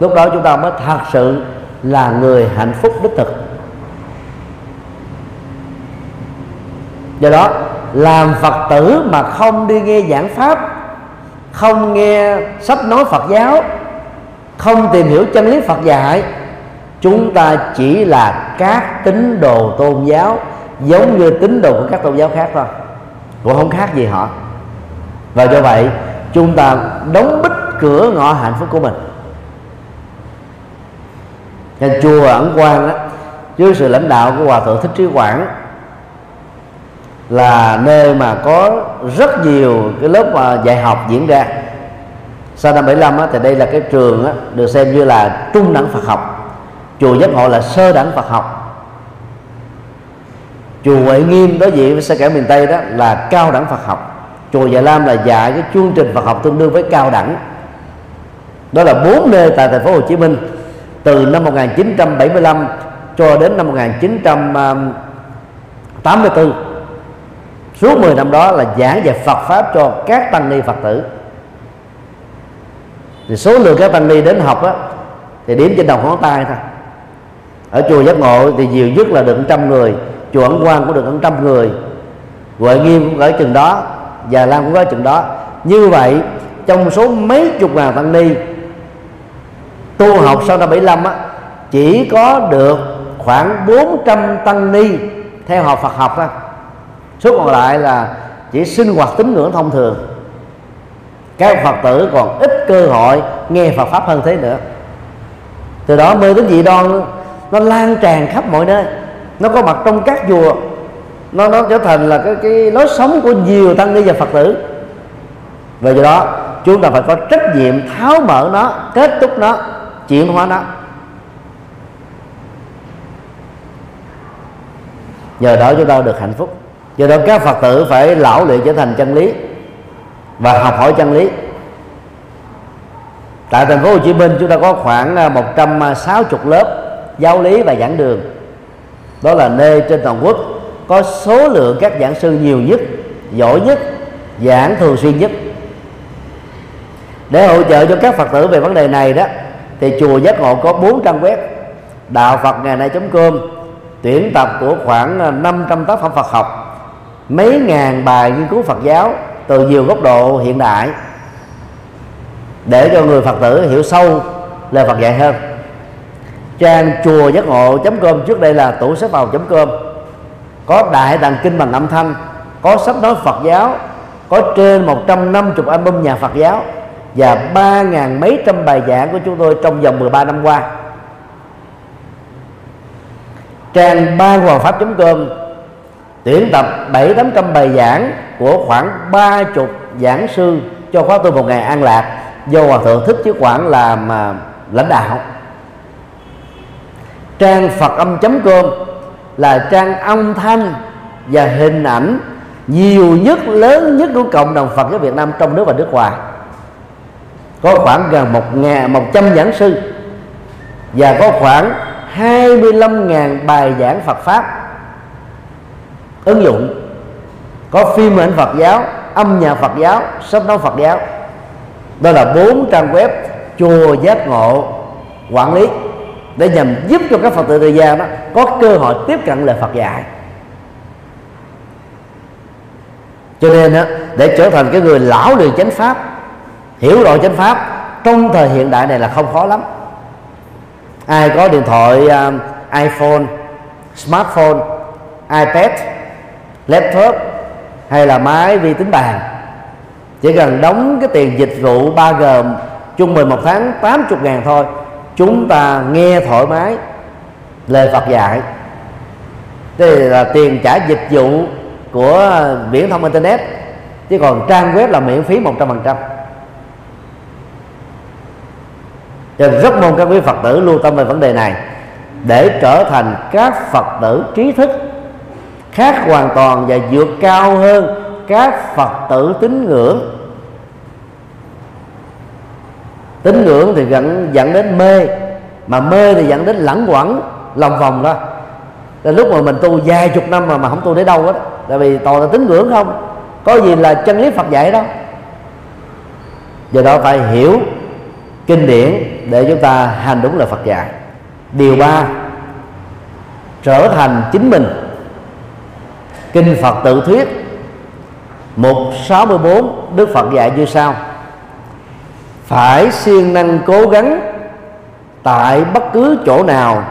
Lúc 0.00 0.14
đó 0.14 0.28
chúng 0.28 0.42
ta 0.42 0.56
mới 0.56 0.72
thật 0.86 0.98
sự 1.12 1.44
là 1.82 2.10
người 2.10 2.48
hạnh 2.56 2.72
phúc 2.82 2.92
đích 3.02 3.12
thực. 3.16 3.34
Do 7.20 7.30
đó 7.30 7.50
làm 7.92 8.34
phật 8.40 8.66
tử 8.70 9.02
mà 9.12 9.22
không 9.22 9.66
đi 9.66 9.80
nghe 9.80 10.02
giảng 10.10 10.28
pháp 10.28 10.58
không 11.52 11.94
nghe 11.94 12.38
sách 12.60 12.84
nói 12.84 13.04
phật 13.04 13.22
giáo 13.30 13.62
không 14.56 14.88
tìm 14.92 15.06
hiểu 15.06 15.24
chân 15.34 15.46
lý 15.46 15.60
phật 15.60 15.78
dạy 15.84 16.22
chúng 17.00 17.34
ta 17.34 17.56
chỉ 17.76 18.04
là 18.04 18.54
các 18.58 19.04
tín 19.04 19.40
đồ 19.40 19.70
tôn 19.78 20.04
giáo 20.04 20.38
giống 20.80 21.18
như 21.18 21.30
tín 21.30 21.62
đồ 21.62 21.72
của 21.72 21.86
các 21.90 22.02
tôn 22.02 22.16
giáo 22.16 22.30
khác 22.34 22.50
thôi. 22.54 22.64
Cũng 23.44 23.54
không 23.54 23.70
khác 23.70 23.94
gì 23.94 24.06
họ. 24.06 24.28
Và 25.34 25.44
do 25.44 25.60
vậy 25.60 25.88
chúng 26.32 26.56
ta 26.56 26.76
đóng 27.12 27.42
bích 27.42 27.52
cửa 27.80 28.12
ngõ 28.14 28.32
hạnh 28.32 28.54
phúc 28.58 28.68
của 28.70 28.80
mình. 28.80 28.94
Nên 31.80 32.00
chùa 32.02 32.26
ẩn 32.26 32.52
quan 32.56 32.88
đó 32.88 32.94
dưới 33.58 33.74
sự 33.74 33.88
lãnh 33.88 34.08
đạo 34.08 34.32
của 34.38 34.44
hòa 34.44 34.60
thượng 34.60 34.82
thích 34.82 34.90
trí 34.94 35.06
quảng 35.06 35.46
là 37.30 37.80
nơi 37.84 38.14
mà 38.14 38.34
có 38.44 38.84
rất 39.16 39.46
nhiều 39.46 39.92
cái 40.00 40.08
lớp 40.08 40.30
mà 40.34 40.58
dạy 40.64 40.82
học 40.82 40.98
diễn 41.08 41.26
ra. 41.26 41.46
Sau 42.56 42.74
năm 42.74 42.86
75 42.86 43.18
á, 43.18 43.26
thì 43.32 43.38
đây 43.38 43.54
là 43.54 43.66
cái 43.66 43.80
trường 43.80 44.26
á, 44.26 44.32
được 44.54 44.66
xem 44.66 44.92
như 44.92 45.04
là 45.04 45.48
trung 45.54 45.72
đẳng 45.72 45.88
Phật 45.92 46.04
học 46.04 46.35
chùa 47.00 47.14
giác 47.14 47.30
ngộ 47.30 47.48
là 47.48 47.60
sơ 47.60 47.92
đẳng 47.92 48.12
Phật 48.14 48.28
học. 48.28 48.62
Chùa 50.84 51.04
Huệ 51.04 51.20
Nghiêm 51.20 51.58
đối 51.58 51.72
diện 51.72 51.92
với 51.92 52.02
xe 52.02 52.16
cả 52.16 52.28
miền 52.28 52.44
Tây 52.48 52.66
đó 52.66 52.78
là 52.88 53.28
cao 53.30 53.52
đẳng 53.52 53.66
Phật 53.66 53.86
học. 53.86 54.12
Chùa 54.52 54.66
Dạ 54.66 54.80
Lam 54.80 55.04
là 55.04 55.12
dạy 55.12 55.52
cái 55.52 55.62
chương 55.74 55.92
trình 55.96 56.10
Phật 56.14 56.24
học 56.24 56.40
tương 56.42 56.58
đương 56.58 56.72
với 56.72 56.82
cao 56.82 57.10
đẳng. 57.10 57.36
Đó 58.72 58.84
là 58.84 58.94
bốn 58.94 59.30
nơi 59.30 59.52
tại 59.56 59.68
thành 59.68 59.84
phố 59.84 59.92
Hồ 59.92 60.00
Chí 60.00 60.16
Minh 60.16 60.36
từ 61.02 61.26
năm 61.26 61.44
1975 61.44 62.66
cho 63.16 63.38
đến 63.38 63.56
năm 63.56 63.66
1984 63.66 66.52
suốt 67.80 67.98
10 67.98 68.14
năm 68.14 68.30
đó 68.30 68.52
là 68.52 68.64
giảng 68.78 69.02
về 69.02 69.22
Phật 69.26 69.38
pháp 69.48 69.70
cho 69.74 69.92
các 70.06 70.32
tăng 70.32 70.48
ni 70.48 70.60
Phật 70.60 70.76
tử. 70.82 71.02
Thì 73.28 73.36
số 73.36 73.58
lượng 73.58 73.76
các 73.78 73.92
tăng 73.92 74.08
ni 74.08 74.22
đến 74.22 74.40
học 74.40 74.62
á, 74.62 74.72
thì 75.46 75.54
điểm 75.54 75.74
trên 75.76 75.86
đầu 75.86 75.98
ngón 76.02 76.18
tay 76.22 76.44
thôi 76.44 76.56
ở 77.70 77.82
chùa 77.88 78.02
giác 78.02 78.18
ngộ 78.18 78.50
thì 78.58 78.66
nhiều 78.66 78.88
nhất 78.88 79.08
là 79.08 79.22
được 79.22 79.36
trăm 79.48 79.70
người, 79.70 79.94
chùa 80.32 80.42
ấn 80.42 80.64
quang 80.64 80.84
cũng 80.84 80.94
được 80.94 81.04
trăm 81.22 81.44
người. 81.44 81.70
Huệ 82.58 82.78
nghiêm 82.78 83.10
cũng 83.10 83.18
ở 83.18 83.32
chừng 83.32 83.52
đó, 83.52 83.82
già 84.30 84.46
lam 84.46 84.64
cũng 84.64 84.74
ở 84.74 84.84
chừng 84.84 85.02
đó. 85.02 85.24
Như 85.64 85.88
vậy, 85.88 86.20
trong 86.66 86.90
số 86.90 87.08
mấy 87.08 87.50
chục 87.60 87.74
ngàn 87.74 87.94
tăng 87.94 88.12
ni 88.12 88.34
tu 89.98 90.20
học 90.20 90.42
sau 90.46 90.58
năm 90.58 90.70
75 90.70 91.04
á, 91.04 91.14
chỉ 91.70 92.08
có 92.12 92.48
được 92.50 92.78
khoảng 93.18 93.66
400 93.66 94.36
tăng 94.44 94.72
ni 94.72 94.88
theo 95.46 95.62
học 95.62 95.78
Phật 95.82 95.96
học 95.96 96.12
thôi. 96.16 96.26
Số 97.20 97.38
còn 97.38 97.46
lại 97.46 97.78
là 97.78 98.14
chỉ 98.52 98.64
sinh 98.64 98.94
hoạt 98.94 99.08
tín 99.16 99.34
ngưỡng 99.34 99.52
thông 99.52 99.70
thường. 99.70 99.96
Các 101.38 101.64
phật 101.64 101.74
tử 101.82 102.08
còn 102.12 102.38
ít 102.38 102.50
cơ 102.68 102.86
hội 102.86 103.22
nghe 103.48 103.72
phật 103.76 103.84
pháp 103.84 104.06
hơn 104.06 104.22
thế 104.24 104.36
nữa. 104.36 104.56
Từ 105.86 105.96
đó 105.96 106.14
mê 106.14 106.34
tín 106.34 106.48
dị 106.48 106.62
đoan 106.62 107.02
nó 107.50 107.58
lan 107.58 107.96
tràn 108.00 108.26
khắp 108.26 108.44
mọi 108.50 108.64
nơi. 108.64 108.84
Nó 109.40 109.48
có 109.48 109.62
mặt 109.62 109.76
trong 109.84 110.02
các 110.02 110.20
chùa. 110.28 110.54
Nó 111.32 111.48
nó 111.48 111.62
trở 111.70 111.78
thành 111.78 112.08
là 112.08 112.18
cái 112.18 112.34
cái 112.42 112.70
lối 112.70 112.86
sống 112.98 113.20
của 113.22 113.32
nhiều 113.32 113.74
tăng 113.74 113.94
ni 113.94 114.02
và 114.02 114.12
phật 114.12 114.28
tử. 114.32 114.56
Và 115.80 115.90
do 115.90 116.02
đó, 116.02 116.38
chúng 116.64 116.82
ta 116.82 116.90
phải 116.90 117.02
có 117.02 117.16
trách 117.30 117.56
nhiệm 117.56 117.74
tháo 117.88 118.20
mở 118.20 118.50
nó, 118.52 118.74
kết 118.94 119.10
thúc 119.20 119.38
nó, 119.38 119.58
chuyển 120.08 120.32
hóa 120.32 120.46
nó. 120.46 120.60
Nhờ 125.40 125.56
đó 125.56 125.74
chúng 125.74 125.86
ta 125.86 126.02
được 126.02 126.20
hạnh 126.20 126.32
phúc. 126.38 126.56
Do 126.96 127.06
đó 127.06 127.16
các 127.26 127.42
phật 127.42 127.56
tử 127.62 127.86
phải 127.90 128.16
lão 128.16 128.44
luyện 128.44 128.60
trở 128.64 128.72
thành 128.72 128.94
chân 128.98 129.14
lý 129.14 129.32
và 130.38 130.62
học 130.62 130.74
hỏi 130.78 130.94
chân 130.96 131.12
lý. 131.12 131.28
Tại 133.50 133.66
thành 133.66 133.82
phố 133.82 133.90
Hồ 133.90 133.98
Chí 133.98 134.14
Minh, 134.14 134.36
chúng 134.40 134.48
ta 134.48 134.56
có 134.58 134.72
khoảng 134.72 135.16
à, 135.16 135.28
160 135.28 136.40
lớp 136.44 136.85
giáo 137.18 137.42
lý 137.42 137.62
và 137.62 137.74
giảng 137.74 137.96
đường. 137.96 138.20
Đó 139.22 139.34
là 139.34 139.48
nơi 139.48 139.82
trên 139.88 140.00
toàn 140.04 140.20
quốc 140.22 140.36
có 140.88 141.02
số 141.02 141.48
lượng 141.48 141.78
các 141.80 141.92
giảng 142.00 142.14
sư 142.14 142.30
nhiều 142.30 142.58
nhất, 142.58 142.80
giỏi 143.32 143.60
nhất, 143.60 143.78
giảng 144.44 144.76
thường 144.78 144.96
xuyên 144.96 145.18
nhất. 145.18 145.30
Để 147.30 147.46
hỗ 147.46 147.62
trợ 147.62 147.86
cho 147.86 147.96
các 148.02 148.16
phật 148.16 148.28
tử 148.32 148.46
về 148.46 148.60
vấn 148.60 148.74
đề 148.74 148.88
này 148.88 149.12
đó, 149.12 149.26
thì 149.80 149.92
chùa 150.00 150.18
giác 150.18 150.40
ngộ 150.40 150.54
có 150.54 150.72
bốn 150.72 151.04
trang 151.04 151.22
web. 151.22 151.36
Đạo 152.08 152.40
phật 152.42 152.56
ngày 152.64 152.76
nay 152.76 152.90
com, 153.12 153.38
tuyển 154.02 154.30
tập 154.34 154.48
của 154.60 154.76
khoảng 154.84 155.20
à, 155.20 155.30
500 155.30 155.84
tác 155.84 156.00
phẩm 156.00 156.12
Phật 156.14 156.26
học, 156.26 156.46
mấy 157.28 157.60
ngàn 157.60 158.04
bài 158.04 158.30
nghiên 158.30 158.48
cứu 158.48 158.62
Phật 158.62 158.78
giáo 158.82 159.14
từ 159.46 159.68
nhiều 159.68 159.84
góc 159.84 160.02
độ 160.02 160.38
hiện 160.38 160.58
đại. 160.58 160.88
Để 162.66 162.90
cho 162.92 163.02
người 163.02 163.22
Phật 163.22 163.36
tử 163.40 163.70
hiểu 163.70 163.82
sâu, 163.82 164.22
lời 164.70 164.86
Phật 164.86 165.00
dạy 165.00 165.14
hơn 165.14 165.55
trang 166.58 166.92
chùa 167.04 167.28
giác 167.28 167.46
ngộ 167.46 167.78
com. 168.02 168.22
Trước 168.26 168.40
đây 168.40 168.54
là 168.54 168.70
tủ 168.70 168.94
sách 168.94 169.10
vào 169.10 169.26
com. 169.48 169.68
Có 170.66 170.88
đại 170.92 171.18
tàng 171.18 171.36
kinh 171.42 171.58
bằng 171.58 171.72
âm 171.72 171.88
thanh, 171.88 172.14
có 172.62 172.76
sách 172.76 172.96
nói 173.02 173.14
Phật 173.24 173.36
giáo, 173.44 173.74
có 174.28 174.40
trên 174.56 174.86
150 174.86 175.66
album 175.68 176.02
nhà 176.02 176.16
Phật 176.16 176.34
giáo 176.34 176.62
và 177.14 177.34
ba 177.54 177.82
ngàn 177.82 178.20
mấy 178.20 178.42
trăm 178.46 178.64
bài 178.64 178.82
giảng 178.86 179.12
của 179.12 179.18
chúng 179.24 179.36
tôi 179.36 179.56
trong 179.62 179.80
vòng 179.80 179.98
13 179.98 180.24
năm 180.24 180.44
qua. 180.44 180.62
Trang 183.72 184.18
ban 184.18 184.40
hoàng 184.40 184.60
pháp 184.60 184.78
com 184.98 185.28
tuyển 186.24 186.48
tập 186.52 186.66
bảy 186.92 187.14
tám 187.14 187.30
trăm 187.34 187.52
bài 187.52 187.70
giảng 187.76 188.12
của 188.38 188.64
khoảng 188.66 188.90
ba 189.12 189.42
chục 189.42 189.68
giảng 190.00 190.28
sư 190.28 190.58
cho 190.92 191.02
khóa 191.02 191.18
tu 191.18 191.30
một 191.30 191.46
ngày 191.46 191.62
an 191.62 191.82
lạc. 191.82 192.18
Do 192.46 192.62
hòa 192.66 192.78
thượng 192.84 193.04
thích 193.06 193.16
chứ 193.24 193.34
quản 193.40 193.68
làm 193.68 194.08
lãnh 194.72 194.88
đạo 194.88 195.18
trang 197.38 197.68
phật 197.78 197.98
âm 197.98 198.18
com 198.44 198.64
là 199.36 199.68
trang 199.70 199.98
âm 199.98 200.34
thanh 200.34 200.74
và 201.26 201.44
hình 201.44 201.84
ảnh 201.84 202.18
nhiều 202.66 203.16
nhất, 203.16 203.48
lớn 203.48 203.96
nhất 203.96 204.10
của 204.14 204.24
cộng 204.32 204.54
đồng 204.54 204.68
Phật 204.76 204.86
giáo 204.90 204.98
Việt 204.98 205.14
Nam 205.14 205.32
trong 205.38 205.56
nước 205.56 205.64
và 205.66 205.72
nước 205.72 205.88
ngoài. 205.92 206.12
Có 207.62 207.74
khoảng 207.74 208.08
gần 208.10 208.32
một 208.32 208.56
ngàn, 208.56 208.92
một 208.92 209.02
trăm 209.12 209.34
giảng 209.36 209.52
sư 209.52 209.80
và 210.92 211.16
có 211.20 211.30
khoảng 211.30 211.72
25.000 212.16 213.46
bài 213.46 213.74
giảng 213.78 214.00
Phật 214.06 214.18
pháp. 214.24 214.68
Ứng 216.24 216.42
dụng, 216.42 216.74
có 217.70 217.94
phim 217.96 218.16
ảnh 218.16 218.32
Phật 218.36 218.48
giáo, 218.58 218.82
âm 219.14 219.40
nhạc 219.40 219.54
Phật 219.54 219.72
giáo 219.78 220.02
sách 220.28 220.46
nói 220.46 220.58
Phật 220.58 220.74
giáo. 220.78 220.98
Đó 222.00 222.12
là 222.12 222.32
bốn 222.34 222.68
trang 222.70 222.92
web 222.92 223.08
chùa 223.58 223.94
giác 224.02 224.28
ngộ 224.28 224.72
quản 225.30 225.54
lý 225.54 225.66
để 226.36 226.48
nhằm 226.48 226.74
giúp 226.88 227.02
cho 227.10 227.18
các 227.22 227.32
Phật 227.32 227.48
tử 227.48 227.58
thời 227.58 227.74
gian 227.74 227.98
đó 227.98 228.04
có 228.34 228.58
cơ 228.60 228.78
hội 228.78 228.94
tiếp 229.06 229.20
cận 229.26 229.46
lời 229.46 229.56
Phật 229.60 229.74
dạy. 229.74 230.02
Cho 233.40 233.48
nên 233.48 233.74
đó, 233.74 233.82
để 234.16 234.34
trở 234.38 234.50
thành 234.50 234.68
cái 234.72 234.80
người 234.80 235.00
lão 235.00 235.36
luyện 235.36 235.50
chánh 235.56 235.70
pháp 235.70 235.96
hiểu 236.78 237.02
rõ 237.02 237.18
chánh 237.18 237.36
pháp 237.36 237.58
trong 238.04 238.32
thời 238.32 238.48
hiện 238.48 238.70
đại 238.70 238.86
này 238.86 238.98
là 238.98 239.08
không 239.08 239.32
khó 239.32 239.46
lắm. 239.46 239.62
Ai 241.06 241.30
có 241.30 241.48
điện 241.48 241.62
thoại 241.66 242.08
um, 242.08 242.38
iPhone 242.72 243.22
smartphone 243.96 244.58
iPad 245.30 245.70
laptop 246.66 247.16
hay 247.88 248.06
là 248.06 248.18
máy 248.18 248.58
vi 248.58 248.74
tính 248.74 248.90
bàn 248.90 249.20
chỉ 250.22 250.32
cần 250.32 250.60
đóng 250.60 250.98
cái 251.00 251.08
tiền 251.12 251.38
dịch 251.38 251.58
vụ 251.62 251.94
3G 251.94 252.54
trung 252.96 253.14
bình 253.14 253.28
một 253.28 253.38
tháng 253.44 253.72
80 253.82 254.18
ngàn 254.22 254.42
thôi 254.44 254.64
chúng 255.16 255.48
ta 255.48 255.84
nghe 255.92 256.20
thoải 256.20 256.46
mái 256.46 256.76
lời 257.68 257.88
Phật 257.92 258.08
dạy. 258.08 258.40
Đây 259.78 259.96
là 259.96 260.24
tiền 260.24 260.60
trả 260.64 260.76
dịch 260.88 261.06
vụ 261.10 261.42
của 261.92 262.44
viễn 262.70 262.90
thông 262.90 263.04
internet, 263.04 263.40
chứ 264.08 264.18
còn 264.18 264.46
trang 264.48 264.74
web 264.74 264.90
là 264.90 265.00
miễn 265.00 265.22
phí 265.22 265.40
100% 265.40 265.94
cho 269.38 269.48
rất 269.48 269.74
mong 269.80 269.96
các 269.96 270.04
quý 270.04 270.20
phật 270.20 270.36
tử 270.42 270.60
lưu 270.60 270.78
tâm 270.78 270.96
về 270.96 271.04
vấn 271.04 271.20
đề 271.20 271.32
này, 271.32 271.54
để 272.24 272.58
trở 272.62 272.84
thành 272.84 273.16
các 273.32 273.72
phật 273.72 273.86
tử 274.02 274.24
trí 274.34 274.52
thức 274.52 274.70
khác 275.72 276.02
hoàn 276.06 276.28
toàn 276.34 276.66
và 276.66 276.76
vượt 276.90 277.08
cao 277.20 277.56
hơn 277.56 278.02
các 278.28 278.76
phật 278.76 278.90
tử 279.10 279.34
tín 279.40 279.64
ngưỡng. 279.64 280.15
Tín 283.26 283.44
ngưỡng 283.44 283.74
thì 283.76 283.84
dẫn 283.86 284.28
dẫn 284.32 284.52
đến 284.52 284.78
mê, 284.78 285.06
mà 285.66 285.80
mê 285.80 286.14
thì 286.14 286.26
dẫn 286.26 286.44
đến 286.44 286.56
lẳng 286.56 286.86
quẩn 286.88 287.20
lòng 287.54 287.78
vòng 287.78 288.02
đó. 288.02 288.14
Là 289.02 289.12
lúc 289.12 289.28
mà 289.30 289.42
mình 289.42 289.56
tu 289.62 289.80
vài 289.84 290.08
chục 290.08 290.28
năm 290.28 290.48
mà 290.48 290.58
mà 290.58 290.68
không 290.68 290.80
tu 290.84 290.94
đến 290.94 291.06
đâu 291.06 291.22
hết 291.22 291.32
tại 291.68 291.78
vì 291.78 291.98
toàn 291.98 292.20
là 292.20 292.26
tín 292.32 292.46
ngưỡng 292.46 292.70
không. 292.70 293.02
Có 293.44 293.60
gì 293.60 293.76
là 293.76 293.94
chân 293.94 294.20
lý 294.20 294.30
phật 294.30 294.50
dạy 294.50 294.70
đâu 294.70 294.84
do 296.72 296.82
đó 296.82 296.98
phải 297.02 297.20
hiểu 297.22 297.60
kinh 298.46 298.66
điển 298.66 298.94
để 299.30 299.44
chúng 299.48 299.60
ta 299.60 299.86
hành 299.86 300.20
đúng 300.22 300.38
là 300.38 300.46
phật 300.46 300.64
dạy. 300.64 300.86
Điều 301.52 301.76
ba, 301.76 302.04
trở 303.62 303.88
thành 303.88 304.22
chính 304.32 304.50
mình. 304.50 304.66
Kinh 306.32 306.56
phật 306.62 306.74
tự 306.84 307.02
thuyết 307.06 307.28
mục 308.56 308.76
64 309.08 309.86
đức 309.96 310.08
phật 310.14 310.26
dạy 310.34 310.52
như 310.56 310.66
sau 310.66 310.94
phải 312.46 312.90
siêng 312.90 313.32
năng 313.32 313.58
cố 313.66 313.88
gắng 313.88 314.20
tại 315.22 315.64
bất 315.64 315.82
cứ 315.92 316.18
chỗ 316.26 316.42
nào 316.42 316.84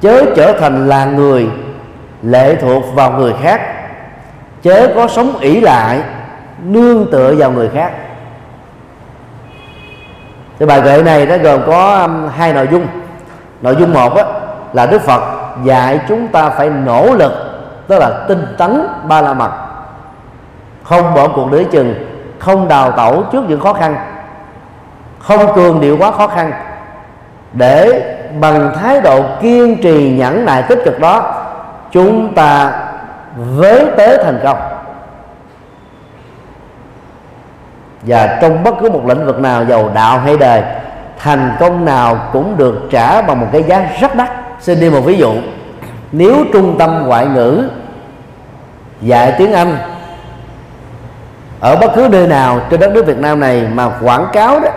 chớ 0.00 0.24
trở 0.36 0.52
thành 0.60 0.88
là 0.88 1.04
người 1.04 1.48
lệ 2.22 2.56
thuộc 2.60 2.84
vào 2.94 3.12
người 3.12 3.34
khác 3.42 3.60
chớ 4.62 4.92
có 4.94 5.08
sống 5.08 5.38
ỷ 5.40 5.60
lại 5.60 6.00
nương 6.62 7.10
tựa 7.10 7.34
vào 7.34 7.50
người 7.50 7.68
khác. 7.68 7.92
Cái 10.58 10.66
bài 10.66 10.80
kệ 10.84 11.02
này 11.02 11.26
nó 11.26 11.36
gồm 11.38 11.60
có 11.66 11.98
um, 11.98 12.28
hai 12.36 12.52
nội 12.52 12.68
dung. 12.70 12.86
Nội 13.62 13.76
dung 13.78 13.92
một 13.92 14.16
á, 14.16 14.24
là 14.72 14.86
đức 14.86 15.02
phật 15.02 15.22
dạy 15.64 16.00
chúng 16.08 16.28
ta 16.28 16.50
phải 16.50 16.70
nỗ 16.70 17.14
lực 17.14 17.32
tức 17.88 17.98
là 17.98 18.24
tinh 18.28 18.46
tấn 18.58 18.86
ba 19.08 19.20
la 19.20 19.34
mật. 19.34 19.50
Không 20.82 21.14
bỏ 21.14 21.28
cuộc 21.28 21.52
đối 21.52 21.64
chừng 21.64 21.94
không 22.38 22.68
đào 22.68 22.90
tẩu 22.90 23.22
trước 23.32 23.44
những 23.48 23.60
khó 23.60 23.72
khăn 23.72 23.96
không 25.22 25.54
cường 25.54 25.80
điệu 25.80 25.96
quá 25.98 26.10
khó 26.10 26.26
khăn. 26.26 26.52
Để 27.52 28.02
bằng 28.40 28.72
thái 28.80 29.00
độ 29.00 29.22
kiên 29.40 29.82
trì 29.82 30.10
nhẫn 30.10 30.44
nại 30.44 30.62
tích 30.62 30.78
cực 30.84 31.00
đó, 31.00 31.44
chúng 31.92 32.34
ta 32.34 32.72
vế 33.56 33.84
tới 33.96 34.18
thành 34.24 34.40
công. 34.44 34.58
Và 38.02 38.38
trong 38.42 38.64
bất 38.64 38.74
cứ 38.80 38.90
một 38.90 39.06
lĩnh 39.06 39.26
vực 39.26 39.40
nào 39.40 39.64
giàu 39.64 39.90
đạo 39.94 40.18
hay 40.18 40.36
đời, 40.36 40.62
thành 41.18 41.56
công 41.60 41.84
nào 41.84 42.18
cũng 42.32 42.56
được 42.56 42.80
trả 42.90 43.22
bằng 43.22 43.40
một 43.40 43.46
cái 43.52 43.62
giá 43.62 43.88
rất 44.00 44.14
đắt. 44.14 44.30
Xin 44.60 44.80
đi 44.80 44.90
một 44.90 45.00
ví 45.00 45.18
dụ. 45.18 45.32
Nếu 46.12 46.36
trung 46.52 46.78
tâm 46.78 47.02
ngoại 47.06 47.26
ngữ 47.26 47.68
dạy 49.00 49.34
tiếng 49.38 49.52
anh 49.52 49.76
ở 51.60 51.76
bất 51.76 51.92
cứ 51.94 52.08
nơi 52.12 52.26
nào 52.26 52.60
trên 52.70 52.80
đất 52.80 52.92
nước 52.92 53.06
Việt 53.06 53.18
Nam 53.18 53.40
này 53.40 53.68
mà 53.74 53.90
quảng 54.00 54.26
cáo 54.32 54.60
đó 54.60 54.68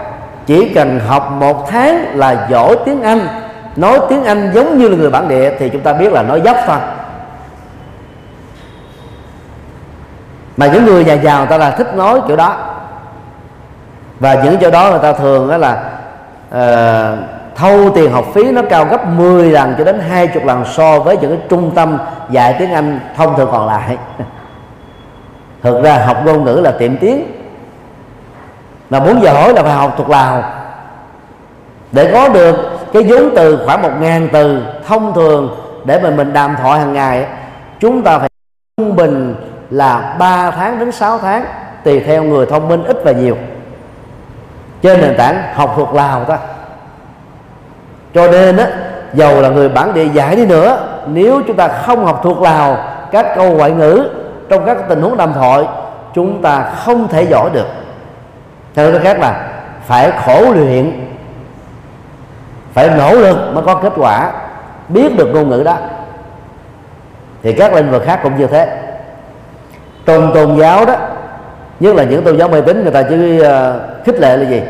chỉ 0.46 0.72
cần 0.74 1.00
học 1.00 1.32
một 1.32 1.70
tháng 1.70 2.18
là 2.18 2.48
giỏi 2.50 2.76
tiếng 2.86 3.02
Anh. 3.02 3.28
Nói 3.76 4.00
tiếng 4.10 4.24
Anh 4.24 4.52
giống 4.54 4.78
như 4.78 4.88
là 4.88 4.98
người 4.98 5.10
bản 5.10 5.28
địa 5.28 5.52
thì 5.60 5.70
chúng 5.70 5.82
ta 5.82 5.94
biết 5.94 6.12
là 6.12 6.24
nói 6.24 6.42
dốc 6.42 6.58
thôi. 6.66 6.78
Mà 10.58 10.68
những 10.68 10.86
người 10.86 11.06
nhà 11.06 11.14
giàu 11.14 11.38
người 11.38 11.48
ta 11.48 11.58
là 11.58 11.72
thích 11.72 11.96
nói 11.96 12.22
kiểu 12.28 12.38
đó. 12.38 12.58
Và 14.20 14.34
những 14.44 14.58
chỗ 14.62 14.72
đó 14.72 14.90
người 14.90 15.00
ta 15.00 15.14
thường 15.14 15.50
đó 15.50 15.58
là 15.58 15.84
uh, 16.50 17.20
thâu 17.56 17.90
tiền 17.96 18.12
học 18.12 18.26
phí 18.34 18.52
nó 18.52 18.62
cao 18.70 18.86
gấp 18.86 19.08
10 19.08 19.52
lần 19.52 19.76
cho 19.78 19.84
đến 19.84 20.00
20 20.00 20.44
lần 20.46 20.66
so 20.66 21.00
với 21.00 21.18
những 21.18 21.32
cái 21.32 21.40
trung 21.50 21.72
tâm 21.76 21.98
dạy 22.30 22.56
tiếng 22.60 22.74
Anh 22.74 23.00
thông 23.16 23.38
thường 23.38 23.50
còn 23.52 23.68
lại. 23.68 23.98
Thực 25.64 25.84
ra 25.84 26.06
học 26.06 26.18
ngôn 26.26 26.44
ngữ 26.46 26.62
là 26.64 26.72
tiệm 26.72 26.98
tiếng 26.98 27.35
mà 28.96 29.06
muốn 29.06 29.22
giỏi 29.22 29.54
là 29.54 29.64
phải 29.64 29.74
học 29.74 29.94
thuộc 29.98 30.10
lào. 30.10 30.44
Để 31.92 32.12
có 32.14 32.30
được 32.30 32.56
cái 32.94 33.04
vốn 33.04 33.30
từ 33.36 33.60
khoảng 33.66 33.82
một 33.82 33.90
ngàn 34.00 34.30
từ 34.34 34.64
thông 34.88 35.14
thường 35.14 35.56
để 35.86 36.00
mà 36.00 36.10
mình 36.10 36.34
đàm 36.34 36.56
thoại 36.62 36.80
hàng 36.80 36.94
ngày, 36.94 37.26
chúng 37.80 38.02
ta 38.02 38.20
phải 38.20 38.30
trung 38.78 38.96
bình 38.96 39.36
là 39.70 40.16
3 40.20 40.52
tháng 40.52 40.80
đến 40.80 40.92
6 40.92 41.18
tháng 41.18 41.46
tùy 41.84 42.00
theo 42.00 42.24
người 42.24 42.46
thông 42.46 42.68
minh 42.68 42.84
ít 42.84 42.98
và 43.04 43.12
nhiều. 43.12 43.38
Trên 44.82 45.02
nền 45.02 45.16
tảng 45.18 45.44
học 45.54 45.74
thuộc 45.76 45.94
lào 45.94 46.24
ta. 46.24 46.38
Cho 48.14 48.32
nên 48.32 48.58
á, 48.58 48.68
dầu 49.14 49.42
là 49.42 49.50
người 49.50 49.70
bản 49.70 49.94
địa 49.94 50.08
giải 50.14 50.36
đi 50.36 50.46
nữa, 50.46 50.78
nếu 51.08 51.42
chúng 51.48 51.56
ta 51.56 51.68
không 51.68 52.06
học 52.06 52.20
thuộc 52.24 52.42
lào 52.42 52.78
các 53.12 53.36
câu 53.36 53.52
ngoại 53.52 53.72
ngữ 53.72 54.10
trong 54.50 54.66
các 54.66 54.78
tình 54.90 55.02
huống 55.02 55.18
đàm 55.18 55.34
thoại, 55.34 55.64
chúng 56.14 56.42
ta 56.42 56.64
không 56.86 57.08
thể 57.08 57.24
giỏi 57.24 57.50
được 57.54 57.68
theo 58.76 58.92
nói 58.92 59.02
khác 59.04 59.20
là 59.20 59.48
phải 59.86 60.12
khổ 60.26 60.54
luyện, 60.54 60.92
phải 62.74 62.90
nỗ 62.98 63.16
lực 63.16 63.38
mới 63.54 63.64
có 63.64 63.76
kết 63.76 63.94
quả, 63.98 64.32
biết 64.90 65.18
được 65.18 65.28
ngôn 65.34 65.50
ngữ 65.50 65.64
đó. 65.64 65.78
Thì 67.44 67.54
các 67.54 67.74
lĩnh 67.74 67.92
vực 67.92 68.04
khác 68.06 68.20
cũng 68.24 68.38
như 68.38 68.48
thế. 68.48 68.78
Tôn 70.06 70.32
tôn 70.34 70.58
giáo 70.58 70.86
đó, 70.86 70.96
nhất 71.80 71.96
là 71.96 72.04
những 72.04 72.24
tôn 72.24 72.38
giáo 72.38 72.48
mê 72.48 72.62
tín, 72.62 72.84
người 72.84 72.92
ta 72.92 73.02
chỉ 73.02 73.40
ờ, 73.40 73.80
khích 74.06 74.20
lệ 74.20 74.38
là 74.38 74.50
gì? 74.50 74.62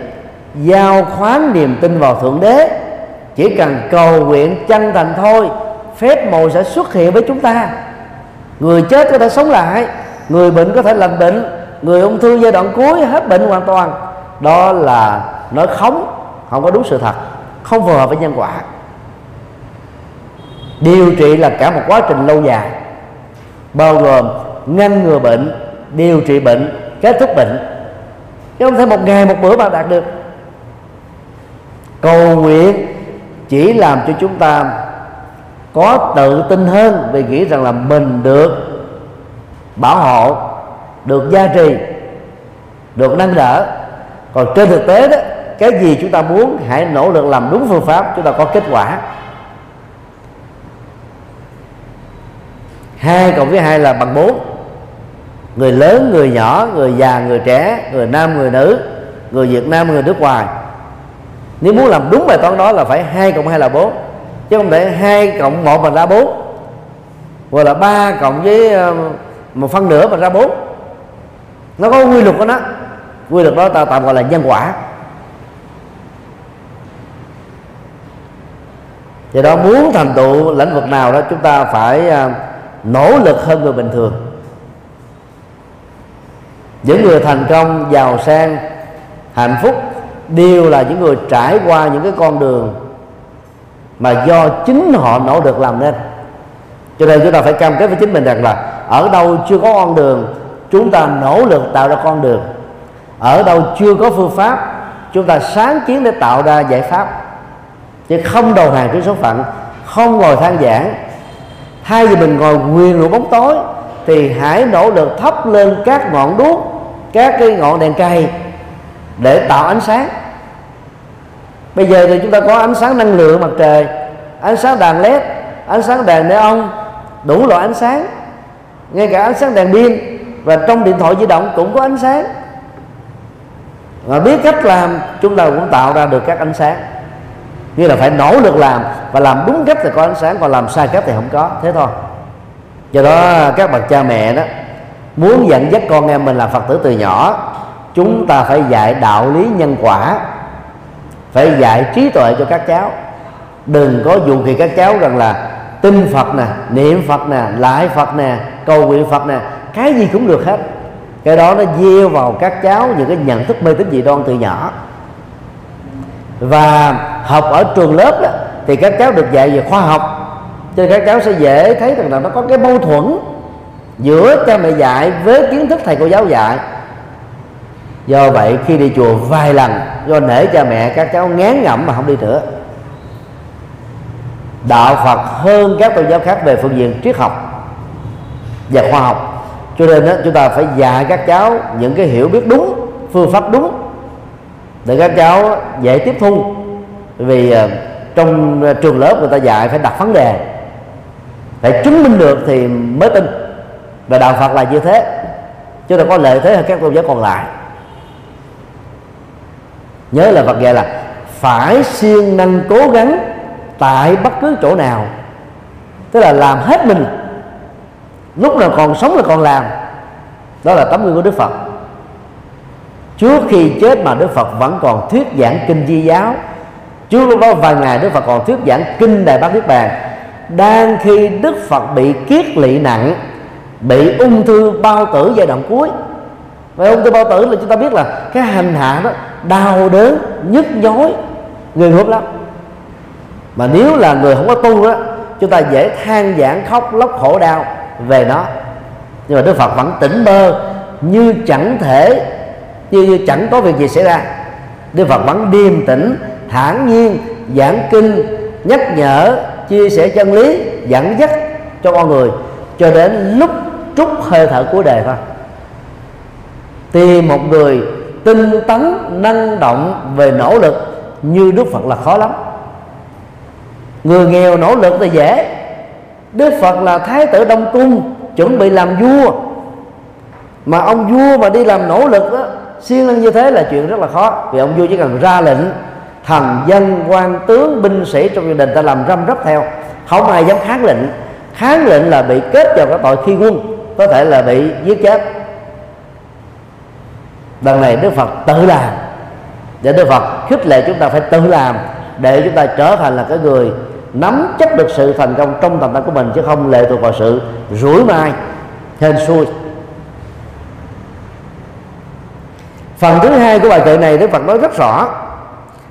Giao 0.56 1.06
khoán 1.06 1.54
niềm 1.54 1.78
tin 1.82 2.00
vào 2.00 2.16
thượng 2.16 2.40
đế, 2.42 2.70
chỉ 3.36 3.56
cần 3.56 3.78
cầu 3.92 4.26
nguyện 4.26 4.66
chân 4.68 4.92
thành 4.94 5.14
thôi, 5.18 5.50
phép 5.98 6.32
màu 6.32 6.50
sẽ 6.50 6.64
xuất 6.64 6.94
hiện 6.94 7.12
với 7.12 7.24
chúng 7.28 7.40
ta. 7.40 7.70
Người 8.60 8.82
chết 8.82 9.08
có 9.12 9.18
thể 9.18 9.30
sống 9.30 9.50
lại, 9.50 9.86
người 10.30 10.52
bệnh 10.52 10.76
có 10.76 10.82
thể 10.82 10.94
lành 10.94 11.20
bệnh 11.20 11.65
người 11.86 12.02
ung 12.02 12.20
thư 12.20 12.40
giai 12.40 12.52
đoạn 12.52 12.72
cuối 12.76 13.06
hết 13.06 13.28
bệnh 13.30 13.48
hoàn 13.48 13.62
toàn. 13.62 13.94
Đó 14.40 14.72
là 14.72 15.26
nói 15.52 15.68
khống, 15.68 16.08
không 16.50 16.64
có 16.64 16.72
đúng 16.72 16.84
sự 16.84 16.98
thật, 16.98 17.14
không 17.64 17.88
phù 17.88 17.94
hợp 17.94 18.10
với 18.10 18.18
nhân 18.18 18.34
quả. 18.36 18.52
Điều 20.82 21.16
trị 21.16 21.38
là 21.38 21.50
cả 21.50 21.72
một 21.72 21.82
quá 21.88 22.02
trình 22.10 22.28
lâu 22.28 22.42
dài, 22.42 22.72
bao 23.74 23.96
gồm 23.96 24.30
ngăn 24.66 25.04
ngừa 25.04 25.20
bệnh, 25.20 25.56
điều 25.92 26.22
trị 26.22 26.40
bệnh, 26.40 26.80
kết 27.02 27.18
thúc 27.20 27.30
bệnh. 27.36 27.60
Chứ 28.60 28.66
không 28.66 28.76
thể 28.76 28.86
một 28.86 29.00
ngày 29.06 29.26
một 29.26 29.36
bữa 29.42 29.58
mà 29.58 29.70
đạt 29.70 29.90
được. 29.90 30.04
Cầu 32.02 32.36
nguyện 32.36 32.88
chỉ 33.50 33.74
làm 33.74 34.00
cho 34.08 34.14
chúng 34.20 34.36
ta 34.36 34.66
có 35.74 36.14
tự 36.16 36.44
tin 36.50 36.68
hơn 36.68 37.10
vì 37.12 37.24
nghĩ 37.24 37.46
rằng 37.46 37.64
là 37.64 37.72
mình 37.72 38.24
được 38.24 38.52
bảo 39.76 39.96
hộ 39.96 40.38
được 41.06 41.30
gia 41.32 41.48
trì, 41.48 41.76
được 42.96 43.18
nâng 43.18 43.36
đỡ. 43.36 43.66
Còn 44.34 44.48
trên 44.56 44.70
thực 44.70 44.88
tế 44.88 45.08
đó, 45.08 45.18
cái 45.60 45.80
gì 45.80 45.98
chúng 46.02 46.12
ta 46.12 46.22
muốn, 46.22 46.58
hãy 46.68 46.86
nỗ 46.86 47.12
lực 47.12 47.26
làm 47.26 47.48
đúng 47.52 47.68
phương 47.70 47.86
pháp, 47.86 48.14
chúng 48.16 48.26
ta 48.26 48.32
có 48.32 48.46
kết 48.46 48.64
quả. 48.72 48.98
Hai 52.98 53.32
cộng 53.32 53.50
với 53.50 53.60
hai 53.60 53.80
là 53.80 53.94
bằng 53.94 54.14
bốn. 54.16 54.40
Người 55.56 55.72
lớn, 55.72 56.10
người 56.14 56.30
nhỏ, 56.30 56.68
người 56.76 56.94
già, 56.94 57.20
người 57.20 57.40
trẻ, 57.40 57.90
người 57.94 58.08
nam, 58.08 58.38
người 58.38 58.52
nữ, 58.52 58.80
người 59.32 59.48
việt 59.48 59.68
nam, 59.68 59.92
người 59.92 60.04
nước 60.04 60.20
ngoài. 60.20 60.46
Nếu 61.62 61.74
muốn 61.74 61.88
làm 61.88 62.08
đúng 62.12 62.28
bài 62.28 62.38
toán 62.38 62.58
đó 62.58 62.72
là 62.72 62.86
phải 62.86 63.04
hai 63.04 63.32
cộng 63.32 63.48
hai 63.48 63.60
là 63.60 63.70
bốn, 63.70 63.94
chứ 64.50 64.58
không 64.58 64.72
thể 64.72 64.92
hai 64.92 65.38
cộng 65.40 65.66
một 65.66 65.82
mà 65.82 65.90
ra 65.90 66.06
bốn. 66.06 66.42
Hoặc 67.52 67.64
là 67.64 67.74
ba 67.74 68.12
cộng 68.22 68.44
với 68.44 68.74
ờ, 68.74 68.96
một 69.54 69.72
phân 69.72 69.90
nửa 69.90 70.08
mà 70.08 70.18
ra 70.18 70.30
bốn 70.30 70.52
nó 71.78 71.90
có 71.90 72.06
quy 72.06 72.22
luật 72.22 72.36
của 72.38 72.46
nó 72.46 72.60
quy 73.30 73.44
luật 73.44 73.56
đó 73.56 73.70
ta 73.70 73.86
tạm 73.86 74.04
gọi 74.04 74.14
là 74.14 74.22
nhân 74.22 74.44
quả. 74.46 74.74
Do 79.34 79.42
đó 79.42 79.56
muốn 79.56 79.92
thành 79.94 80.14
tựu 80.16 80.54
lĩnh 80.54 80.74
vực 80.74 80.90
nào 80.90 81.12
đó, 81.12 81.22
chúng 81.30 81.40
ta 81.40 81.66
phải 81.66 82.10
à, 82.10 82.36
nỗ 82.84 83.18
lực 83.18 83.46
hơn 83.46 83.64
người 83.64 83.74
bình 83.74 83.90
thường. 83.94 84.14
Những 86.84 87.04
người 87.04 87.20
thành 87.20 87.46
công, 87.50 87.88
giàu 87.92 88.18
sang, 88.18 88.58
hạnh 89.34 89.56
phúc 89.62 89.76
đều 90.28 90.70
là 90.70 90.82
những 90.82 91.00
người 91.00 91.18
trải 91.30 91.60
qua 91.66 91.88
những 91.88 92.04
cái 92.04 92.12
con 92.18 92.40
đường 92.40 92.74
mà 94.00 94.26
do 94.26 94.50
chính 94.50 94.94
họ 94.94 95.20
nỗ 95.20 95.42
lực 95.42 95.60
làm 95.60 95.80
nên. 95.80 95.94
Cho 97.00 97.06
nên 97.06 97.22
chúng 97.24 97.32
ta 97.32 97.42
phải 97.42 97.54
cam 97.54 97.76
kết 97.80 97.88
với 97.88 97.98
chính 98.00 98.14
mình 98.14 98.24
rằng 98.24 98.44
là 98.44 98.52
ở 98.90 99.10
đâu 99.10 99.38
chưa 99.50 99.58
có 99.58 99.74
con 99.74 99.96
đường 99.96 100.36
chúng 100.78 100.92
ta 100.92 101.08
nỗ 101.22 101.46
lực 101.46 101.64
tạo 101.74 101.88
ra 101.88 101.96
con 102.04 102.22
đường. 102.22 102.42
Ở 103.20 103.44
đâu 103.44 103.64
chưa 103.80 103.96
có 103.96 104.10
phương 104.10 104.32
pháp, 104.36 104.76
chúng 105.14 105.26
ta 105.26 105.40
sáng 105.40 105.80
kiến 105.88 106.04
để 106.04 106.12
tạo 106.12 106.44
ra 106.44 106.60
giải 106.60 106.82
pháp. 106.82 107.08
Chứ 108.10 108.22
không 108.26 108.54
đầu 108.54 108.72
hàng 108.72 108.90
trước 108.94 109.02
số 109.06 109.14
phận, 109.14 109.44
không 109.86 110.18
ngồi 110.18 110.36
than 110.36 110.58
giảng. 110.62 110.94
Thay 111.84 112.08
vì 112.08 112.16
mình 112.16 112.38
ngồi 112.38 112.56
quyền 112.56 113.02
ngủ 113.02 113.10
bóng 113.10 113.30
tối, 113.32 113.56
thì 114.06 114.32
hãy 114.32 114.66
nỗ 114.66 114.90
lực 114.90 115.18
thắp 115.22 115.48
lên 115.48 115.78
các 115.86 116.14
ngọn 116.14 116.38
đuốc, 116.38 116.60
các 117.14 117.36
cái 117.40 117.52
ngọn 117.52 117.80
đèn 117.80 117.94
cây 117.94 118.28
để 119.18 119.48
tạo 119.48 119.68
ánh 119.68 119.82
sáng. 119.82 120.08
Bây 121.76 121.86
giờ 121.86 122.08
thì 122.08 122.20
chúng 122.22 122.32
ta 122.32 122.40
có 122.40 122.60
ánh 122.60 122.76
sáng 122.76 122.98
năng 122.98 123.18
lượng 123.18 123.42
mặt 123.42 123.50
trời, 123.58 123.88
ánh 124.42 124.58
sáng 124.58 124.80
đèn 124.80 125.02
led 125.02 125.22
ánh 125.68 125.84
sáng 125.84 126.06
đèn 126.06 126.28
neon, 126.28 126.70
đủ 127.24 127.48
loại 127.48 127.62
ánh 127.62 127.74
sáng. 127.74 128.06
Ngay 128.92 129.08
cả 129.08 129.24
ánh 129.24 129.34
sáng 129.34 129.56
đèn 129.56 129.74
pin 129.74 130.15
và 130.46 130.56
trong 130.68 130.84
điện 130.84 130.96
thoại 131.00 131.16
di 131.20 131.26
động 131.26 131.52
cũng 131.56 131.74
có 131.74 131.82
ánh 131.82 131.98
sáng. 131.98 132.26
Và 134.06 134.20
biết 134.20 134.40
cách 134.44 134.66
làm, 134.66 135.00
chúng 135.22 135.36
ta 135.36 135.46
cũng 135.46 135.68
tạo 135.72 135.94
ra 135.94 136.06
được 136.06 136.24
các 136.26 136.40
ánh 136.40 136.54
sáng. 136.54 136.78
Như 137.76 137.88
là 137.88 137.96
phải 137.96 138.10
nỗ 138.10 138.40
lực 138.40 138.56
làm, 138.56 138.84
và 139.12 139.20
làm 139.20 139.44
đúng 139.48 139.66
cách 139.66 139.78
thì 139.84 139.90
có 139.96 140.02
ánh 140.02 140.16
sáng, 140.16 140.38
còn 140.40 140.52
làm 140.52 140.70
sai 140.70 140.88
cách 140.88 141.04
thì 141.08 141.12
không 141.16 141.30
có. 141.32 141.50
Thế 141.62 141.72
thôi. 141.72 141.88
Do 142.92 143.04
đó, 143.04 143.52
các 143.56 143.72
bậc 143.72 143.90
cha 143.90 144.04
mẹ 144.04 144.34
đó, 144.34 144.42
muốn 145.16 145.50
dẫn 145.50 145.72
dắt 145.72 145.82
con 145.90 146.08
em 146.08 146.26
mình 146.26 146.38
làm 146.38 146.50
phật 146.50 146.64
tử 146.68 146.80
từ 146.84 146.92
nhỏ, 146.92 147.38
chúng 147.94 148.28
ta 148.28 148.44
phải 148.44 148.64
dạy 148.70 148.94
đạo 148.94 149.30
lý 149.30 149.48
nhân 149.58 149.76
quả, 149.82 150.20
phải 151.32 151.52
dạy 151.60 151.86
trí 151.96 152.10
tuệ 152.10 152.36
cho 152.40 152.46
các 152.46 152.68
cháu. 152.68 152.92
Đừng 153.66 154.02
có 154.06 154.18
dụ 154.28 154.46
kỳ 154.46 154.54
các 154.54 154.72
cháu 154.76 154.98
rằng 155.00 155.18
là 155.18 155.50
tin 155.82 156.10
phật 156.14 156.36
nè, 156.36 156.46
niệm 156.70 157.04
phật 157.08 157.28
nè, 157.30 157.42
lại 157.58 157.90
phật 157.90 158.16
nè, 158.16 158.38
cầu 158.66 158.88
nguyện 158.88 159.10
phật 159.10 159.26
nè 159.26 159.40
cái 159.76 159.94
gì 159.94 160.10
cũng 160.14 160.28
được 160.28 160.46
hết. 160.46 160.58
Cái 161.24 161.38
đó 161.38 161.56
nó 161.56 161.64
gieo 161.80 162.10
vào 162.10 162.38
các 162.40 162.64
cháu 162.64 162.90
những 162.98 163.08
cái 163.08 163.18
nhận 163.18 163.46
thức 163.46 163.64
mê 163.64 163.74
tín 163.74 163.88
dị 163.92 164.02
đoan 164.02 164.24
từ 164.24 164.34
nhỏ. 164.34 164.72
Và 166.40 166.94
học 167.24 167.44
ở 167.44 167.64
trường 167.76 167.96
lớp 167.96 168.20
đó, 168.22 168.30
thì 168.68 168.76
các 168.76 168.94
cháu 169.00 169.12
được 169.12 169.32
dạy 169.32 169.50
về 169.50 169.64
khoa 169.70 169.82
học. 169.82 170.02
Cho 170.78 170.84
nên 170.84 170.90
các 170.90 171.04
cháu 171.06 171.20
sẽ 171.20 171.32
dễ 171.32 171.80
thấy 171.80 171.96
rằng 171.96 172.12
là 172.12 172.20
nó 172.20 172.30
có 172.30 172.42
cái 172.42 172.58
mâu 172.58 172.78
thuẫn 172.78 173.18
giữa 174.00 174.44
cha 174.48 174.58
mẹ 174.58 174.70
dạy 174.72 175.12
với 175.24 175.48
kiến 175.52 175.70
thức 175.70 175.82
thầy 175.86 175.96
cô 175.96 176.06
giáo 176.06 176.26
dạy. 176.26 176.58
Do 178.08 178.32
vậy 178.32 178.58
khi 178.68 178.78
đi 178.78 178.92
chùa 178.96 179.16
vài 179.16 179.54
lần 179.54 179.72
do 180.08 180.20
nể 180.20 180.46
cha 180.46 180.64
mẹ 180.64 180.90
các 180.90 181.10
cháu 181.14 181.28
ngán 181.28 181.64
ngẩm 181.64 181.86
mà 181.86 181.94
không 181.94 182.08
đi 182.08 182.18
nữa. 182.22 182.42
Đạo 184.68 184.96
phật 185.06 185.20
hơn 185.26 185.78
các 185.80 185.96
tôn 185.96 186.10
giáo 186.10 186.20
khác 186.20 186.46
về 186.46 186.56
phương 186.56 186.78
diện 186.78 187.00
triết 187.04 187.18
học 187.18 187.66
và 188.70 188.84
khoa 188.92 189.00
học 189.00 189.35
cho 189.78 189.86
nên 189.86 190.06
đó, 190.06 190.12
chúng 190.24 190.34
ta 190.34 190.50
phải 190.50 190.66
dạy 190.78 191.06
các 191.10 191.28
cháu 191.28 191.54
những 191.80 191.96
cái 191.96 192.06
hiểu 192.06 192.30
biết 192.30 192.48
đúng 192.48 192.90
phương 193.14 193.32
pháp 193.32 193.52
đúng 193.52 193.72
để 194.86 194.98
các 194.98 195.12
cháu 195.16 195.58
dễ 195.82 195.98
tiếp 195.98 196.16
thu. 196.20 196.56
Vì 197.18 197.52
ờ, 197.52 197.70
trong 198.16 198.62
ờ, 198.64 198.74
trường 198.74 199.00
lớp 199.00 199.18
người 199.20 199.30
ta 199.30 199.38
dạy 199.38 199.70
phải 199.70 199.80
đặt 199.80 200.00
vấn 200.00 200.14
đề. 200.14 200.40
Phải 201.62 201.82
chứng 201.84 202.04
minh 202.04 202.18
được 202.18 202.40
thì 202.48 202.68
mới 202.68 203.10
tin. 203.10 203.26
Và 204.08 204.18
đạo 204.18 204.34
phật 204.40 204.54
là 204.54 204.64
như 204.64 204.80
thế. 204.80 205.24
Chúng 205.88 205.98
ta 205.98 206.04
có 206.10 206.18
lợi 206.18 206.40
thế 206.40 206.56
hơn 206.56 206.66
các 206.68 206.82
tôn 206.82 206.94
giáo 206.94 207.04
còn 207.08 207.22
lại. 207.22 207.46
Nhớ 210.12 210.32
là 210.32 210.44
Phật 210.44 210.62
dạy 210.62 210.74
là 210.74 211.02
phải 211.40 211.84
siêng 211.84 212.38
năng 212.38 212.62
cố 212.70 212.90
gắng 212.90 213.18
tại 213.80 214.16
bất 214.16 214.34
cứ 214.42 214.56
chỗ 214.62 214.76
nào. 214.76 215.06
Tức 216.12 216.20
là 216.20 216.34
làm 216.34 216.60
hết 216.60 216.86
mình 216.86 217.06
lúc 218.38 218.58
nào 218.58 218.70
còn 218.78 218.96
sống 218.96 219.16
là 219.16 219.22
còn 219.22 219.42
làm. 219.42 219.64
Đó 220.64 220.74
là 220.74 220.86
tấm 220.86 221.06
gương 221.06 221.16
của 221.16 221.22
Đức 221.22 221.38
Phật. 221.38 221.52
Trước 223.18 223.40
khi 223.50 223.72
chết 223.82 224.04
mà 224.04 224.16
Đức 224.16 224.36
Phật 224.36 224.48
vẫn 224.60 224.80
còn 224.82 225.10
thuyết 225.10 225.28
giảng 225.40 225.60
kinh 225.68 225.86
di 225.88 226.02
giáo. 226.02 226.36
Trước 227.10 227.30
lúc 227.30 227.40
đó 227.40 227.54
vài 227.54 227.76
ngày 227.76 228.00
Đức 228.00 228.14
Phật 228.14 228.24
còn 228.28 228.46
thuyết 228.46 228.58
giảng 228.68 228.84
kinh 229.00 229.26
Đại 229.26 229.38
Bát 229.38 229.54
Niết 229.54 229.68
Bàn. 229.68 229.90
Đang 230.50 230.98
khi 231.02 231.28
Đức 231.28 231.56
Phật 231.70 231.86
bị 231.96 232.14
kiết 232.28 232.58
lỵ 232.58 232.80
nặng, 232.80 233.16
bị 233.82 234.18
ung 234.18 234.46
thư 234.46 234.72
bao 234.72 235.06
tử 235.14 235.34
giai 235.36 235.48
đoạn 235.48 235.64
cuối. 235.70 235.90
Và 236.76 236.90
ung 236.90 237.04
thư 237.04 237.12
bao 237.12 237.30
tử 237.30 237.46
là 237.46 237.56
chúng 237.60 237.70
ta 237.70 237.76
biết 237.76 237.94
là 237.94 238.06
cái 238.34 238.44
hành 238.44 238.74
hạ 238.74 239.02
đó 239.04 239.10
đau 239.44 239.90
đớn, 239.90 240.18
nhức 240.50 240.66
nhối, 240.76 241.14
người 241.76 241.92
hút 241.92 242.08
lắm. 242.08 242.24
Mà 243.56 243.68
nếu 243.74 243.98
là 243.98 244.14
người 244.14 244.36
không 244.36 244.48
có 244.48 244.56
tu 244.56 244.84
đó, 244.84 244.96
chúng 245.40 245.50
ta 245.50 245.60
dễ 245.60 245.90
than 246.06 246.38
giảng 246.38 246.66
khóc 246.70 246.94
lóc 246.94 247.18
khổ 247.20 247.40
đau 247.40 247.66
về 248.00 248.26
nó 248.30 248.46
nhưng 249.28 249.38
mà 249.38 249.42
đức 249.42 249.58
phật 249.58 249.76
vẫn 249.76 249.94
tỉnh 250.00 250.26
bơ 250.26 250.60
như 251.02 251.34
chẳng 251.48 251.78
thể, 251.82 252.26
như 252.92 253.20
chẳng 253.28 253.48
có 253.52 253.62
việc 253.62 253.78
gì 253.78 253.88
xảy 253.88 254.04
ra. 254.04 254.22
Đức 254.94 255.08
phật 255.08 255.26
vẫn 255.26 255.52
điềm 255.52 255.86
tĩnh, 255.86 256.18
thản 256.50 256.88
nhiên, 256.88 257.18
giảng 257.56 257.80
kinh, 257.92 258.26
nhắc 258.64 258.98
nhở, 258.98 259.38
chia 259.70 259.90
sẻ 259.90 260.10
chân 260.10 260.34
lý, 260.34 260.62
dẫn 260.88 261.16
dắt 261.20 261.30
cho 261.84 261.92
con 261.92 262.10
người 262.10 262.30
cho 262.80 262.92
đến 262.92 263.40
lúc 263.40 263.52
trút 263.98 264.08
hơi 264.22 264.48
thở 264.48 264.68
cuối 264.72 264.84
đời 264.84 265.02
thôi. 265.06 265.16
Tìm 266.92 267.28
một 267.28 267.40
người 267.50 267.82
tinh 268.24 268.52
tấn, 268.68 268.98
năng 269.22 269.60
động 269.60 270.14
về 270.16 270.32
nỗ 270.32 270.60
lực 270.60 270.76
như 271.22 271.52
đức 271.52 271.66
phật 271.74 271.86
là 271.86 271.96
khó 271.96 272.18
lắm. 272.18 272.32
Người 274.04 274.28
nghèo 274.28 274.58
nỗ 274.58 274.76
lực 274.76 274.94
thì 275.00 275.10
dễ 275.10 275.55
đức 276.36 276.54
phật 276.62 276.82
là 276.82 276.98
thái 276.98 277.28
tử 277.28 277.46
đông 277.46 277.66
cung, 277.74 278.14
chuẩn 278.36 278.60
bị 278.60 278.70
làm 278.70 278.96
vua. 278.96 279.32
Mà 280.66 280.80
ông 280.80 281.08
vua 281.08 281.38
mà 281.38 281.50
đi 281.50 281.66
làm 281.66 281.88
nỗ 281.88 282.08
lực 282.08 282.32
đó 282.32 282.46
siêng 282.82 283.08
năng 283.08 283.22
như 283.22 283.32
thế 283.32 283.52
là 283.52 283.68
chuyện 283.72 283.88
rất 283.88 284.00
là 284.00 284.08
khó. 284.08 284.50
Vì 284.54 284.60
ông 284.60 284.76
vua 284.78 284.86
chỉ 284.90 284.98
cần 284.98 285.20
ra 285.22 285.42
lệnh, 285.42 285.58
thần, 286.26 286.62
dân, 286.68 287.04
quan, 287.08 287.40
tướng, 287.48 287.82
binh, 287.82 288.06
sĩ 288.06 288.30
trong 288.30 288.48
gia 288.48 288.66
đình 288.66 288.76
ta 288.76 288.82
làm 288.82 289.04
răm 289.08 289.26
rắp 289.28 289.38
theo. 289.44 289.64
Không 290.08 290.28
ai 290.28 290.46
dám 290.46 290.58
kháng 290.66 290.86
lệnh. 290.86 290.98
Kháng 291.54 291.86
lệnh 291.88 292.10
là 292.10 292.22
bị 292.22 292.42
kết 292.52 292.68
vào 292.78 292.86
cái 292.86 292.98
tội 293.04 293.18
khi 293.26 293.36
quân, 293.36 293.78
có 293.98 294.08
thể 294.08 294.26
là 294.26 294.42
bị 294.42 294.72
giết 294.86 295.04
chết. 295.04 295.22
Đằng 297.62 297.82
này 297.82 297.96
đức 297.96 298.14
phật 298.16 298.30
tự 298.48 298.66
làm. 298.66 298.90
Để 299.82 299.94
đức 299.94 300.08
phật 300.10 300.24
khích 300.50 300.68
lệ 300.68 300.84
chúng 300.88 301.00
ta 301.00 301.10
phải 301.10 301.22
tự 301.22 301.48
làm, 301.48 301.76
để 302.18 302.42
chúng 302.42 302.54
ta 302.54 302.66
trở 302.66 302.96
thành 302.96 303.16
là 303.16 303.26
cái 303.30 303.38
người 303.38 303.72
nắm 304.16 304.56
chắc 304.60 304.78
được 304.78 304.88
sự 304.96 305.14
thành 305.14 305.36
công 305.38 305.58
trong 305.62 305.80
tầm 305.80 305.94
tay 305.94 306.02
của 306.06 306.12
mình 306.12 306.32
chứ 306.36 306.42
không 306.46 306.70
lệ 306.70 306.86
thuộc 306.90 307.02
vào 307.02 307.14
sự 307.20 307.42
rủi 307.72 308.06
mai 308.06 308.32
hên 309.00 309.16
xui. 309.28 309.46
Phần 312.98 313.20
thứ 313.22 313.30
hai 313.30 313.60
của 313.60 313.70
bài 313.70 313.82
kệ 313.86 313.98
này 313.98 314.18
đức 314.18 314.32
phật 314.32 314.46
nói 314.46 314.58
rất 314.58 314.78
rõ 314.78 315.08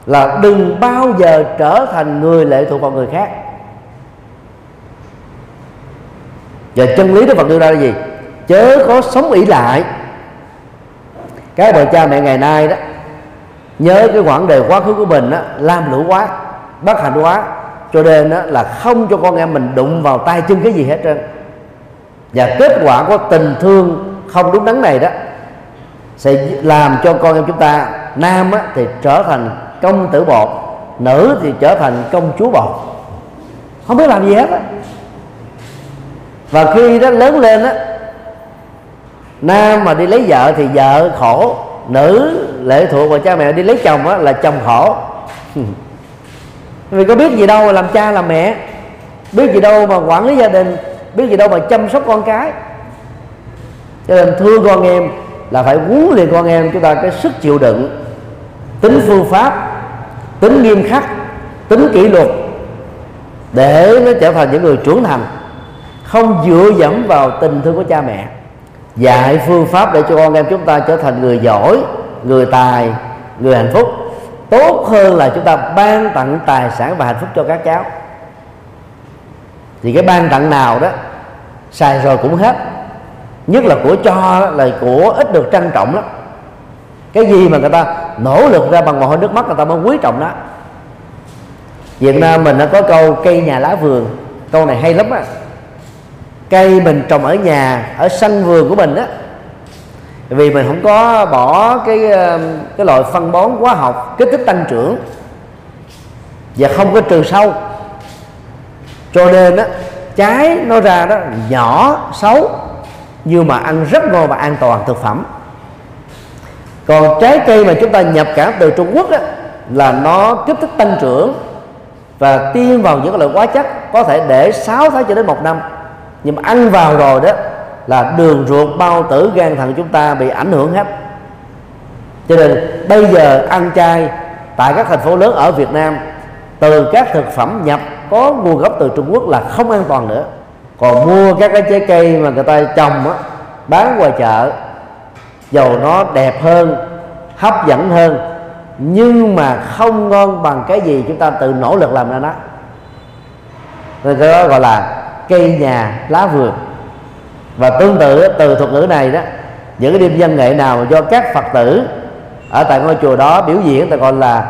là 0.06 0.38
đừng 0.42 0.80
bao 0.80 1.12
giờ 1.18 1.44
trở 1.58 1.86
thành 1.92 2.20
người 2.20 2.44
lệ 2.44 2.64
thuộc 2.70 2.80
vào 2.80 2.90
người 2.90 3.06
khác. 3.12 3.30
Và 6.76 6.84
chân 6.96 7.14
lý 7.14 7.26
đức 7.26 7.36
phật 7.36 7.48
đưa 7.48 7.58
ra 7.58 7.70
là 7.70 7.80
gì? 7.80 7.94
Chớ 8.48 8.84
có 8.86 9.00
sống 9.00 9.32
ỷ 9.32 9.46
lại. 9.46 9.84
Các 11.56 11.74
bậc 11.74 11.88
cha 11.92 12.06
mẹ 12.06 12.20
ngày 12.20 12.38
nay 12.38 12.68
đó 12.68 12.76
nhớ 13.78 14.08
cái 14.12 14.22
quãng 14.22 14.46
đời 14.46 14.62
quá 14.68 14.80
khứ 14.80 14.94
của 14.94 15.06
mình 15.06 15.30
đó, 15.30 15.38
lam 15.58 15.92
lũ 15.92 16.04
quá 16.08 16.28
bất 16.82 17.02
hạnh 17.02 17.22
quá 17.22 17.44
cho 17.94 18.02
nên 18.02 18.30
đó, 18.30 18.42
là 18.46 18.62
không 18.62 19.06
cho 19.10 19.16
con 19.16 19.36
em 19.36 19.52
mình 19.54 19.72
đụng 19.74 20.02
vào 20.02 20.18
tay 20.18 20.42
chân 20.42 20.60
cái 20.62 20.72
gì 20.72 20.84
hết 20.84 20.98
trơn. 21.04 21.18
Và 22.32 22.56
kết 22.58 22.80
quả 22.84 23.04
của 23.04 23.18
tình 23.30 23.54
thương 23.60 24.14
không 24.26 24.52
đúng 24.52 24.64
đắn 24.64 24.82
này 24.82 24.98
đó 24.98 25.08
sẽ 26.16 26.48
làm 26.62 26.96
cho 27.04 27.14
con 27.14 27.34
em 27.34 27.44
chúng 27.46 27.58
ta 27.58 27.88
nam 28.16 28.50
á, 28.50 28.62
thì 28.74 28.86
trở 29.02 29.22
thành 29.22 29.50
công 29.82 30.08
tử 30.12 30.24
bột 30.24 30.48
nữ 30.98 31.38
thì 31.42 31.52
trở 31.60 31.74
thành 31.74 32.02
công 32.12 32.32
chúa 32.38 32.50
bột. 32.50 32.70
Không 33.88 33.96
biết 33.96 34.08
làm 34.08 34.26
gì 34.28 34.34
hết 34.34 34.50
á. 34.50 34.58
Và 36.50 36.74
khi 36.74 36.98
đó 36.98 37.10
lớn 37.10 37.40
lên 37.40 37.62
á 37.62 37.74
nam 39.42 39.84
mà 39.84 39.94
đi 39.94 40.06
lấy 40.06 40.24
vợ 40.28 40.52
thì 40.56 40.66
vợ 40.74 41.10
khổ 41.18 41.56
nữ 41.88 42.38
lệ 42.62 42.86
thuộc 42.86 43.10
vào 43.10 43.18
cha 43.18 43.36
mẹ 43.36 43.52
đi 43.52 43.62
lấy 43.62 43.80
chồng 43.84 44.08
á 44.08 44.16
là 44.16 44.32
chồng 44.32 44.54
khổ. 44.66 44.96
vì 46.94 47.04
có 47.04 47.14
biết 47.14 47.32
gì 47.32 47.46
đâu 47.46 47.66
mà 47.66 47.72
làm 47.72 47.86
cha 47.92 48.10
làm 48.10 48.28
mẹ, 48.28 48.54
biết 49.32 49.52
gì 49.52 49.60
đâu 49.60 49.86
mà 49.86 49.96
quản 49.96 50.26
lý 50.26 50.36
gia 50.36 50.48
đình, 50.48 50.76
biết 51.14 51.30
gì 51.30 51.36
đâu 51.36 51.48
mà 51.48 51.58
chăm 51.58 51.88
sóc 51.88 52.02
con 52.06 52.22
cái. 52.22 52.52
Cho 54.08 54.14
nên 54.14 54.34
thương 54.38 54.64
con 54.64 54.82
em 54.82 55.08
là 55.50 55.62
phải 55.62 55.76
huấn 55.76 56.08
luyện 56.14 56.30
con 56.32 56.46
em 56.46 56.70
chúng 56.72 56.82
ta 56.82 56.94
cái 56.94 57.10
sức 57.10 57.32
chịu 57.40 57.58
đựng, 57.58 58.06
tính 58.80 59.00
phương 59.06 59.26
pháp, 59.30 59.82
tính 60.40 60.62
nghiêm 60.62 60.88
khắc, 60.88 61.04
tính 61.68 61.88
kỷ 61.92 62.08
luật 62.08 62.28
để 63.52 64.00
nó 64.04 64.10
trở 64.20 64.32
thành 64.32 64.48
những 64.52 64.62
người 64.62 64.76
trưởng 64.76 65.04
thành, 65.04 65.20
không 66.04 66.44
dựa 66.46 66.70
dẫm 66.78 67.06
vào 67.06 67.30
tình 67.40 67.60
thương 67.64 67.74
của 67.74 67.84
cha 67.88 68.00
mẹ. 68.00 68.26
Dạy 68.96 69.40
phương 69.46 69.66
pháp 69.66 69.94
để 69.94 70.02
cho 70.08 70.16
con 70.16 70.34
em 70.34 70.46
chúng 70.50 70.64
ta 70.64 70.80
trở 70.80 70.96
thành 70.96 71.20
người 71.20 71.38
giỏi, 71.38 71.78
người 72.24 72.46
tài, 72.46 72.88
người 73.40 73.56
hạnh 73.56 73.70
phúc 73.72 73.88
tốt 74.50 74.86
hơn 74.88 75.16
là 75.16 75.30
chúng 75.34 75.44
ta 75.44 75.56
ban 75.56 76.10
tặng 76.14 76.40
tài 76.46 76.70
sản 76.70 76.94
và 76.98 77.06
hạnh 77.06 77.16
phúc 77.20 77.28
cho 77.36 77.44
các 77.48 77.64
cháu. 77.64 77.84
Thì 79.82 79.92
cái 79.92 80.02
ban 80.02 80.28
tặng 80.28 80.50
nào 80.50 80.78
đó, 80.78 80.88
xài 81.70 81.98
rồi 81.98 82.16
cũng 82.16 82.36
hết. 82.36 82.56
Nhất 83.46 83.64
là 83.64 83.76
của 83.84 83.96
cho 84.04 84.50
là 84.54 84.68
của 84.80 85.14
ít 85.16 85.32
được 85.32 85.48
trân 85.52 85.70
trọng 85.74 85.94
lắm. 85.94 86.04
Cái 87.12 87.26
gì 87.26 87.48
mà 87.48 87.58
người 87.58 87.70
ta 87.70 87.96
nỗ 88.18 88.48
lực 88.48 88.70
ra 88.70 88.82
bằng 88.82 89.00
mồ 89.00 89.06
hôi 89.06 89.18
nước 89.18 89.32
mắt, 89.32 89.46
người 89.46 89.56
ta 89.56 89.64
mới 89.64 89.78
quý 89.78 89.98
trọng 90.02 90.20
đó. 90.20 90.30
Việt 92.00 92.16
Nam 92.16 92.44
mình 92.44 92.58
nó 92.58 92.66
có 92.66 92.82
câu 92.82 93.14
cây 93.24 93.40
nhà 93.40 93.58
lá 93.58 93.74
vườn 93.74 94.06
câu 94.52 94.66
này 94.66 94.76
hay 94.76 94.94
lắm 94.94 95.10
á. 95.10 95.22
Cây 96.50 96.80
mình 96.80 97.02
trồng 97.08 97.24
ở 97.24 97.34
nhà, 97.34 97.94
ở 97.98 98.08
sân 98.08 98.44
vườn 98.44 98.68
của 98.68 98.74
mình 98.74 98.94
á 98.94 99.06
vì 100.28 100.50
mình 100.50 100.66
không 100.66 100.80
có 100.84 101.26
bỏ 101.26 101.78
cái 101.78 102.10
ờ, 102.10 102.38
cái 102.76 102.86
loại 102.86 103.02
phân 103.12 103.32
bón 103.32 103.50
hóa 103.50 103.74
học 103.74 104.14
kích 104.18 104.28
thích 104.30 104.42
tăng 104.46 104.64
trưởng. 104.68 104.96
Và 106.56 106.68
không 106.76 106.94
có 106.94 107.00
trừ 107.00 107.22
sâu. 107.24 107.52
Cho 109.12 109.30
nên 109.30 109.56
á 109.56 109.66
trái 110.16 110.58
nó 110.66 110.80
ra 110.80 111.06
đó 111.06 111.16
nhỏ 111.48 111.98
xấu 112.12 112.50
nhưng 113.24 113.46
mà 113.46 113.58
ăn 113.58 113.86
rất 113.90 114.04
ngon 114.12 114.28
và 114.28 114.36
an 114.36 114.56
toàn 114.60 114.80
thực 114.86 115.02
phẩm. 115.02 115.24
Còn 116.86 117.20
trái 117.20 117.40
cây 117.46 117.64
mà 117.64 117.74
chúng 117.80 117.92
ta 117.92 118.02
nhập 118.02 118.26
cả 118.36 118.52
từ 118.58 118.70
Trung 118.70 118.90
Quốc 118.94 119.10
á, 119.10 119.18
là 119.72 119.92
nó 119.92 120.34
kích 120.34 120.56
thích 120.60 120.70
tăng 120.76 120.96
trưởng 121.00 121.34
và 122.18 122.50
tiêm 122.54 122.82
vào 122.82 122.98
những 122.98 123.16
loại 123.16 123.30
hóa 123.34 123.46
chất 123.46 123.92
có 123.92 124.02
thể 124.02 124.24
để 124.28 124.52
6 124.52 124.90
tháng 124.90 125.04
cho 125.04 125.14
đến 125.14 125.26
một 125.26 125.42
năm. 125.42 125.60
Nhưng 126.24 126.36
mà 126.36 126.42
ăn 126.44 126.70
vào 126.70 126.96
rồi 126.96 127.20
đó 127.20 127.30
là 127.86 128.14
đường 128.18 128.44
ruột 128.48 128.78
bao 128.78 129.02
tử 129.02 129.32
gan 129.34 129.56
thận 129.56 129.74
chúng 129.76 129.88
ta 129.88 130.14
bị 130.14 130.28
ảnh 130.28 130.52
hưởng 130.52 130.72
hết. 130.74 130.86
Cho 132.28 132.36
nên 132.36 132.58
bây 132.88 133.06
giờ 133.06 133.46
ăn 133.50 133.70
chay 133.74 134.08
tại 134.56 134.72
các 134.76 134.86
thành 134.88 135.00
phố 135.00 135.16
lớn 135.16 135.34
ở 135.34 135.52
Việt 135.52 135.72
Nam, 135.72 135.98
từ 136.58 136.90
các 136.92 137.08
thực 137.12 137.32
phẩm 137.32 137.62
nhập 137.64 137.80
có 138.10 138.32
nguồn 138.32 138.58
gốc 138.58 138.72
từ 138.80 138.90
Trung 138.96 139.08
Quốc 139.12 139.28
là 139.28 139.40
không 139.40 139.70
an 139.70 139.84
toàn 139.88 140.08
nữa. 140.08 140.24
Còn 140.78 141.06
mua 141.06 141.34
các 141.34 141.50
cái 141.52 141.62
trái 141.62 141.80
cây 141.88 142.16
mà 142.16 142.30
người 142.30 142.44
ta 142.44 142.62
trồng 142.76 143.08
á, 143.08 143.14
bán 143.68 143.98
ngoài 143.98 144.12
chợ, 144.18 144.52
dầu 145.50 145.78
nó 145.82 146.04
đẹp 146.14 146.42
hơn, 146.42 146.76
hấp 147.36 147.66
dẫn 147.66 147.90
hơn, 147.90 148.18
nhưng 148.78 149.36
mà 149.36 149.56
không 149.56 150.08
ngon 150.08 150.42
bằng 150.42 150.64
cái 150.68 150.80
gì 150.80 151.04
chúng 151.08 151.16
ta 151.16 151.30
tự 151.30 151.54
nỗ 151.58 151.76
lực 151.76 151.92
làm 151.92 152.10
ra 152.10 152.18
đó. 152.18 152.30
Nên 154.04 154.16
cái 154.18 154.28
đó 154.28 154.48
gọi 154.48 154.60
là 154.60 155.02
cây 155.28 155.56
nhà 155.60 156.06
lá 156.08 156.26
vườn 156.26 156.52
và 157.56 157.70
tương 157.70 157.98
tự 157.98 158.28
từ 158.38 158.54
thuật 158.54 158.70
ngữ 158.70 158.86
này 158.88 159.10
đó 159.10 159.20
những 159.78 159.98
cái 159.98 160.08
đêm 160.08 160.18
văn 160.18 160.36
nghệ 160.36 160.54
nào 160.54 160.86
do 160.90 161.02
các 161.02 161.34
phật 161.34 161.44
tử 161.54 161.88
ở 162.50 162.64
tại 162.64 162.80
ngôi 162.80 162.96
chùa 163.02 163.16
đó 163.16 163.42
biểu 163.42 163.56
diễn 163.64 163.90
ta 163.90 163.96
gọi 163.96 164.12
là 164.12 164.44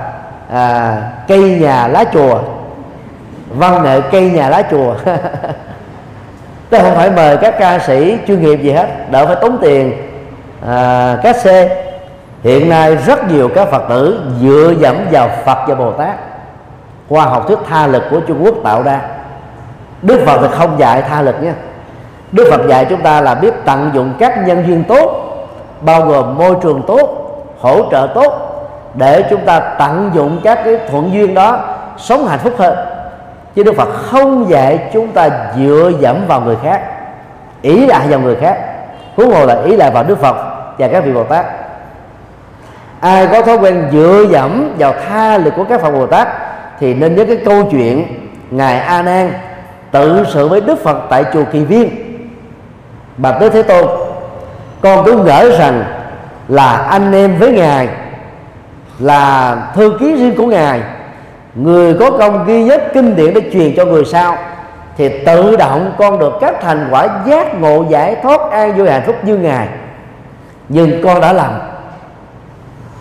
à, 0.53 0.97
cây 1.29 1.59
nhà 1.61 1.89
lá 1.89 2.05
chùa 2.13 2.39
văn 3.49 3.83
nghệ 3.83 4.01
cây 4.11 4.31
nhà 4.31 4.49
lá 4.49 4.63
chùa. 4.71 4.95
Tôi 6.71 6.81
không 6.81 6.95
phải 6.95 7.11
mời 7.11 7.37
các 7.37 7.55
ca 7.59 7.79
sĩ 7.79 8.19
chuyên 8.27 8.43
nghiệp 8.43 8.57
gì 8.57 8.71
hết 8.71 9.11
đỡ 9.11 9.27
phải 9.27 9.37
tốn 9.41 9.59
tiền 9.61 9.93
à, 10.67 11.17
các 11.23 11.37
xe 11.37 11.85
hiện 12.43 12.69
nay 12.69 12.97
rất 12.97 13.31
nhiều 13.31 13.49
các 13.55 13.69
phật 13.71 13.83
tử 13.89 14.21
dựa 14.41 14.75
dẫm 14.79 14.97
vào 15.11 15.31
phật 15.45 15.59
và 15.67 15.75
bồ 15.75 15.93
tát 15.93 16.15
qua 17.09 17.25
học 17.25 17.45
thuyết 17.49 17.59
tha 17.69 17.87
lực 17.87 18.03
của 18.11 18.21
trung 18.21 18.45
quốc 18.45 18.55
tạo 18.65 18.83
ra. 18.83 19.01
Đức 20.03 20.23
phật 20.27 20.39
thì 20.43 20.49
không 20.51 20.79
dạy 20.79 21.03
tha 21.03 21.23
lực 21.23 21.43
nhé 21.43 21.53
đức 22.35 22.49
phật 22.51 22.61
dạy 22.68 22.87
chúng 22.91 23.01
ta 23.01 23.20
là 23.20 23.35
biết 23.35 23.55
tận 23.64 23.91
dụng 23.95 24.12
các 24.18 24.47
nhân 24.47 24.64
duyên 24.66 24.85
tốt, 24.85 25.11
bao 25.80 26.01
gồm 26.01 26.39
môi 26.39 26.55
trường 26.62 26.82
tốt, 26.87 27.09
hỗ 27.61 27.91
trợ 27.91 28.09
tốt, 28.14 28.32
để 28.95 29.24
chúng 29.30 29.41
ta 29.41 29.61
tận 29.61 30.11
dụng 30.14 30.41
các 30.45 30.59
cái 30.64 30.78
thuận 30.91 31.12
duyên 31.12 31.35
đó, 31.35 31.61
sống 31.99 32.26
hạnh 32.26 32.39
phúc 32.39 32.53
hơn. 32.59 32.76
Chứ 33.55 33.62
đức 33.62 33.76
phật 33.76 33.89
không 33.93 34.51
dạy 34.51 34.78
chúng 34.93 35.09
ta 35.09 35.28
dựa 35.59 35.91
dẫm 36.01 36.16
vào 36.28 36.41
người 36.41 36.57
khác, 36.62 36.82
ý 37.62 37.87
lại 37.87 38.07
vào 38.09 38.20
người 38.20 38.37
khác. 38.37 38.59
Huống 39.16 39.30
hồ 39.30 39.47
là 39.47 39.62
ý 39.62 39.76
lại 39.76 39.91
vào 39.91 40.05
đức 40.05 40.18
phật 40.18 40.37
và 40.78 40.89
các 40.89 41.05
vị 41.05 41.12
bồ 41.12 41.24
tát. 41.24 41.47
Ai 43.01 43.26
có 43.26 43.43
thói 43.43 43.57
quen 43.57 43.89
dựa 43.93 44.24
dẫm 44.30 44.74
vào 44.78 44.95
tha 45.09 45.39
lực 45.39 45.55
của 45.57 45.64
các 45.64 45.80
phật 45.80 45.91
bồ 45.91 46.07
tát 46.07 46.28
thì 46.80 46.95
nên 46.95 47.16
nhớ 47.16 47.24
cái 47.24 47.37
câu 47.45 47.68
chuyện 47.70 48.05
ngài 48.51 48.78
a 48.78 49.03
nan 49.03 49.32
tự 49.91 50.24
sự 50.32 50.49
với 50.49 50.61
đức 50.61 50.85
phật 50.85 50.97
tại 51.11 51.24
chùa 51.32 51.45
kỳ 51.53 51.64
viên 51.64 52.14
bà 53.17 53.39
đức 53.41 53.51
thế 53.51 53.62
tôn, 53.62 53.85
con 54.81 55.05
cứ 55.05 55.17
ngỡ 55.17 55.57
rằng 55.59 55.85
là 56.49 56.77
anh 56.77 57.12
em 57.12 57.39
với 57.39 57.53
ngài 57.53 57.89
là 58.99 59.57
thư 59.75 59.97
ký 60.01 60.17
riêng 60.17 60.35
của 60.37 60.47
ngài. 60.47 60.81
Người 61.55 61.95
có 62.01 62.11
công 62.11 62.47
ghi 62.47 62.65
nhất 62.65 62.83
kinh 62.95 63.17
điển 63.17 63.35
để 63.35 63.41
truyền 63.53 63.77
cho 63.77 63.85
người 63.85 64.05
sau, 64.05 64.37
thì 64.97 65.09
tự 65.27 65.57
động 65.57 65.93
con 65.99 66.19
được 66.19 66.33
các 66.41 66.55
thành 66.62 66.89
quả 66.91 67.09
giác 67.27 67.61
ngộ 67.61 67.85
giải 67.89 68.17
thoát 68.23 68.41
an 68.51 68.77
vui 68.77 68.91
hạnh 68.91 69.03
phúc 69.07 69.17
như 69.23 69.37
ngài. 69.37 69.69
Nhưng 70.69 71.03
con 71.05 71.21
đã 71.21 71.33
làm 71.33 71.51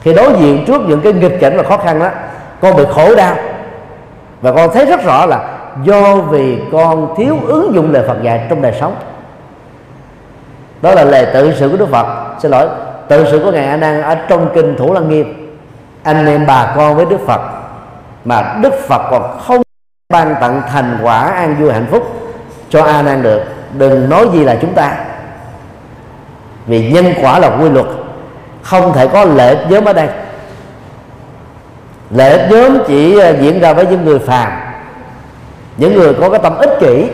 khi 0.02 0.14
đối 0.14 0.34
diện 0.40 0.64
trước 0.68 0.82
những 0.88 1.02
cái 1.02 1.14
nghịch 1.14 1.40
cảnh 1.42 1.58
và 1.58 1.64
khó 1.64 1.78
khăn 1.78 2.00
đó, 2.00 2.10
con 2.62 2.76
bị 2.76 2.84
khổ 2.92 3.16
đau. 3.16 3.36
Và 4.42 4.52
con 4.52 4.70
thấy 4.74 4.86
rất 4.86 5.04
rõ 5.04 5.26
là 5.26 5.40
do 5.84 6.16
vì 6.16 6.58
con 6.72 7.14
thiếu 7.18 7.38
ứng 7.48 7.74
dụng 7.74 7.92
lời 7.92 8.04
Phật 8.08 8.18
dạy 8.24 8.48
trong 8.50 8.62
đời 8.62 8.74
sống 8.80 8.96
đó 10.84 10.94
là 10.94 11.04
lời 11.04 11.28
tự 11.34 11.54
sự 11.60 11.70
của 11.70 11.78
Đức 11.78 11.90
Phật. 11.90 12.06
Xin 12.40 12.52
lỗi, 12.52 12.68
tự 13.08 13.26
sự 13.32 13.42
của 13.44 13.52
ngài 13.52 13.66
A 13.66 13.78
Nan 13.78 14.02
ở 14.02 14.16
trong 14.16 14.50
kinh 14.56 14.76
Thủ 14.78 14.94
Lăng 14.94 15.10
Nghiêm. 15.10 15.58
Anh 16.04 16.26
em 16.26 16.46
bà 16.46 16.74
con 16.76 16.96
với 16.96 17.06
Đức 17.06 17.18
Phật. 17.28 17.42
Mà 18.26 18.56
Đức 18.62 18.74
Phật 18.88 19.02
còn 19.12 19.40
không 19.40 19.62
ban 20.10 20.36
tặng 20.42 20.62
thành 20.72 21.00
quả 21.04 21.20
an 21.20 21.56
vui 21.60 21.74
hạnh 21.74 21.86
phúc 21.92 22.04
cho 22.70 22.84
A 22.84 23.02
Nan 23.02 23.24
được. 23.24 23.42
Đừng 23.78 24.10
nói 24.10 24.28
gì 24.34 24.44
là 24.44 24.58
chúng 24.62 24.74
ta. 24.74 24.96
Vì 26.68 26.92
nhân 26.92 27.14
quả 27.22 27.40
là 27.40 27.58
quy 27.62 27.70
luật. 27.70 27.86
Không 28.62 28.94
thể 28.94 29.08
có 29.08 29.26
lợi 29.26 29.56
ích 29.56 29.66
nhóm 29.70 29.86
ở 29.86 29.94
đây. 29.94 30.08
Lợi 32.10 32.38
ích 32.38 32.52
nhóm 32.52 32.78
chỉ 32.88 33.20
à, 33.20 33.30
diễn 33.30 33.60
ra 33.60 33.74
với 33.74 33.86
những 33.86 34.06
người 34.06 34.20
phàm. 34.20 34.52
Những 35.78 35.96
người 35.96 36.14
có 36.14 36.30
cái 36.30 36.40
tâm 36.44 36.58
ích 36.58 36.80
kỷ, 36.80 37.10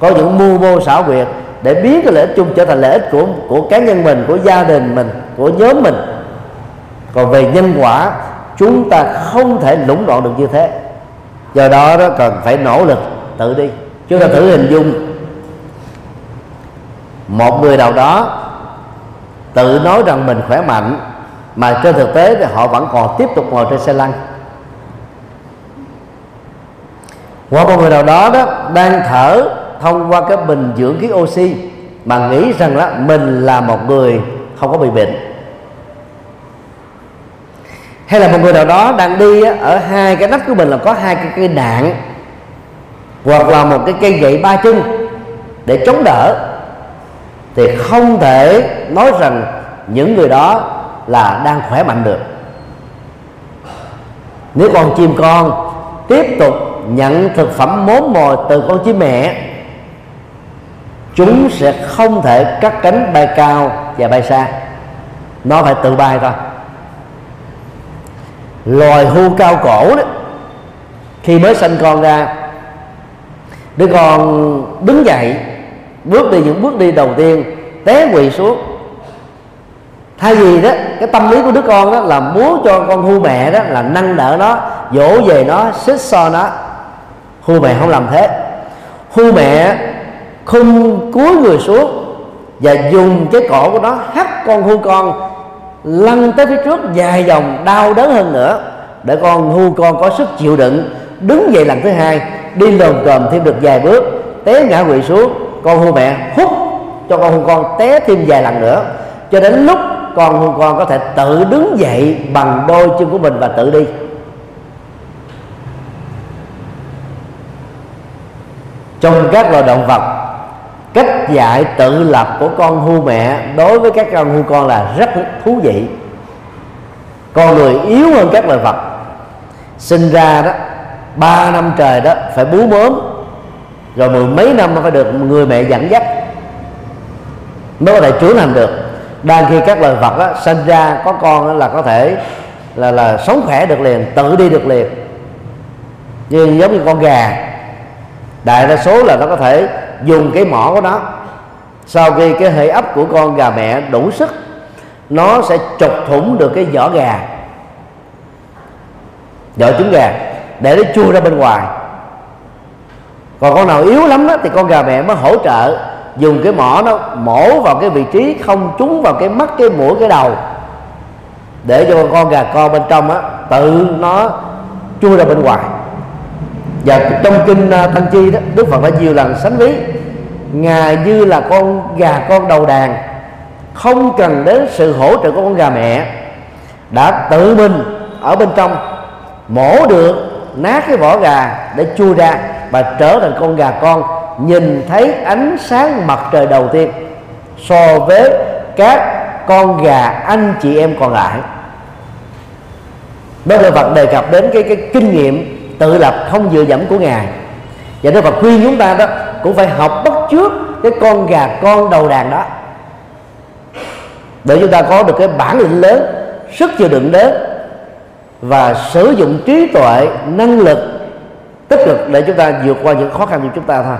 có 0.00 0.10
những 0.10 0.38
mưu 0.38 0.58
mô 0.58 0.80
xảo 0.80 1.02
quyệt 1.02 1.28
để 1.62 1.74
biến 1.74 2.00
cái 2.04 2.12
lợi 2.12 2.26
ích 2.26 2.32
chung 2.36 2.52
trở 2.56 2.64
thành 2.64 2.80
lợi 2.80 2.92
ích 2.92 3.08
của 3.12 3.26
của 3.48 3.68
cá 3.70 3.78
nhân 3.78 4.04
mình, 4.04 4.24
của 4.28 4.38
gia 4.44 4.64
đình 4.64 4.94
mình, 4.94 5.10
của 5.36 5.48
nhóm 5.48 5.82
mình. 5.82 5.94
Còn 7.14 7.30
về 7.30 7.50
nhân 7.54 7.74
quả, 7.80 8.12
chúng 8.56 8.90
ta 8.90 9.04
không 9.24 9.60
thể 9.60 9.76
lũng 9.76 10.06
đoạn 10.06 10.22
được 10.22 10.30
như 10.36 10.46
thế. 10.46 10.80
Do 11.54 11.68
đó 11.68 11.96
đó 11.96 12.08
cần 12.18 12.40
phải 12.44 12.56
nỗ 12.58 12.84
lực 12.84 12.98
tự 13.38 13.54
đi. 13.54 13.70
Chúng 14.08 14.20
ta 14.20 14.26
thử 14.28 14.50
hình 14.50 14.66
dung. 14.70 14.92
Một 17.28 17.62
người 17.62 17.76
nào 17.76 17.92
đó 17.92 18.38
tự 19.54 19.80
nói 19.84 20.02
rằng 20.06 20.26
mình 20.26 20.40
khỏe 20.48 20.60
mạnh, 20.60 21.00
mà 21.56 21.80
trên 21.82 21.94
thực 21.94 22.14
tế 22.14 22.34
thì 22.34 22.44
họ 22.54 22.66
vẫn 22.66 22.88
còn 22.92 23.14
tiếp 23.18 23.28
tục 23.36 23.44
ngồi 23.50 23.66
trên 23.70 23.78
xe 23.78 23.92
lăn. 23.92 24.12
Hoặc 27.50 27.68
một 27.68 27.76
người 27.80 27.90
nào 27.90 28.02
đó 28.02 28.30
đó, 28.30 28.46
đang 28.74 29.02
thở 29.08 29.48
thông 29.80 30.12
qua 30.12 30.20
cái 30.28 30.36
bình 30.36 30.72
dưỡng 30.76 31.00
khí 31.00 31.12
oxy 31.12 31.54
mà 32.04 32.28
nghĩ 32.28 32.52
rằng 32.58 32.76
đó 32.76 32.88
mình 32.98 33.46
là 33.46 33.60
một 33.60 33.78
người 33.88 34.20
không 34.60 34.72
có 34.72 34.78
bị 34.78 34.90
bệnh. 34.90 35.16
Hay 38.06 38.20
là 38.20 38.28
một 38.28 38.38
người 38.42 38.52
nào 38.52 38.64
đó 38.64 38.94
đang 38.98 39.18
đi 39.18 39.42
ở 39.42 39.76
hai 39.76 40.16
cái 40.16 40.28
nách 40.28 40.46
của 40.46 40.54
mình 40.54 40.68
là 40.68 40.76
có 40.76 40.92
hai 40.92 41.14
cái 41.14 41.28
cây 41.36 41.48
đạn 41.48 41.94
hoặc 43.24 43.48
là 43.48 43.64
một 43.64 43.78
cái 43.86 43.94
cây 44.00 44.12
gậy 44.12 44.38
ba 44.38 44.56
chân 44.56 44.82
để 45.66 45.82
chống 45.86 46.04
đỡ, 46.04 46.48
thì 47.54 47.76
không 47.76 48.20
thể 48.20 48.70
nói 48.90 49.12
rằng 49.20 49.62
những 49.86 50.16
người 50.16 50.28
đó 50.28 50.74
là 51.06 51.42
đang 51.44 51.60
khỏe 51.68 51.82
mạnh 51.82 52.04
được. 52.04 52.18
Nếu 54.54 54.70
con 54.74 54.94
chim 54.96 55.14
con 55.18 55.70
tiếp 56.08 56.36
tục 56.38 56.54
nhận 56.88 57.30
thực 57.36 57.52
phẩm 57.56 57.86
mốm 57.86 58.12
mồi 58.12 58.36
từ 58.48 58.64
con 58.68 58.84
chim 58.84 58.98
mẹ 58.98 59.47
chúng 61.18 61.50
sẽ 61.50 61.72
không 61.88 62.22
thể 62.22 62.58
cắt 62.60 62.74
cánh 62.82 63.12
bay 63.12 63.28
cao 63.36 63.72
và 63.96 64.08
bay 64.08 64.22
xa. 64.22 64.46
Nó 65.44 65.62
phải 65.62 65.74
tự 65.82 65.96
bay 65.96 66.18
thôi. 66.18 66.30
Loài 68.64 69.06
hươu 69.06 69.30
cao 69.38 69.60
cổ 69.62 69.96
đó, 69.96 70.02
khi 71.22 71.38
mới 71.38 71.54
sinh 71.54 71.78
con 71.82 72.02
ra, 72.02 72.34
đứa 73.76 73.86
con 73.86 74.86
đứng 74.86 75.06
dậy, 75.06 75.36
bước 76.04 76.30
đi 76.32 76.38
những 76.38 76.62
bước 76.62 76.78
đi 76.78 76.92
đầu 76.92 77.10
tiên, 77.16 77.44
té 77.84 78.08
quỳ 78.12 78.30
xuống. 78.30 78.58
Thay 80.18 80.34
vì 80.34 80.60
đó, 80.60 80.70
cái 80.98 81.08
tâm 81.08 81.30
lý 81.30 81.42
của 81.42 81.50
đứa 81.50 81.62
con 81.62 81.92
đó 81.92 82.00
là 82.00 82.20
muốn 82.20 82.62
cho 82.64 82.84
con 82.88 83.02
hưu 83.02 83.20
mẹ 83.20 83.50
đó 83.50 83.60
là 83.68 83.82
nâng 83.82 84.16
đỡ 84.16 84.36
nó, 84.38 84.56
dỗ 84.92 85.20
về 85.20 85.44
nó, 85.44 85.72
xích 85.72 86.00
so 86.00 86.28
nó. 86.28 86.48
Hưu 87.42 87.60
mẹ 87.60 87.74
không 87.80 87.88
làm 87.88 88.06
thế. 88.10 88.28
Hưu 89.14 89.32
mẹ 89.32 89.76
khung 90.48 91.12
cúi 91.12 91.36
người 91.36 91.58
xuống 91.58 92.04
và 92.60 92.72
dùng 92.92 93.26
cái 93.32 93.40
cổ 93.50 93.70
của 93.70 93.78
nó 93.78 93.98
hắt 94.14 94.46
con 94.46 94.62
hưu 94.62 94.78
con 94.78 95.30
lăn 95.84 96.32
tới 96.36 96.46
phía 96.46 96.56
trước 96.64 96.80
dài 96.94 97.24
dòng 97.24 97.64
đau 97.64 97.94
đớn 97.94 98.10
hơn 98.10 98.32
nữa 98.32 98.60
để 99.02 99.16
con 99.22 99.50
hưu 99.50 99.72
con 99.72 100.00
có 100.00 100.10
sức 100.18 100.28
chịu 100.38 100.56
đựng. 100.56 100.90
Đứng 101.20 101.54
dậy 101.54 101.64
lần 101.64 101.80
thứ 101.82 101.90
hai, 101.90 102.20
đi 102.54 102.70
lồm 102.70 102.94
cồm 103.04 103.22
thêm 103.30 103.44
được 103.44 103.54
vài 103.62 103.80
bước, 103.80 104.04
té 104.44 104.64
ngã 104.64 104.84
quỵ 104.84 105.02
xuống. 105.02 105.32
Con 105.62 105.78
hưu 105.78 105.92
mẹ 105.92 106.32
hút 106.36 106.50
cho 107.08 107.16
con 107.16 107.32
hưu 107.32 107.46
con 107.46 107.64
té 107.78 108.00
thêm 108.00 108.24
vài 108.26 108.42
lần 108.42 108.60
nữa. 108.60 108.84
Cho 109.32 109.40
đến 109.40 109.66
lúc 109.66 109.78
con 110.16 110.40
hưu 110.40 110.52
con 110.52 110.78
có 110.78 110.84
thể 110.84 110.98
tự 111.16 111.44
đứng 111.44 111.78
dậy 111.78 112.16
bằng 112.32 112.64
đôi 112.68 112.88
chân 112.98 113.10
của 113.10 113.18
mình 113.18 113.34
và 113.40 113.48
tự 113.48 113.70
đi. 113.70 113.84
Trong 119.00 119.28
các 119.32 119.50
loài 119.50 119.62
động 119.62 119.86
vật 119.86 120.27
cách 120.98 121.30
dạy 121.30 121.64
tự 121.64 122.02
lập 122.02 122.36
của 122.40 122.48
con 122.58 122.80
hưu 122.80 123.02
mẹ 123.02 123.38
đối 123.56 123.78
với 123.78 123.90
các 123.90 124.06
con 124.12 124.34
hưu 124.34 124.42
con 124.42 124.66
là 124.66 124.94
rất 124.98 125.10
thú 125.44 125.60
vị. 125.62 125.84
Con 127.32 127.54
người 127.54 127.78
yếu 127.80 128.14
hơn 128.14 128.28
các 128.32 128.46
loài 128.46 128.58
vật. 128.58 128.76
Sinh 129.78 130.10
ra 130.10 130.42
đó 130.42 130.50
ba 131.16 131.50
năm 131.50 131.72
trời 131.76 132.00
đó 132.00 132.14
phải 132.34 132.44
bú 132.44 132.66
mớm 132.66 133.00
rồi 133.96 134.10
mười 134.10 134.24
mấy 134.24 134.54
năm 134.54 134.70
phải 134.82 134.90
được 134.90 135.06
người 135.14 135.46
mẹ 135.46 135.62
dẫn 135.62 135.90
dắt. 135.90 136.02
Mới 137.80 137.94
có 137.94 138.00
thể 138.00 138.12
trưởng 138.20 138.36
thành 138.38 138.54
được. 138.54 138.70
Đang 139.22 139.46
khi 139.50 139.60
các 139.66 139.80
loài 139.80 139.94
vật 139.94 140.18
đó, 140.18 140.28
sinh 140.44 140.58
ra 140.66 141.00
có 141.04 141.12
con 141.12 141.58
là 141.58 141.68
có 141.68 141.82
thể 141.82 142.16
là 142.76 142.90
là 142.90 143.18
sống 143.18 143.42
khỏe 143.46 143.66
được 143.66 143.80
liền 143.80 144.06
tự 144.14 144.36
đi 144.36 144.48
được 144.48 144.66
liền. 144.66 144.86
Như 146.28 146.44
giống 146.60 146.72
như 146.72 146.82
con 146.84 146.98
gà 146.98 147.36
đại 148.44 148.66
đa 148.66 148.76
số 148.76 149.02
là 149.04 149.16
nó 149.16 149.26
có 149.26 149.36
thể 149.36 149.68
dùng 150.04 150.30
cái 150.34 150.44
mỏ 150.44 150.70
của 150.74 150.80
nó. 150.80 151.00
Sau 151.86 152.12
khi 152.12 152.32
cái 152.32 152.50
hệ 152.50 152.68
ấp 152.68 152.94
của 152.94 153.04
con 153.12 153.36
gà 153.36 153.50
mẹ 153.50 153.80
đủ 153.80 154.10
sức 154.10 154.34
nó 155.10 155.42
sẽ 155.42 155.58
chọc 155.78 155.90
thủng 156.08 156.38
được 156.38 156.52
cái 156.54 156.64
vỏ 156.64 156.88
gà. 156.88 157.20
Vỏ 159.56 159.72
trứng 159.78 159.90
gà 159.92 160.12
để 160.60 160.76
nó 160.76 160.82
chui 160.94 161.12
ra 161.12 161.20
bên 161.20 161.38
ngoài. 161.38 161.62
Còn 163.40 163.54
con 163.54 163.66
nào 163.66 163.82
yếu 163.82 164.06
lắm 164.06 164.26
đó, 164.26 164.36
thì 164.42 164.50
con 164.54 164.66
gà 164.66 164.82
mẹ 164.82 165.02
mới 165.02 165.16
hỗ 165.16 165.36
trợ 165.36 165.78
dùng 166.16 166.40
cái 166.44 166.52
mỏ 166.52 166.82
nó 166.84 166.98
mổ 167.14 167.60
vào 167.60 167.74
cái 167.80 167.90
vị 167.90 168.04
trí 168.12 168.36
không 168.46 168.72
trúng 168.78 169.02
vào 169.02 169.14
cái 169.14 169.28
mắt 169.28 169.50
cái 169.58 169.70
mũi 169.70 169.94
cái 170.00 170.08
đầu. 170.08 170.32
Để 171.64 171.86
cho 171.88 172.06
con 172.12 172.28
gà 172.28 172.44
con 172.54 172.72
bên 172.72 172.82
trong 172.88 173.10
á 173.10 173.20
tự 173.50 173.86
nó 173.98 174.30
chui 175.02 175.16
ra 175.16 175.24
bên 175.24 175.42
ngoài 175.42 175.58
và 176.88 177.10
trong 177.22 177.34
kinh 177.46 177.70
à, 177.70 177.86
tăng 177.86 178.06
chi 178.12 178.30
đó, 178.30 178.38
đức 178.54 178.68
phật 178.70 178.82
đã 178.82 178.88
nhiều 179.00 179.14
lần 179.14 179.34
sánh 179.42 179.56
ví, 179.56 179.74
ngài 180.52 180.96
như 180.96 181.24
là 181.24 181.40
con 181.40 181.96
gà 181.96 182.26
con 182.28 182.48
đầu 182.48 182.66
đàn, 182.66 182.96
không 183.74 184.16
cần 184.18 184.44
đến 184.44 184.66
sự 184.70 184.96
hỗ 184.96 185.16
trợ 185.22 185.30
của 185.30 185.42
con 185.42 185.54
gà 185.54 185.70
mẹ, 185.70 186.06
đã 186.90 187.28
tự 187.30 187.54
mình 187.54 187.82
ở 188.22 188.36
bên 188.36 188.48
trong, 188.56 188.76
mổ 189.48 189.86
được, 189.86 190.14
nát 190.56 190.84
cái 190.86 190.96
vỏ 190.96 191.18
gà 191.18 191.70
để 191.76 191.86
chui 191.98 192.14
ra 192.14 192.38
và 192.70 192.82
trở 192.98 193.20
thành 193.20 193.34
con 193.40 193.56
gà 193.56 193.70
con, 193.70 194.02
nhìn 194.38 194.82
thấy 194.88 195.12
ánh 195.12 195.56
sáng 195.60 196.06
mặt 196.06 196.20
trời 196.32 196.46
đầu 196.46 196.68
tiên, 196.68 196.90
so 197.64 197.98
với 197.98 198.30
các 198.76 199.24
con 199.46 199.82
gà 199.82 200.08
anh 200.08 200.54
chị 200.62 200.78
em 200.78 200.96
còn 201.00 201.12
lại. 201.12 201.38
Đó 203.44 203.56
là 203.56 203.70
Phật 203.70 203.94
đề 203.94 204.06
cập 204.06 204.30
đến 204.30 204.50
cái 204.52 204.62
cái 204.62 204.76
kinh 204.92 205.10
nghiệm 205.10 205.57
tự 205.78 205.98
lập 205.98 206.28
không 206.30 206.50
dựa 206.52 206.62
dẫm 206.62 206.86
của 206.86 206.98
ngài. 206.98 207.26
Và 208.02 208.10
Đức 208.10 208.24
Phật 208.24 208.34
khuyên 208.40 208.60
chúng 208.62 208.78
ta 208.78 208.94
đó 208.94 209.06
cũng 209.42 209.54
phải 209.54 209.68
học 209.68 210.02
bắt 210.04 210.12
trước 210.30 210.52
cái 210.82 210.92
con 211.00 211.26
gà 211.26 211.58
con 211.62 211.90
đầu 211.90 212.08
đàn 212.08 212.30
đó. 212.30 212.44
Để 214.44 214.58
chúng 214.60 214.70
ta 214.70 214.82
có 214.82 215.02
được 215.02 215.14
cái 215.18 215.28
bản 215.28 215.58
lĩnh 215.58 215.80
lớn 215.80 216.06
sức 216.56 216.70
chịu 216.78 216.88
đựng 216.88 217.12
lớn 217.12 217.44
và 218.42 218.74
sử 218.74 219.10
dụng 219.10 219.40
trí 219.46 219.66
tuệ 219.66 220.08
năng 220.26 220.60
lực 220.60 220.78
tích 221.68 221.80
cực 221.86 222.08
để 222.08 222.22
chúng 222.22 222.36
ta 222.36 222.52
vượt 222.64 222.76
qua 222.82 222.92
những 222.92 223.10
khó 223.10 223.26
khăn 223.26 223.40
của 223.40 223.48
chúng 223.54 223.64
ta 223.64 223.82
thôi. 223.82 223.96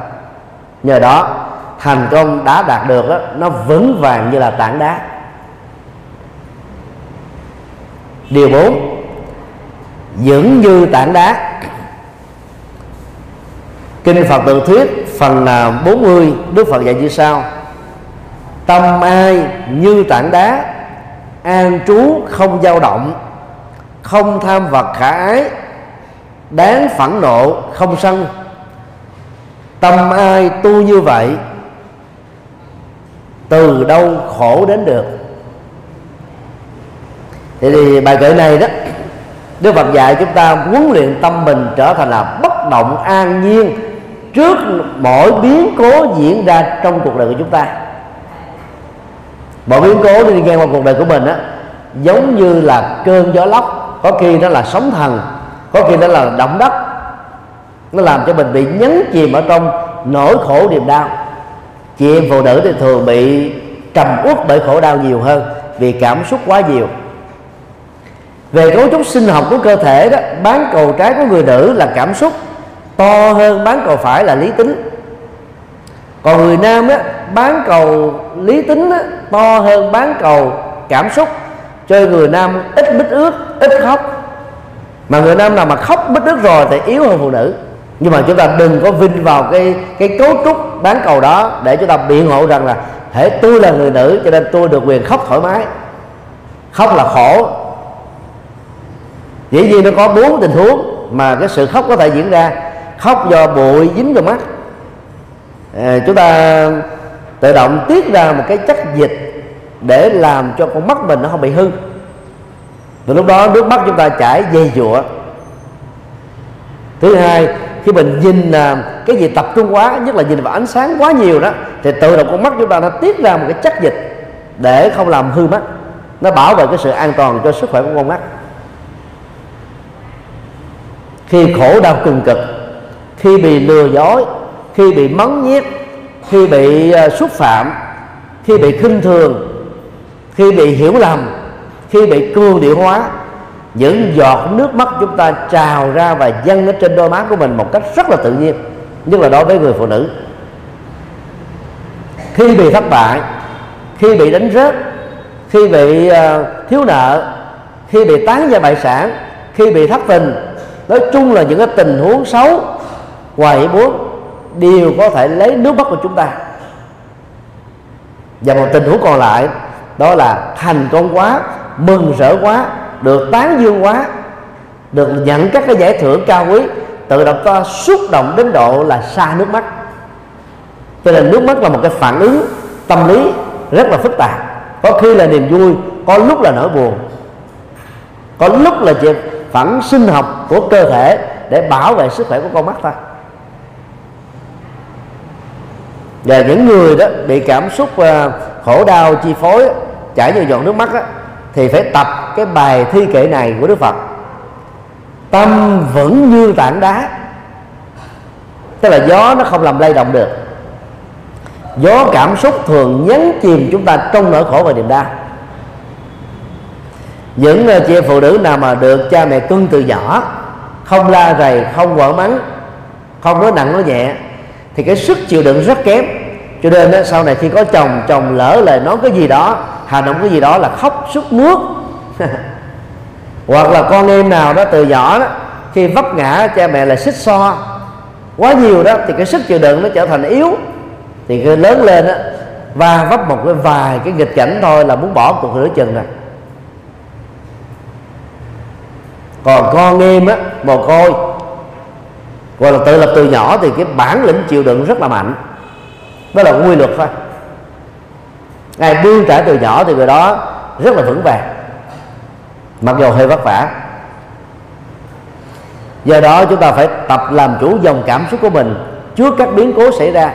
Nhờ 0.83 0.99
đó 0.99 1.47
thành 1.79 2.09
công 2.11 2.45
đã 2.45 2.63
đạt 2.63 2.89
được 2.89 3.09
đó, 3.09 3.19
nó 3.37 3.49
vững 3.49 3.99
vàng 4.01 4.31
như 4.33 4.39
là 4.39 4.51
tảng 4.51 4.79
đá. 4.79 5.01
Điều 8.31 8.49
4 8.49 8.98
vững 10.17 10.61
như 10.61 10.87
tảng 10.87 11.13
đá. 11.13 11.61
Kinh 14.05 14.25
phật 14.29 14.43
tự 14.47 14.63
thuyết 14.67 15.07
phần 15.19 15.47
40 15.85 16.33
đức 16.55 16.67
phật 16.71 16.83
dạy 16.85 16.95
như 16.95 17.09
sau. 17.09 17.45
Tâm 18.67 19.01
ai 19.01 19.45
như 19.71 20.05
tảng 20.09 20.31
đá 20.31 20.75
an 21.43 21.81
trú 21.87 22.21
không 22.29 22.63
dao 22.63 22.81
động 22.81 23.15
không 24.03 24.41
tham 24.41 24.69
vật 24.71 24.93
khả 24.97 25.11
ái 25.11 25.45
đáng 26.51 26.89
phẫn 26.99 27.21
nộ 27.21 27.61
không 27.73 27.97
sân. 27.97 28.27
Tâm 29.81 30.11
ai 30.11 30.51
tu 30.63 30.71
như 30.71 31.01
vậy 31.01 31.29
từ 33.49 33.85
đâu 33.85 34.17
khổ 34.39 34.67
đến 34.67 34.85
được? 34.85 35.05
Thì, 37.61 37.71
thì 37.71 38.01
bài 38.01 38.17
kệ 38.21 38.35
này 38.35 38.59
đó 38.59 38.67
Đức 39.61 39.75
Phật 39.75 39.87
dạy 39.93 40.17
chúng 40.19 40.33
ta 40.35 40.55
huấn 40.55 40.91
luyện 40.93 41.19
tâm 41.23 41.45
mình 41.45 41.67
trở 41.77 41.95
thành 41.95 42.11
là 42.11 42.39
bất 42.43 42.71
động 42.71 43.03
an 43.03 43.41
nhiên 43.41 43.79
trước 44.35 44.59
mỗi 44.97 45.33
biến 45.33 45.75
cố 45.79 46.15
diễn 46.19 46.45
ra 46.45 46.79
trong 46.83 47.01
cuộc 47.01 47.17
đời 47.17 47.29
của 47.29 47.35
chúng 47.39 47.51
ta. 47.51 47.67
Mọi 49.67 49.81
biến 49.81 49.97
cố 50.03 50.25
đi 50.25 50.43
ngang 50.43 50.61
qua 50.61 50.67
cuộc 50.73 50.85
đời 50.85 50.95
của 50.95 51.05
mình 51.05 51.27
á, 51.27 51.37
giống 52.03 52.37
như 52.37 52.61
là 52.61 53.03
cơn 53.05 53.35
gió 53.35 53.45
lốc, 53.45 53.99
có 54.03 54.13
khi 54.13 54.39
nó 54.39 54.49
là 54.49 54.63
sóng 54.63 54.91
thần, 54.91 55.21
có 55.73 55.83
khi 55.89 55.97
nó 55.97 56.07
là 56.07 56.31
động 56.39 56.59
đất. 56.59 56.73
Nó 57.93 58.03
làm 58.03 58.21
cho 58.27 58.35
mình 58.35 58.53
bị 58.53 58.67
nhấn 58.79 59.03
chìm 59.13 59.33
ở 59.33 59.43
trong 59.49 59.71
nỗi 60.05 60.37
khổ 60.47 60.69
niềm 60.71 60.87
đau. 60.87 61.09
Chị 61.99 62.15
em 62.15 62.25
phụ 62.31 62.43
nữ 62.43 62.61
thì 62.65 62.73
thường 62.81 63.07
bị 63.07 63.53
trầm 63.95 64.07
uất 64.25 64.39
bởi 64.49 64.61
khổ 64.61 64.81
đau 64.81 64.97
nhiều 64.97 65.21
hơn 65.21 65.43
vì 65.79 65.93
cảm 65.93 66.25
xúc 66.31 66.41
quá 66.47 66.61
nhiều 66.61 66.87
về 68.53 68.71
cấu 68.71 68.89
trúc 68.91 69.07
sinh 69.07 69.29
học 69.29 69.45
của 69.51 69.59
cơ 69.59 69.77
thể 69.77 70.09
đó 70.09 70.19
bán 70.43 70.69
cầu 70.73 70.95
trái 70.99 71.15
của 71.15 71.25
người 71.25 71.43
nữ 71.43 71.73
là 71.73 71.93
cảm 71.95 72.15
xúc 72.15 72.33
to 72.97 73.33
hơn 73.33 73.65
bán 73.65 73.83
cầu 73.87 73.97
phải 73.97 74.25
là 74.25 74.35
lý 74.35 74.51
tính. 74.51 74.91
Còn 76.23 76.45
người 76.45 76.57
nam 76.57 76.89
á 76.89 76.99
bán 77.35 77.63
cầu 77.67 78.15
lý 78.37 78.63
tính 78.63 78.91
á, 78.91 78.99
to 79.31 79.59
hơn 79.59 79.93
bán 79.93 80.15
cầu 80.21 80.53
cảm 80.89 81.11
xúc. 81.11 81.29
Cho 81.89 81.97
người 81.97 82.29
nam 82.29 82.63
ít 82.77 82.99
bít 82.99 83.11
ướt 83.11 83.35
ít 83.61 83.71
khóc. 83.83 84.01
Mà 85.09 85.21
người 85.21 85.35
nam 85.37 85.55
nào 85.55 85.67
mà 85.67 85.77
khóc 85.77 86.07
bít 86.15 86.23
ướt 86.25 86.43
rồi 86.43 86.67
thì 86.71 86.81
yếu 86.87 87.05
hơn 87.05 87.19
phụ 87.19 87.31
nữ. 87.31 87.55
Nhưng 88.01 88.13
mà 88.13 88.23
chúng 88.27 88.37
ta 88.37 88.47
đừng 88.59 88.81
có 88.85 88.91
vinh 88.91 89.25
vào 89.25 89.49
cái 89.53 89.75
cái 89.99 90.17
cấu 90.19 90.31
trúc 90.45 90.83
bán 90.83 91.01
cầu 91.05 91.21
đó 91.21 91.61
để 91.65 91.77
chúng 91.77 91.89
ta 91.89 91.97
biện 91.97 92.31
hộ 92.31 92.47
rằng 92.47 92.67
là 92.67 92.77
thể 93.13 93.29
tôi 93.29 93.61
là 93.61 93.71
người 93.71 93.91
nữ 93.91 94.21
cho 94.25 94.31
nên 94.31 94.47
tôi 94.53 94.69
được 94.69 94.83
quyền 94.87 95.05
khóc 95.05 95.25
thoải 95.29 95.41
mái. 95.41 95.65
Khóc 96.73 96.97
là 96.97 97.05
khổ 97.05 97.49
dĩ 99.51 99.69
nhiên 99.69 99.85
nó 99.85 99.91
có 99.97 100.09
bốn 100.09 100.41
tình 100.41 100.51
huống 100.51 101.09
mà 101.11 101.35
cái 101.35 101.49
sự 101.49 101.67
khóc 101.67 101.85
có 101.89 101.97
thể 101.97 102.09
diễn 102.09 102.31
ra. 102.31 102.53
Khóc 102.99 103.31
do 103.31 103.47
bụi 103.47 103.91
dính 103.97 104.15
vào 104.15 104.25
mắt. 104.25 104.39
À, 105.79 105.99
chúng 106.07 106.15
ta 106.15 106.71
tự 107.41 107.53
động 107.53 107.85
tiết 107.89 108.13
ra 108.13 108.33
một 108.33 108.45
cái 108.49 108.59
chất 108.59 108.77
dịch 108.97 109.45
để 109.81 110.11
làm 110.11 110.53
cho 110.59 110.67
con 110.67 110.87
mắt 110.87 110.99
mình 111.05 111.23
nó 111.23 111.29
không 111.29 111.41
bị 111.41 111.51
hư. 111.51 111.71
Và 113.07 113.15
lúc 113.15 113.27
đó 113.27 113.49
nước 113.55 113.67
mắt 113.67 113.81
chúng 113.87 113.97
ta 113.97 114.09
chảy 114.09 114.45
dây 114.53 114.73
dụa. 114.77 115.03
Thứ 117.01 117.15
hai 117.15 117.49
khi 117.85 117.93
mình 117.93 118.21
nhìn 118.21 118.53
à, 118.53 118.77
cái 119.07 119.17
gì 119.17 119.29
tập 119.29 119.53
trung 119.55 119.75
quá 119.75 119.99
nhất 119.99 120.15
là 120.15 120.23
nhìn 120.23 120.43
vào 120.43 120.53
ánh 120.53 120.67
sáng 120.67 120.97
quá 120.99 121.13
nhiều 121.13 121.41
đó 121.41 121.51
thì 121.83 121.93
tự 122.01 122.17
động 122.17 122.29
con 122.31 122.43
mắt 122.43 122.53
chúng 122.59 122.69
ta 122.69 122.81
nó 122.81 122.91
tiết 122.91 123.19
ra 123.19 123.37
một 123.37 123.45
cái 123.49 123.63
chất 123.63 123.83
dịch 123.83 124.27
để 124.59 124.91
không 124.91 125.09
làm 125.09 125.31
hư 125.31 125.47
mắt. 125.47 125.61
Nó 126.21 126.31
bảo 126.31 126.55
vệ 126.55 126.67
cái 126.67 126.79
sự 126.79 126.91
an 126.91 127.13
toàn 127.17 127.41
cho 127.45 127.53
sức 127.53 127.71
khỏe 127.71 127.83
của 127.83 127.89
con 127.97 128.09
mắt 128.09 128.21
khi 131.29 131.53
khổ 131.53 131.81
đau 131.81 131.97
cùng 132.05 132.21
cực, 132.21 132.39
khi 133.17 133.39
bị 133.39 133.61
lừa 133.61 133.89
dối, 133.89 134.25
khi 134.75 134.93
bị 134.93 135.09
mắng 135.09 135.45
nhiếc, 135.45 135.65
khi 136.29 136.47
bị 136.47 136.91
ờ, 136.91 137.09
xúc 137.09 137.31
phạm, 137.31 137.73
khi 138.45 138.59
bị 138.59 138.77
khinh 138.79 139.01
thường, 139.01 139.49
khi 140.35 140.53
bị 140.53 140.67
hiểu 140.67 140.93
lầm, 140.99 141.31
khi 141.91 142.07
bị 142.07 142.35
cương 142.35 142.61
điệu 142.61 142.77
hóa, 142.77 143.11
những 143.75 144.13
giọt 144.15 144.49
nước 144.53 144.75
mắt 144.75 144.89
chúng 145.01 145.17
ta 145.17 145.33
trào 145.51 145.93
ra 145.93 146.15
và 146.15 146.33
dâng 146.45 146.67
ở 146.67 146.73
trên 146.73 146.97
đôi 146.97 147.11
má 147.11 147.25
của 147.29 147.37
mình 147.37 147.57
một 147.57 147.73
cách 147.73 147.83
rất 147.97 148.11
là 148.11 148.17
tự 148.17 148.33
nhiên, 148.33 148.55
nhất 149.07 149.21
là 149.21 149.29
đối 149.29 149.45
với 149.45 149.59
người 149.59 149.73
phụ 149.79 149.87
nữ. 149.87 150.11
Khi 152.35 152.57
bị 152.57 152.71
thất 152.71 152.91
bại, 152.91 153.21
khi 153.99 154.17
bị 154.17 154.31
đánh 154.31 154.51
rớt, 154.55 154.75
khi 155.51 155.69
bị 155.69 156.09
ờ, 156.09 156.45
thiếu 156.71 156.85
nợ, 156.85 157.35
khi 157.91 158.05
bị 158.05 158.27
tán 158.27 158.51
gia 158.51 158.59
bại 158.59 158.77
sản, 158.77 159.11
khi 159.55 159.71
bị 159.71 159.87
thất 159.87 160.01
tình 160.07 160.48
nói 160.89 161.01
chung 161.13 161.33
là 161.33 161.43
những 161.43 161.59
cái 161.59 161.67
tình 161.77 161.99
huống 161.99 162.25
xấu 162.25 162.61
ngoài 163.37 163.59
ý 163.59 163.69
muốn 163.69 164.09
đều 164.59 164.93
có 164.99 165.11
thể 165.11 165.29
lấy 165.29 165.57
nước 165.57 165.75
mắt 165.75 165.87
của 165.91 165.97
chúng 166.03 166.15
ta. 166.15 166.29
Và 168.41 168.55
một 168.55 168.67
tình 168.73 168.85
huống 168.85 169.01
còn 169.03 169.19
lại, 169.19 169.49
đó 169.99 170.15
là 170.15 170.55
thành 170.57 170.89
công 170.93 171.17
quá, 171.17 171.41
mừng 171.79 172.15
rỡ 172.19 172.37
quá, 172.43 172.67
được 173.03 173.29
tán 173.33 173.63
dương 173.63 173.85
quá, 173.85 174.07
được 174.93 175.09
nhận 175.25 175.51
các 175.53 175.65
cái 175.67 175.77
giải 175.77 175.99
thưởng 175.99 176.25
cao 176.27 176.47
quý, 176.51 176.61
tự 177.09 177.25
động 177.25 177.43
ta 177.45 177.65
xúc 177.65 178.01
động 178.11 178.33
đến 178.37 178.53
độ 178.53 178.85
là 178.85 179.03
xa 179.03 179.35
nước 179.39 179.49
mắt. 179.51 179.65
Cho 181.05 181.13
nên 181.13 181.31
nước 181.31 181.43
mắt 181.43 181.59
là 181.59 181.69
một 181.69 181.79
cái 181.83 181.91
phản 181.91 182.21
ứng 182.21 182.47
tâm 182.87 183.09
lý 183.09 183.33
rất 183.71 183.87
là 183.91 183.97
phức 183.97 184.19
tạp. 184.19 184.39
Có 184.83 184.99
khi 185.03 185.15
là 185.15 185.27
niềm 185.27 185.49
vui, 185.49 185.75
có 186.07 186.19
lúc 186.19 186.43
là 186.43 186.51
nỗi 186.51 186.69
buồn. 186.69 186.99
Có 188.39 188.49
lúc 188.49 188.83
là 188.83 188.93
chuyện 188.93 189.17
phản 189.53 189.83
sinh 189.83 190.09
học 190.09 190.47
của 190.49 190.69
cơ 190.69 190.91
thể 190.91 191.19
để 191.51 191.69
bảo 191.71 191.95
vệ 191.95 192.09
sức 192.09 192.27
khỏe 192.29 192.41
của 192.41 192.49
con 192.55 192.67
mắt 192.67 192.77
ta. 192.83 192.93
Và 196.25 196.43
những 196.43 196.67
người 196.67 196.97
đó 196.97 197.07
bị 197.27 197.41
cảm 197.41 197.71
xúc 197.71 197.89
uh, 198.01 198.07
khổ 198.65 198.85
đau 198.85 199.15
chi 199.15 199.35
phối 199.41 199.69
chảy 200.15 200.33
nhiều 200.33 200.45
giọt 200.45 200.63
nước 200.65 200.75
mắt 200.75 200.95
đó, 200.95 201.01
thì 201.55 201.69
phải 201.69 201.91
tập 201.95 202.07
cái 202.37 202.47
bài 202.47 202.87
thi 202.93 203.07
kệ 203.13 203.29
này 203.29 203.55
của 203.61 203.67
Đức 203.67 203.79
Phật. 203.79 203.95
Tâm 205.31 205.81
vững 205.95 206.31
như 206.31 206.53
tảng 206.53 206.81
đá. 206.81 207.09
Tức 208.81 208.89
là 208.89 209.07
gió 209.07 209.35
nó 209.35 209.45
không 209.45 209.63
làm 209.63 209.79
lay 209.79 209.95
động 209.95 210.13
được. 210.13 210.29
Gió 211.77 212.05
cảm 212.13 212.37
xúc 212.37 212.55
thường 212.67 213.07
nhấn 213.07 213.33
chìm 213.43 213.69
chúng 213.73 213.85
ta 213.85 214.11
trong 214.13 214.31
nỗi 214.31 214.45
khổ 214.45 214.63
và 214.65 214.73
niềm 214.73 214.89
đau 214.89 215.05
những 217.39 217.69
ờ, 217.69 217.81
chị 217.87 217.95
em 217.95 218.05
phụ 218.09 218.21
nữ 218.21 218.39
nào 218.43 218.57
mà 218.57 218.75
được 218.75 219.11
cha 219.11 219.27
mẹ 219.27 219.41
cưng 219.41 219.67
từ 219.67 219.81
nhỏ 219.81 220.23
không 220.85 221.11
la 221.11 221.37
rầy 221.39 221.65
không 221.77 221.97
quở 221.97 222.13
mắng 222.13 222.39
không 223.21 223.41
nói 223.41 223.53
nặng 223.53 223.73
nói 223.73 223.85
nhẹ 223.85 224.13
thì 224.77 224.85
cái 224.85 224.97
sức 224.97 225.19
chịu 225.29 225.43
đựng 225.43 225.65
rất 225.65 225.85
kém. 225.85 226.05
Cho 226.63 226.71
nên 226.71 226.91
đó, 226.91 226.99
sau 227.05 227.25
này 227.25 227.35
khi 227.35 227.49
có 227.49 227.65
chồng 227.65 228.03
chồng 228.09 228.37
lỡ 228.37 228.61
lời 228.65 228.81
nói 228.81 228.97
cái 229.03 229.13
gì 229.13 229.29
đó 229.29 229.65
hành 229.87 230.05
động 230.05 230.17
cái 230.21 230.31
gì 230.31 230.41
đó 230.41 230.59
là 230.59 230.69
khóc 230.69 231.09
sức 231.15 231.33
mướt. 231.33 231.59
Hoặc 233.47 233.71
là 233.71 233.83
con 233.83 234.09
em 234.09 234.29
nào 234.29 234.55
đó 234.55 234.65
từ 234.65 234.85
nhỏ 234.85 235.19
đó 235.19 235.27
khi 235.75 235.87
vấp 235.87 236.15
ngã 236.15 236.49
cha 236.57 236.67
mẹ 236.67 236.85
là 236.85 236.97
xích 236.97 237.15
so 237.15 237.57
quá 238.37 238.53
nhiều 238.53 238.83
đó 238.83 238.95
thì 239.07 239.15
cái 239.17 239.27
sức 239.27 239.43
chịu 239.49 239.59
đựng 239.59 239.83
nó 239.83 239.89
trở 239.95 240.07
thành 240.07 240.23
yếu. 240.23 240.57
Thì 241.29 241.45
khi 241.45 241.57
lớn 241.57 241.83
lên 241.83 242.07
đó 242.07 242.15
và 242.75 243.07
vấp 243.11 243.29
một 243.29 243.39
cái 243.45 243.55
vài 243.55 243.99
cái 244.05 244.13
nghịch 244.13 244.35
cảnh 244.37 244.59
thôi 244.63 244.85
là 244.85 244.97
muốn 244.97 245.15
bỏ 245.15 245.33
cuộc 245.33 245.57
nửa 245.57 245.69
chừng 245.75 245.95
rồi. 245.95 246.05
Còn 249.45 249.71
con 249.73 250.01
em 250.01 250.27
á, 250.27 250.37
mồ 250.63 250.87
côi. 250.87 251.13
Gọi 252.59 252.73
là 252.73 252.79
tự 252.87 252.97
lập 252.97 253.13
từ 253.15 253.25
nhỏ 253.25 253.57
thì 253.61 253.71
cái 253.77 253.85
bản 253.97 254.25
lĩnh 254.25 254.43
chịu 254.49 254.63
đựng 254.63 254.85
rất 254.85 255.01
là 255.01 255.09
mạnh. 255.09 255.35
Đó 256.35 256.43
là 256.43 256.51
quy 256.51 256.77
luật 256.77 256.91
thôi. 256.97 257.07
Ai 258.79 258.97
bươn 259.05 259.25
trải 259.29 259.43
từ 259.47 259.59
nhỏ 259.59 259.85
thì 259.85 259.95
người 259.95 260.07
đó 260.07 260.47
rất 260.79 260.97
là 260.97 261.03
vững 261.03 261.23
vàng. 261.23 261.55
Mặc 262.81 262.97
dù 262.99 263.11
hơi 263.11 263.27
vất 263.27 263.45
vả. 263.45 263.69
Do 266.05 266.21
đó 266.21 266.45
chúng 266.45 266.61
ta 266.61 266.73
phải 266.73 266.89
tập 267.09 267.23
làm 267.31 267.57
chủ 267.61 267.79
dòng 267.83 268.03
cảm 268.07 268.27
xúc 268.31 268.41
của 268.43 268.51
mình 268.51 268.75
trước 269.17 269.35
các 269.39 269.49
biến 269.55 269.73
cố 269.77 269.99
xảy 269.99 270.11
ra. 270.11 270.31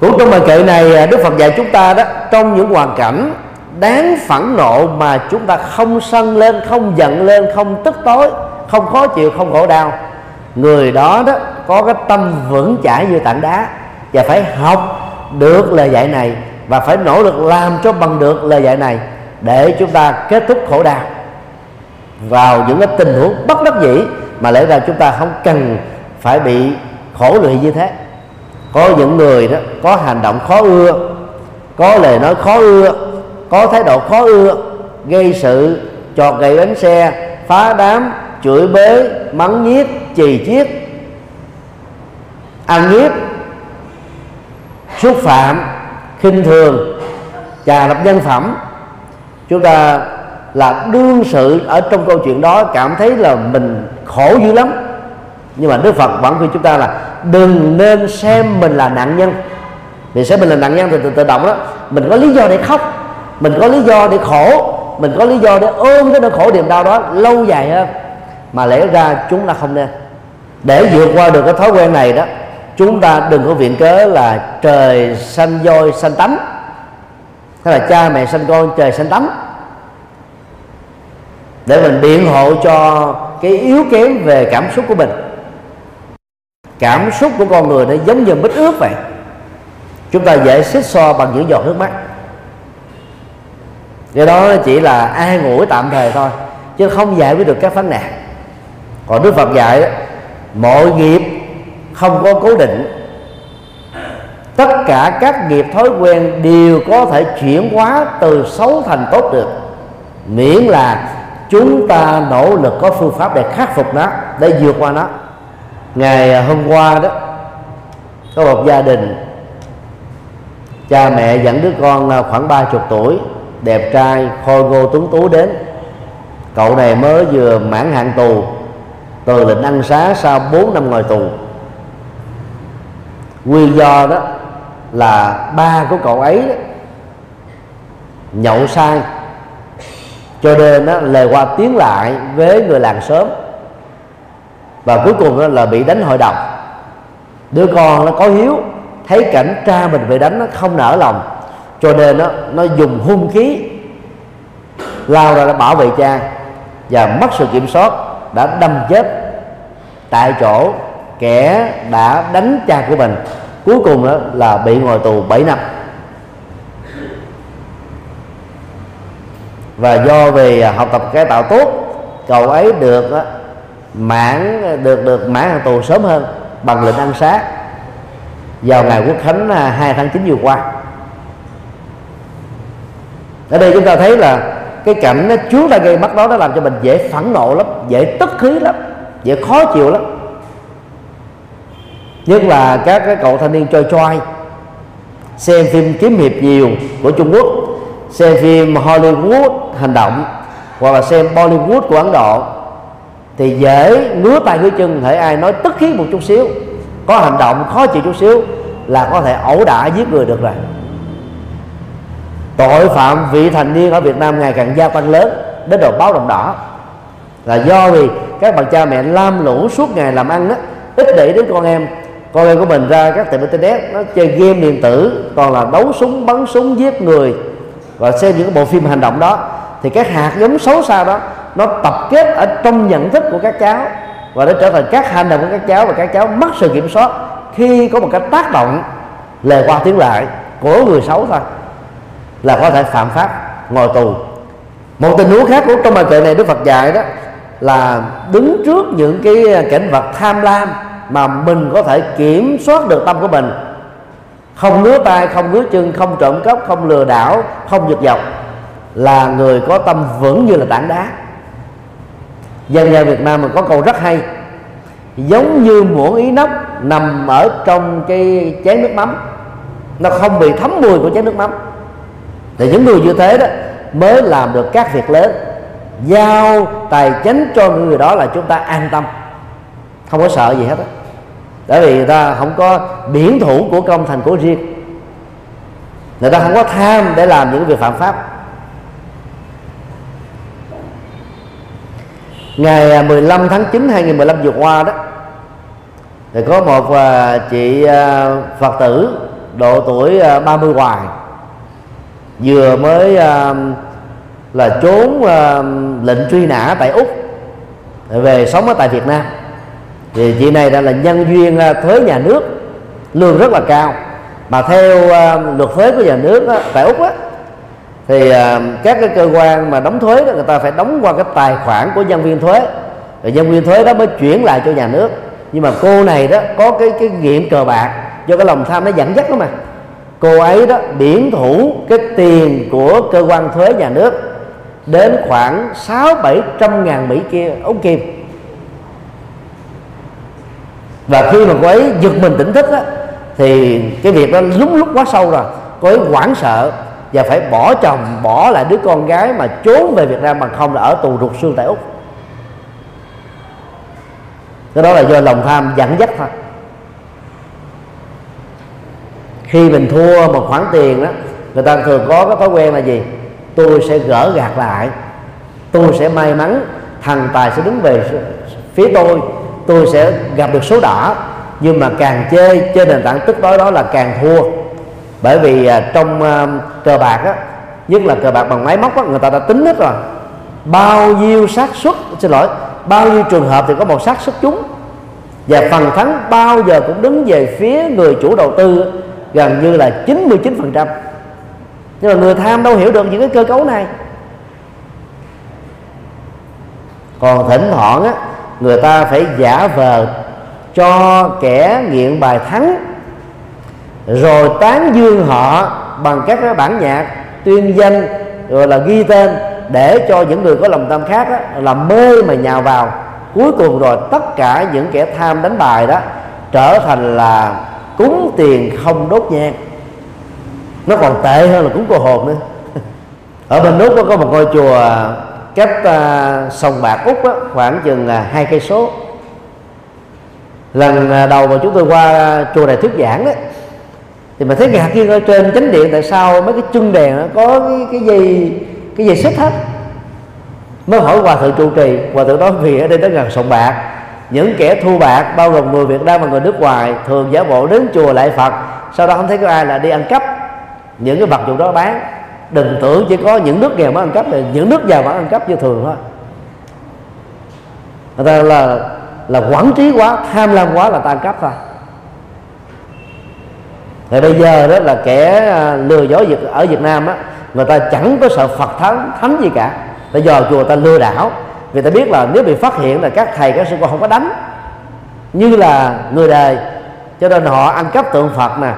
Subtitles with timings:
[0.00, 3.34] Cũng trong bài kệ này, đức phật dạy chúng ta đó, trong những hoàn cảnh
[3.78, 8.30] đáng phẫn nộ mà chúng ta không sân lên, không giận lên, không tức tối,
[8.68, 9.92] không khó chịu, không khổ đau.
[10.54, 11.32] Người đó đó
[11.66, 13.66] có cái tâm vững chãi như tảng đá
[14.12, 14.98] và phải học
[15.38, 16.36] được lời dạy này
[16.68, 18.98] và phải nỗ lực làm cho bằng được lời dạy này
[19.40, 21.00] để chúng ta kết thúc khổ đau.
[22.28, 24.02] Vào những cái tình huống bất đắc dĩ
[24.40, 25.78] mà lẽ ra chúng ta không cần
[26.20, 26.72] phải bị
[27.18, 27.90] khổ lụy như thế.
[28.72, 30.92] Có những người đó có hành động khó ưa,
[31.76, 33.09] có lời nói khó ưa
[33.50, 34.56] có thái độ khó ưa
[35.06, 35.80] gây sự
[36.16, 38.12] chọt gậy bánh xe phá đám
[38.44, 39.86] chửi bới mắng nhiếc
[40.16, 40.68] chì chiết.
[42.66, 43.12] Ăn nhiếp
[44.98, 45.60] xúc phạm
[46.20, 47.00] khinh thường
[47.66, 48.56] trà đập nhân phẩm.
[49.48, 50.00] Chúng ta
[50.54, 54.70] là đương sự ở trong câu chuyện đó cảm thấy là mình khổ dữ lắm.
[55.56, 59.16] Nhưng mà đức phật vẫn khuyên chúng ta là đừng nên xem mình là nạn
[59.16, 59.32] nhân.
[60.14, 61.56] Vì xem mình là nạn nhân thì tự, tự động đó
[61.90, 62.99] mình có lý do để khóc
[63.40, 66.50] mình có lý do để khổ, mình có lý do để ôm cái nỗi khổ
[66.52, 67.88] niềm đau đó lâu dài hơn.
[68.52, 69.88] Mà lẽ ra chúng ta không nên.
[70.62, 72.24] Để vượt qua được cái thói quen này đó,
[72.76, 76.36] chúng ta đừng có viện cớ là trời xanh voi xanh tánh
[77.64, 79.28] hay là cha mẹ sanh con trời sanh tánh
[81.66, 85.10] để mình biện hộ cho cái yếu kém về cảm xúc của mình.
[86.78, 88.90] Cảm xúc của con người nó giống như bích ướt vậy.
[90.10, 91.90] Chúng ta dễ xích so bằng những giọt nước mắt
[94.12, 96.28] do đó chỉ là an ủi tạm thời thôi,
[96.76, 98.12] chứ không giải quyết được các vấn nạn.
[99.06, 99.90] Còn đức phật dạy
[100.54, 101.22] mọi nghiệp
[101.92, 102.96] không có cố định.
[104.56, 109.32] Tất cả các nghiệp thói quen đều có thể chuyển hóa từ xấu thành tốt
[109.32, 109.48] được.
[110.26, 111.08] Miễn là
[111.50, 114.06] chúng ta nỗ lực có phương pháp để khắc phục nó,
[114.38, 115.06] để vượt qua nó.
[115.94, 117.08] Ngày hôm qua đó,
[118.36, 119.26] có một gia đình,
[120.88, 123.18] cha mẹ dẫn đứa con khoảng ba chục tuổi
[123.62, 125.50] đẹp trai khôi ngô tuấn tú đến.
[126.54, 128.44] Cậu này mới vừa mãn hạn tù
[129.24, 131.20] từ lệnh ăn xá sau 4 năm ngồi tù.
[133.44, 134.22] Nguyên do đó
[134.92, 136.54] là ba của cậu ấy đó,
[138.32, 139.00] nhậu sai
[140.42, 143.28] cho nên đó, lời qua tiếng lại với người làng sớm
[144.84, 146.34] và cuối cùng đó là bị đánh hội đồng.
[147.50, 148.60] Đứa con nó có hiếu
[149.08, 151.29] thấy cảnh cha mình bị đánh nó không nở lòng
[151.80, 153.68] cho nên nó nó dùng hung khí
[155.06, 156.20] lao ra để bảo vệ cha
[156.90, 157.92] và mất sự kiểm soát
[158.34, 159.06] đã đâm chết
[160.10, 160.72] tại chỗ
[161.18, 163.16] kẻ đã đánh cha của mình.
[163.64, 165.58] Cuối cùng đó là bị ngồi tù 7 năm.
[169.76, 171.68] Và do vì học tập cải tạo tốt,
[172.28, 173.22] cậu ấy được
[173.94, 176.26] mãn, được được mãn tù sớm hơn
[176.62, 177.42] bằng lệnh ăn sát
[178.62, 180.69] vào ngày quốc khánh à, 2 tháng 9 vừa qua
[183.50, 186.36] ở đây chúng ta thấy là cái cảnh nó trước ra gây mắt đó, nó
[186.36, 188.74] làm cho mình dễ phẫn nộ lắm, dễ tức khí lắm,
[189.24, 190.02] dễ khó chịu lắm.
[192.26, 194.18] Nhất là các cái cậu thanh niên chơi choi,
[195.36, 196.68] xem phim kiếm hiệp nhiều
[197.02, 197.46] của Trung Quốc,
[198.10, 199.50] xem phim Hollywood
[199.80, 200.24] hành động,
[200.78, 202.42] hoặc là xem Bollywood của Ấn Độ,
[203.38, 206.48] thì dễ ngứa tay ngứa chân thể ai nói tức khí một chút xíu,
[207.06, 208.42] có hành động khó chịu chút xíu
[208.86, 210.52] là có thể ẩu đả giết người được rồi
[212.56, 215.28] tội phạm vị thành niên ở Việt Nam ngày càng gia tăng lớn,
[215.66, 216.54] đến độ báo động đỏ.
[217.44, 218.08] Là do vì
[218.40, 220.54] các bậc cha mẹ lam lũ suốt ngày làm ăn đó
[220.96, 221.86] ít để đến con em.
[222.32, 225.66] Con em của mình ra các tiệm internet, nó chơi game điện tử còn là
[225.72, 227.34] đấu súng, bắn súng, giết người.
[227.98, 229.38] Và xem những bộ phim hành động đó,
[229.82, 231.18] thì các hạt giống xấu xa đó,
[231.54, 233.78] nó tập kết ở trong nhận thức của các cháu.
[234.34, 236.68] Và nó trở thành các hành động của các cháu, và các cháu mất sự
[236.68, 237.10] kiểm soát
[237.54, 238.82] khi có một cái tác động
[239.42, 240.26] lời qua tiếng lại
[240.60, 241.38] của người xấu thôi
[242.42, 243.30] là có thể phạm pháp,
[243.70, 244.14] ngồi tù.
[244.98, 247.00] Một tình huống khác của trong bài kệ này đức phật dạy đó
[247.60, 248.02] là
[248.32, 250.68] đứng trước những cái cảnh vật tham lam
[251.08, 253.50] mà mình có thể kiểm soát được tâm của mình.
[254.54, 258.18] Không ngứa tay, không ngứa chân, không trộm cắp, không lừa đảo, không giật dọc
[258.94, 261.06] là người có tâm vững như là tảng đá.
[262.68, 264.20] Dân gian Việt Nam mình có câu rất hay,
[265.16, 266.50] giống như muỗng ý nóc
[266.82, 269.16] nằm ở trong cái chén nước mắm.
[269.98, 271.50] Nó không bị thấm mùi của chén nước mắm
[272.60, 273.46] thì những người như thế đó
[273.92, 275.32] mới làm được các việc lớn.
[276.04, 279.04] Giao tài chính cho người đó là chúng ta an tâm.
[280.10, 280.84] Không có sợ gì hết á.
[281.68, 284.74] Bởi vì người ta không có biển thủ của công thành của riêng.
[286.20, 288.28] Người ta không có tham để làm những việc phạm pháp.
[292.56, 294.92] Ngày à, 15 tháng 9 2015 vừa qua đó,
[296.32, 298.30] thì có một à, chị à,
[298.60, 299.18] Phật tử
[299.56, 300.98] độ tuổi 30 hoài
[302.44, 303.74] vừa mới um,
[304.54, 307.08] là trốn um, lệnh truy nã tại úc
[308.08, 309.22] về sống ở tại việt nam.
[310.14, 312.42] Thì chị này đã là nhân duyên uh, thuế nhà nước
[313.14, 313.94] lương rất là cao.
[314.48, 317.10] Mà theo um, luật thuế của nhà nước á, tại úc á,
[318.08, 318.32] thì
[318.82, 321.56] các cái cơ quan mà đóng thuế đó người ta phải đóng qua cái tài
[321.64, 322.60] khoản của nhân viên thuế.
[323.22, 325.10] Rồi nhân viên thuế đó mới chuyển lại cho nhà nước.
[325.52, 327.94] Nhưng mà cô này đó có cái cái nghiện cờ bạc
[328.26, 329.46] do cái lòng tham nó dẫn dắt đó mà
[330.20, 334.12] cô ấy đó biển thủ cái tiền của cơ quan thuế nhà nước
[334.86, 338.26] đến khoảng sáu bảy trăm ngàn mỹ kia ống kim.
[341.06, 342.82] Và khi mà cô ấy giật mình tỉnh thức á,
[343.36, 345.44] thì cái việc đó lúng lúc quá sâu rồi.
[345.80, 346.72] Cô ấy hoảng sợ
[347.12, 350.48] và phải bỏ chồng bỏ lại đứa con gái mà trốn về Việt Nam mà
[350.48, 351.78] không là ở tù ruột xương tại úc.
[354.74, 356.28] Cái đó là do lòng tham dẫn dắt thôi
[359.50, 361.08] khi mình thua một khoản tiền đó
[361.54, 363.02] người ta thường có cái thói quen là gì?
[363.54, 364.88] Tôi sẽ gỡ gạt lại.
[365.72, 366.64] Tôi sẽ may mắn
[367.02, 368.02] thằng tài sẽ đứng về
[368.74, 369.20] phía tôi.
[369.66, 371.14] Tôi sẽ gặp được số đỏ.
[371.60, 374.42] Nhưng mà càng chơi trên nền tảng tức đó đó là càng thua.
[375.22, 376.46] Bởi vì à, trong à,
[376.84, 377.34] cờ bạc á
[377.88, 379.92] nhất là cờ bạc bằng máy móc á người ta đã tính hết rồi.
[380.64, 382.48] Bao nhiêu xác suất xin lỗi
[382.86, 384.62] bao nhiêu trường hợp thì có một xác suất trúng.
[385.46, 388.92] Và phần thắng bao giờ cũng đứng về phía người chủ đầu tư
[389.34, 390.86] gần như là 99%
[392.00, 393.86] nhưng mà người tham đâu hiểu được những cái cơ cấu này.
[397.20, 398.12] Còn thỉnh thoảng á
[398.60, 400.06] người ta phải giả vờ
[400.74, 402.76] cho kẻ nghiện bài thắng
[404.06, 407.06] rồi tán dương họ bằng các cái bản nhạc
[407.44, 408.06] tuyên danh
[408.48, 409.30] rồi là ghi tên
[409.68, 412.92] để cho những người có lòng tham khác á, là mê mà nhào vào.
[413.34, 415.98] Cuối cùng rồi tất cả những kẻ tham đánh bài đó
[416.52, 417.54] trở thành là
[418.00, 419.52] cúng tiền không đốt nhang.
[420.86, 422.36] Nó còn tệ hơn là cúng cô hồn nữa.
[423.48, 424.80] Ở bên úc có một ngôi chùa
[425.54, 428.90] cách à, uh, sông bạc úc đó, khoảng chừng à, hai cây số.
[430.74, 433.30] Lần à, đầu mà chúng tôi qua chùa này thuyết giảng đó
[434.38, 437.16] thì mà thấy ngạc nhiên ở trên chánh điện tại sao mấy cái chân đèn
[437.16, 438.52] nó có cái, cái gì
[438.96, 439.52] cái gì xích hết?
[440.86, 443.48] Mới hỏi hòa thượng trụ trì hòa thượng nói vì ở đây tới gần sòng
[443.48, 443.99] bạc
[444.30, 447.44] những kẻ thu bạc bao gồm người việt nam và người nước ngoài thường giả
[447.44, 448.52] bộ đến chùa lại phật.
[448.94, 450.22] Sau đó không thấy có ai là đi ăn cắp
[450.98, 452.00] những cái vật dụng đó bán.
[452.50, 455.14] Đừng tưởng chỉ có những nước nghèo mới ăn cắp thì những nước giàu vẫn
[455.14, 455.94] ăn cắp như thường thôi.
[458.16, 458.78] Người ta là
[459.28, 461.50] là quản trí quá, tham lam quá là ta ăn cắp thôi.
[464.10, 467.14] Thì bây giờ đó là kẻ à, lừa dối ở Việt Nam á,
[467.54, 469.72] người ta chẳng có sợ Phật thánh thánh gì cả.
[470.12, 471.30] Ta dò chùa, ta lừa đảo
[471.72, 474.00] vì ta biết là nếu bị phát hiện là các thầy, các sư cô không
[474.00, 474.32] có đánh.
[475.32, 476.58] Như là người đời.
[477.20, 478.72] Cho nên họ ăn cắp tượng phật nè,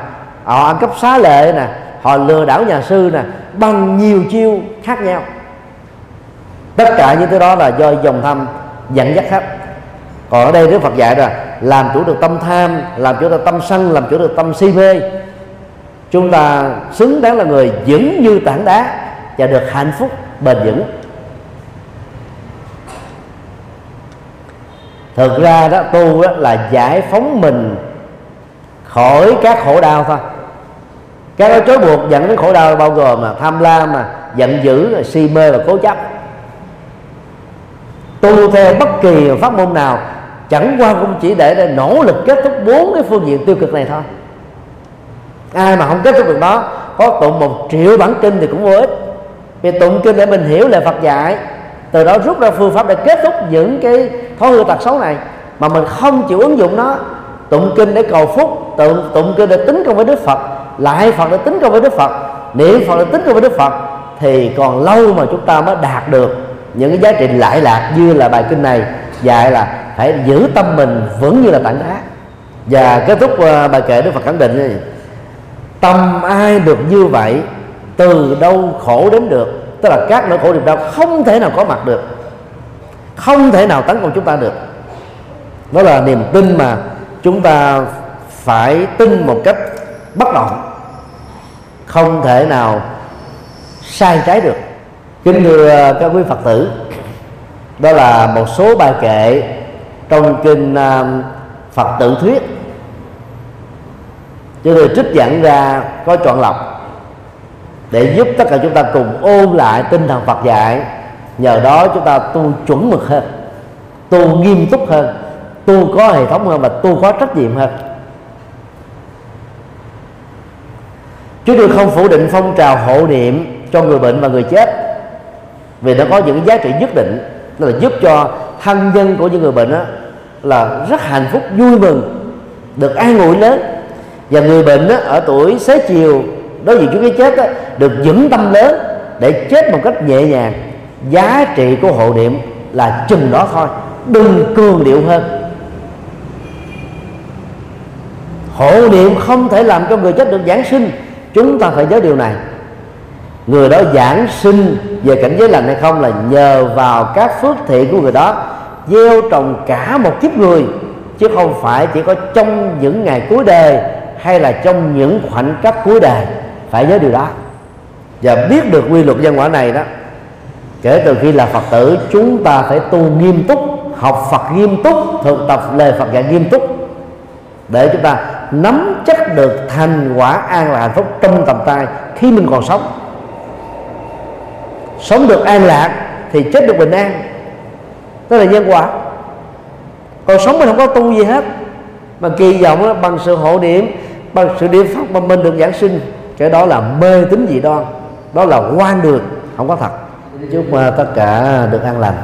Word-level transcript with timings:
họ 0.45 0.67
ăn 0.67 0.77
cắp 0.81 0.91
xá 0.99 1.19
lệ 1.19 1.53
nè, 1.57 1.67
họ 2.03 2.17
lừa 2.17 2.45
đảo 2.45 2.65
nhà 2.65 2.83
sư 2.83 3.11
nè, 3.13 3.21
bằng 3.53 3.99
nhiều 3.99 4.25
chiêu 4.31 4.61
khác 4.85 5.01
nhau. 5.03 5.23
Tất 6.77 6.95
cả 6.97 7.15
những 7.15 7.31
thứ 7.31 7.39
đó 7.39 7.55
là 7.55 7.69
do 7.69 7.93
dòng 8.03 8.23
thăm 8.23 8.47
dẫn 8.91 9.15
dắt 9.15 9.25
hết. 9.31 9.43
Còn 10.31 10.47
ở 10.47 10.53
đây 10.53 10.71
đức 10.71 10.83
phật 10.83 10.97
dạy 10.97 11.15
rồi 11.15 11.29
làm 11.61 11.89
chủ 11.95 12.05
được 12.05 12.17
tâm 12.21 12.39
tham, 12.47 12.81
làm 12.97 13.17
chủ 13.21 13.29
được 13.29 13.45
tâm 13.45 13.61
sân, 13.69 13.93
làm 13.93 14.05
chủ 14.11 14.19
được 14.19 14.33
tâm 14.37 14.55
si 14.55 14.73
mê. 14.73 15.01
Chúng 16.11 16.31
ta 16.31 16.71
xứng 16.93 17.21
đáng 17.21 17.37
là 17.37 17.45
người 17.45 17.73
vững 17.87 18.23
như 18.23 18.41
tảng 18.45 18.65
đá 18.65 18.87
và 19.39 19.47
được 19.47 19.63
hạnh 19.73 19.93
phúc 19.99 20.11
bền 20.41 20.59
vững. 20.65 20.83
Thực 25.17 25.39
ra 25.39 25.69
đó 25.69 25.83
tu 25.83 26.23
đó 26.23 26.31
là 26.37 26.69
giải 26.73 27.01
phóng 27.01 27.41
mình 27.41 27.77
khỏi 28.85 29.37
các 29.43 29.65
khổ 29.65 29.81
đau 29.81 30.05
thôi. 30.05 30.19
Các 31.37 31.49
cái 31.49 31.61
trói 31.67 31.79
buộc 31.79 32.11
dẫn 32.11 32.29
đến 32.29 32.37
khổ 32.37 32.53
đau 32.53 32.77
bao 32.77 32.91
gồm 32.91 33.23
là 33.23 33.35
tham 33.41 33.61
lam 33.61 33.93
mà 33.93 34.05
giận 34.37 34.59
dữ 34.63 35.03
si 35.03 35.31
mê 35.35 35.51
và 35.51 35.59
cố 35.67 35.79
chấp. 35.79 35.97
Tu 38.21 38.51
theo 38.51 38.75
bất 38.75 38.89
kỳ 39.03 39.31
pháp 39.41 39.53
môn 39.53 39.75
nào 39.75 39.99
chẳng 40.51 40.77
qua 40.81 40.95
cũng 40.95 41.15
chỉ 41.21 41.35
để, 41.35 41.55
để 41.55 41.69
nỗ 41.69 42.03
lực 42.03 42.17
kết 42.27 42.39
thúc 42.45 42.53
bốn 42.67 42.95
cái 42.95 43.03
phương 43.09 43.27
diện 43.27 43.47
tiêu 43.47 43.57
cực 43.61 43.73
này 43.73 43.87
thôi. 43.89 44.03
Ai 45.55 45.77
mà 45.77 45.87
không 45.87 46.01
kết 46.05 46.15
thúc 46.17 46.27
được 46.27 46.41
đó 46.41 46.71
có 46.97 47.19
tụng 47.21 47.41
một 47.41 47.69
triệu 47.71 47.99
bản 47.99 48.15
kinh 48.23 48.37
thì 48.41 48.47
cũng 48.47 48.65
vô 48.65 48.77
ích. 48.77 48.91
Vì 49.63 49.79
tụng 49.79 50.01
kinh 50.05 50.17
để 50.17 50.27
mình 50.27 50.45
hiểu 50.45 50.69
lời 50.69 50.81
Phật 50.85 51.03
dạy 51.03 51.37
từ 51.93 52.05
đó 52.05 52.19
rút 52.19 52.41
ra 52.41 52.51
phương 52.51 52.73
pháp 52.73 52.89
để 52.89 52.95
kết 52.95 53.19
thúc 53.23 53.35
những 53.51 53.81
cái 53.83 54.11
thói 54.41 54.51
hư 54.51 54.65
tật 54.69 54.83
xấu 54.83 54.99
này. 54.99 55.17
Mà 55.59 55.69
mình 55.69 55.85
không 55.89 56.23
chịu 56.29 56.41
ứng 56.41 56.59
dụng 56.59 56.77
nó. 56.77 56.97
Tụng 57.51 57.73
kinh 57.77 57.95
để 57.95 58.03
cầu 58.03 58.27
phúc 58.27 58.75
tụng, 58.77 59.11
tụng 59.15 59.35
kinh 59.37 59.49
để 59.49 59.57
tính 59.67 59.83
công 59.87 59.97
với 59.97 60.05
đức 60.05 60.21
phật 60.25 60.39
lại 60.79 61.13
phật 61.13 61.31
để 61.31 61.37
tính 61.37 61.59
công 61.63 61.73
với 61.73 61.81
đức 61.81 61.93
phật 61.93 62.11
niệm 62.55 62.85
phật 62.87 62.97
để 62.99 63.05
tính 63.05 63.23
công 63.25 63.33
với 63.35 63.43
đức 63.43 63.57
phật 63.59 63.73
thì 64.21 64.51
còn 64.57 64.83
lâu 64.83 65.15
mà 65.15 65.25
chúng 65.31 65.47
ta 65.47 65.61
mới 65.61 65.77
đạt 65.83 66.09
được 66.11 66.37
những 66.75 66.91
cái 66.91 66.99
giá 66.99 67.21
trị 67.21 67.29
lại 67.29 67.61
lạc 67.61 67.93
như 67.97 68.15
là 68.15 68.29
bài 68.29 68.45
kinh 68.51 68.63
này. 68.63 68.83
Dạy 69.23 69.51
là 69.51 69.85
phải 69.97 70.15
giữ 70.27 70.49
tâm 70.55 70.77
mình 70.77 71.03
vững 71.21 71.43
như 71.43 71.51
là 71.51 71.59
tảng 71.59 71.79
đá. 71.79 71.97
Và 72.67 73.05
kết 73.07 73.19
thúc 73.21 73.31
ờ, 73.41 73.69
bài 73.69 73.83
kệ 73.89 74.03
đức 74.03 74.15
phật 74.15 74.25
khẳng 74.25 74.39
định 74.39 74.81
tâm 75.81 76.23
ai 76.23 76.61
được 76.61 76.79
như 76.91 77.07
vậy 77.07 77.41
từ 77.97 78.37
đâu 78.41 78.81
khổ 78.85 79.11
đến 79.11 79.29
được? 79.29 79.62
Tức 79.83 79.89
là 79.89 80.07
các 80.09 80.29
nỗi 80.29 80.39
khổ 80.39 80.53
niềm 80.53 80.65
đau 80.65 80.77
không 80.77 81.25
thể 81.25 81.39
nào 81.39 81.51
có 81.57 81.65
mặt 81.65 81.85
được. 81.85 82.03
Không 83.17 83.51
thể 83.51 83.67
nào 83.67 83.83
tấn 83.83 84.01
công 84.01 84.13
chúng 84.15 84.25
ta 84.25 84.37
được. 84.37 84.53
Đó 85.73 85.83
là 85.83 86.01
niềm 86.01 86.25
tin 86.33 86.59
mà 86.59 86.77
chúng 87.23 87.43
ta 87.43 87.85
phải 88.29 88.87
tin 88.99 89.27
một 89.27 89.41
cách 89.45 89.57
bất 90.15 90.35
động. 90.35 90.73
Không 91.87 92.23
thể 92.23 92.47
nào 92.49 92.83
sai 93.83 94.23
trái 94.27 94.41
được. 94.41 94.57
Kính 95.25 95.45
thưa 95.45 95.69
ờ, 95.69 95.97
các 96.01 96.11
quý 96.15 96.23
phật 96.29 96.39
tử, 96.45 96.71
đó 97.79 97.93
là 97.93 98.27
một 98.35 98.49
số 98.49 98.77
bài 98.77 98.95
kệ 99.01 99.43
trong 100.09 100.43
kinh 100.43 100.75
ờ, 100.75 101.07
phật 101.73 101.89
tự 102.01 102.17
thuyết. 102.21 102.43
Cho 104.65 104.75
tôi 104.75 104.91
trích 104.97 105.07
dẫn 105.13 105.43
ra 105.43 105.83
có 106.07 106.17
chọn 106.17 106.41
lọc 106.41 106.72
để 107.93 108.15
giúp 108.17 108.29
tất 108.39 108.45
cả 108.51 108.59
chúng 108.63 108.75
ta 108.75 108.83
cùng 108.83 109.19
ôn 109.23 109.57
lại 109.57 109.85
tinh 109.91 110.09
thần 110.09 110.23
Phật 110.27 110.45
dạy. 110.45 110.81
Nhờ 111.39 111.61
đó 111.61 111.89
chúng 111.89 112.05
ta 112.05 112.19
tu 112.19 112.53
chuẩn 112.67 112.91
mực 112.91 113.09
hơn 113.09 113.23
tu 114.11 114.37
nghiêm 114.37 114.67
túc 114.71 114.89
hơn 114.89 115.17
tu 115.67 115.97
có 115.97 116.13
hệ 116.13 116.27
thống 116.27 116.47
hơn 116.47 116.61
và 116.61 116.69
tu 116.69 116.99
có 117.03 117.13
trách 117.13 117.37
nhiệm 117.37 117.57
hơn. 117.57 117.71
Chúng 121.45 121.57
tôi 121.57 121.69
không 121.69 121.91
phủ 121.91 122.09
định 122.09 122.29
phong 122.33 122.55
trào 122.57 122.77
hộ 122.77 123.07
niệm 123.07 123.63
cho 123.73 123.83
người 123.83 123.99
bệnh 123.99 124.21
và 124.21 124.29
người 124.29 124.43
chết 124.43 124.71
vì 125.81 125.95
nó 125.95 126.05
có 126.11 126.19
những 126.19 126.47
giá 126.47 126.57
trị 126.57 126.71
nhất 126.81 126.95
định 126.95 127.19
là 127.59 127.69
giúp 127.81 127.93
cho 128.03 128.31
thân 128.63 128.91
nhân 128.95 129.17
của 129.19 129.29
những 129.29 129.43
người 129.43 129.53
bệnh 129.53 129.71
đó 129.73 129.81
là 130.43 130.87
rất 130.91 131.01
hạnh 131.03 131.27
phúc 131.33 131.43
vui 131.57 131.79
mừng 131.79 132.33
được 132.77 132.95
an 132.95 133.19
ủi 133.19 133.37
lớn. 133.37 133.61
Và 134.31 134.41
người 134.41 134.63
bệnh 134.63 134.89
đó, 134.89 134.97
ở 135.05 135.21
tuổi 135.21 135.59
xế 135.59 135.79
chiều 135.89 136.23
đối 136.65 136.79
diện 136.79 136.91
với 136.91 137.01
cái 137.01 137.19
chết 137.19 137.37
đó, 137.37 137.45
được 137.79 137.93
vững 138.05 138.31
tâm 138.31 138.53
lớn 138.53 138.79
để 139.21 139.47
chết 139.51 139.73
một 139.73 139.79
cách 139.85 140.03
nhẹ 140.09 140.23
nhàng 140.23 140.53
giá 141.11 141.47
trị 141.57 141.77
của 141.83 141.93
hộ 141.93 142.15
niệm 142.15 142.39
là 142.73 143.07
chừng 143.09 143.31
đó 143.33 143.49
thôi 143.53 143.69
đừng 144.07 144.55
cường 144.57 144.85
điệu 144.85 145.03
hơn. 145.07 145.23
Hộ 148.55 148.89
niệm 148.89 149.15
không 149.19 149.49
thể 149.49 149.63
làm 149.63 149.83
cho 149.91 149.97
người 149.97 150.13
chết 150.13 150.31
được 150.31 150.41
giảng 150.47 150.65
sinh 150.65 150.91
chúng 151.35 151.59
ta 151.59 151.71
phải 151.71 151.87
nhớ 151.87 152.01
điều 152.01 152.17
này. 152.17 152.35
Người 153.47 153.69
đó 153.69 153.79
giảng 153.95 154.27
sinh 154.41 154.77
về 155.03 155.23
cảnh 155.23 155.37
giới 155.39 155.49
lành 155.49 155.65
hay 155.67 155.75
không 155.75 156.01
là 156.01 156.11
nhờ 156.31 156.65
vào 156.77 157.13
các 157.15 157.43
phước 157.43 157.57
thiện 157.69 157.93
của 157.93 158.01
người 158.01 158.13
đó 158.13 158.45
gieo 158.89 159.21
trồng 159.31 159.65
cả 159.67 159.99
một 159.99 160.21
kiếp 160.21 160.37
người 160.37 160.65
chứ 161.19 161.29
không 161.35 161.55
phải 161.63 161.87
chỉ 161.95 162.03
có 162.03 162.15
trong 162.15 162.79
những 162.81 163.05
ngày 163.05 163.23
cuối 163.31 163.45
đời 163.45 163.79
hay 164.19 164.41
là 164.41 164.53
trong 164.53 164.99
những 164.99 165.21
khoảnh 165.31 165.55
khắc 165.63 165.85
cuối 165.85 166.01
đời 166.01 166.27
phải 166.73 166.87
nhớ 166.87 166.99
điều 166.99 167.13
đó. 167.13 167.29
Và 168.23 168.47
biết 168.51 168.71
được 168.71 168.85
quy 168.91 169.03
luật 169.03 169.19
nhân 169.19 169.39
quả 169.39 169.49
này 169.49 169.73
đó 169.73 169.81
kể 170.83 171.03
từ 171.05 171.17
khi 171.23 171.33
là 171.33 171.47
phật 171.47 171.63
tử 171.71 171.99
chúng 172.11 172.45
ta 172.45 172.63
phải 172.63 172.81
tu 172.81 172.99
nghiêm 172.99 173.45
túc 173.49 173.59
học 173.97 174.29
phật 174.31 174.43
nghiêm 174.57 174.83
túc 174.83 174.97
thực 175.25 175.39
tập 175.49 175.63
lời 175.77 175.93
phật 175.99 176.13
dạy 176.13 176.25
nghiêm 176.31 176.49
túc 176.49 176.63
để 177.69 177.89
chúng 177.93 178.03
ta 178.03 178.25
nắm 178.51 179.03
chắc 179.07 179.37
được 179.37 179.61
thành 179.69 180.15
quả 180.17 180.33
an 180.33 180.73
lạc 180.73 180.79
hạnh 180.79 180.91
phúc 180.95 181.07
trong 181.21 181.47
tầm 181.47 181.57
tay 181.67 181.87
khi 182.17 182.33
mình 182.33 182.47
còn 182.51 182.63
sống. 182.65 182.83
Sống 185.01 185.29
được 185.29 185.45
an 185.45 185.65
lạc 185.65 186.09
thì 186.33 186.43
chết 186.53 186.67
được 186.67 186.79
bình 186.79 186.91
an. 186.91 187.13
Đó 188.31 188.37
là 188.37 188.45
nhân 188.45 188.65
quả. 188.69 188.89
Còn 190.27 190.39
sống 190.39 190.59
mình 190.59 190.69
không 190.69 190.77
có 190.77 190.87
tu 190.87 191.13
gì 191.13 191.25
hết. 191.25 191.45
Mà 192.21 192.29
kỳ 192.39 192.63
vọng 192.63 192.83
đó, 192.83 192.95
bằng 192.95 193.19
sự 193.25 193.37
hộ 193.37 193.59
niệm 193.59 193.87
bằng 194.33 194.49
sự 194.61 194.69
niệm 194.69 194.87
phật 194.95 195.11
mà 195.11 195.21
mình 195.21 195.43
được 195.43 195.55
giảng 195.59 195.73
sinh 195.73 196.01
cái 196.39 196.51
đó 196.51 196.67
là 196.67 196.81
mê 196.81 197.25
tín 197.25 197.47
dị 197.49 197.61
đoan. 197.61 197.85
Đó 198.33 198.45
là 198.45 198.63
quan 198.77 199.03
đường, 199.03 199.23
không 199.57 199.69
có 199.69 199.77
thật. 199.77 199.91
Chúc 200.53 200.65
ờ, 200.73 200.91
tất 200.91 201.07
cả 201.15 201.67
được 201.73 201.83
an 201.83 202.01
lành. 202.01 202.15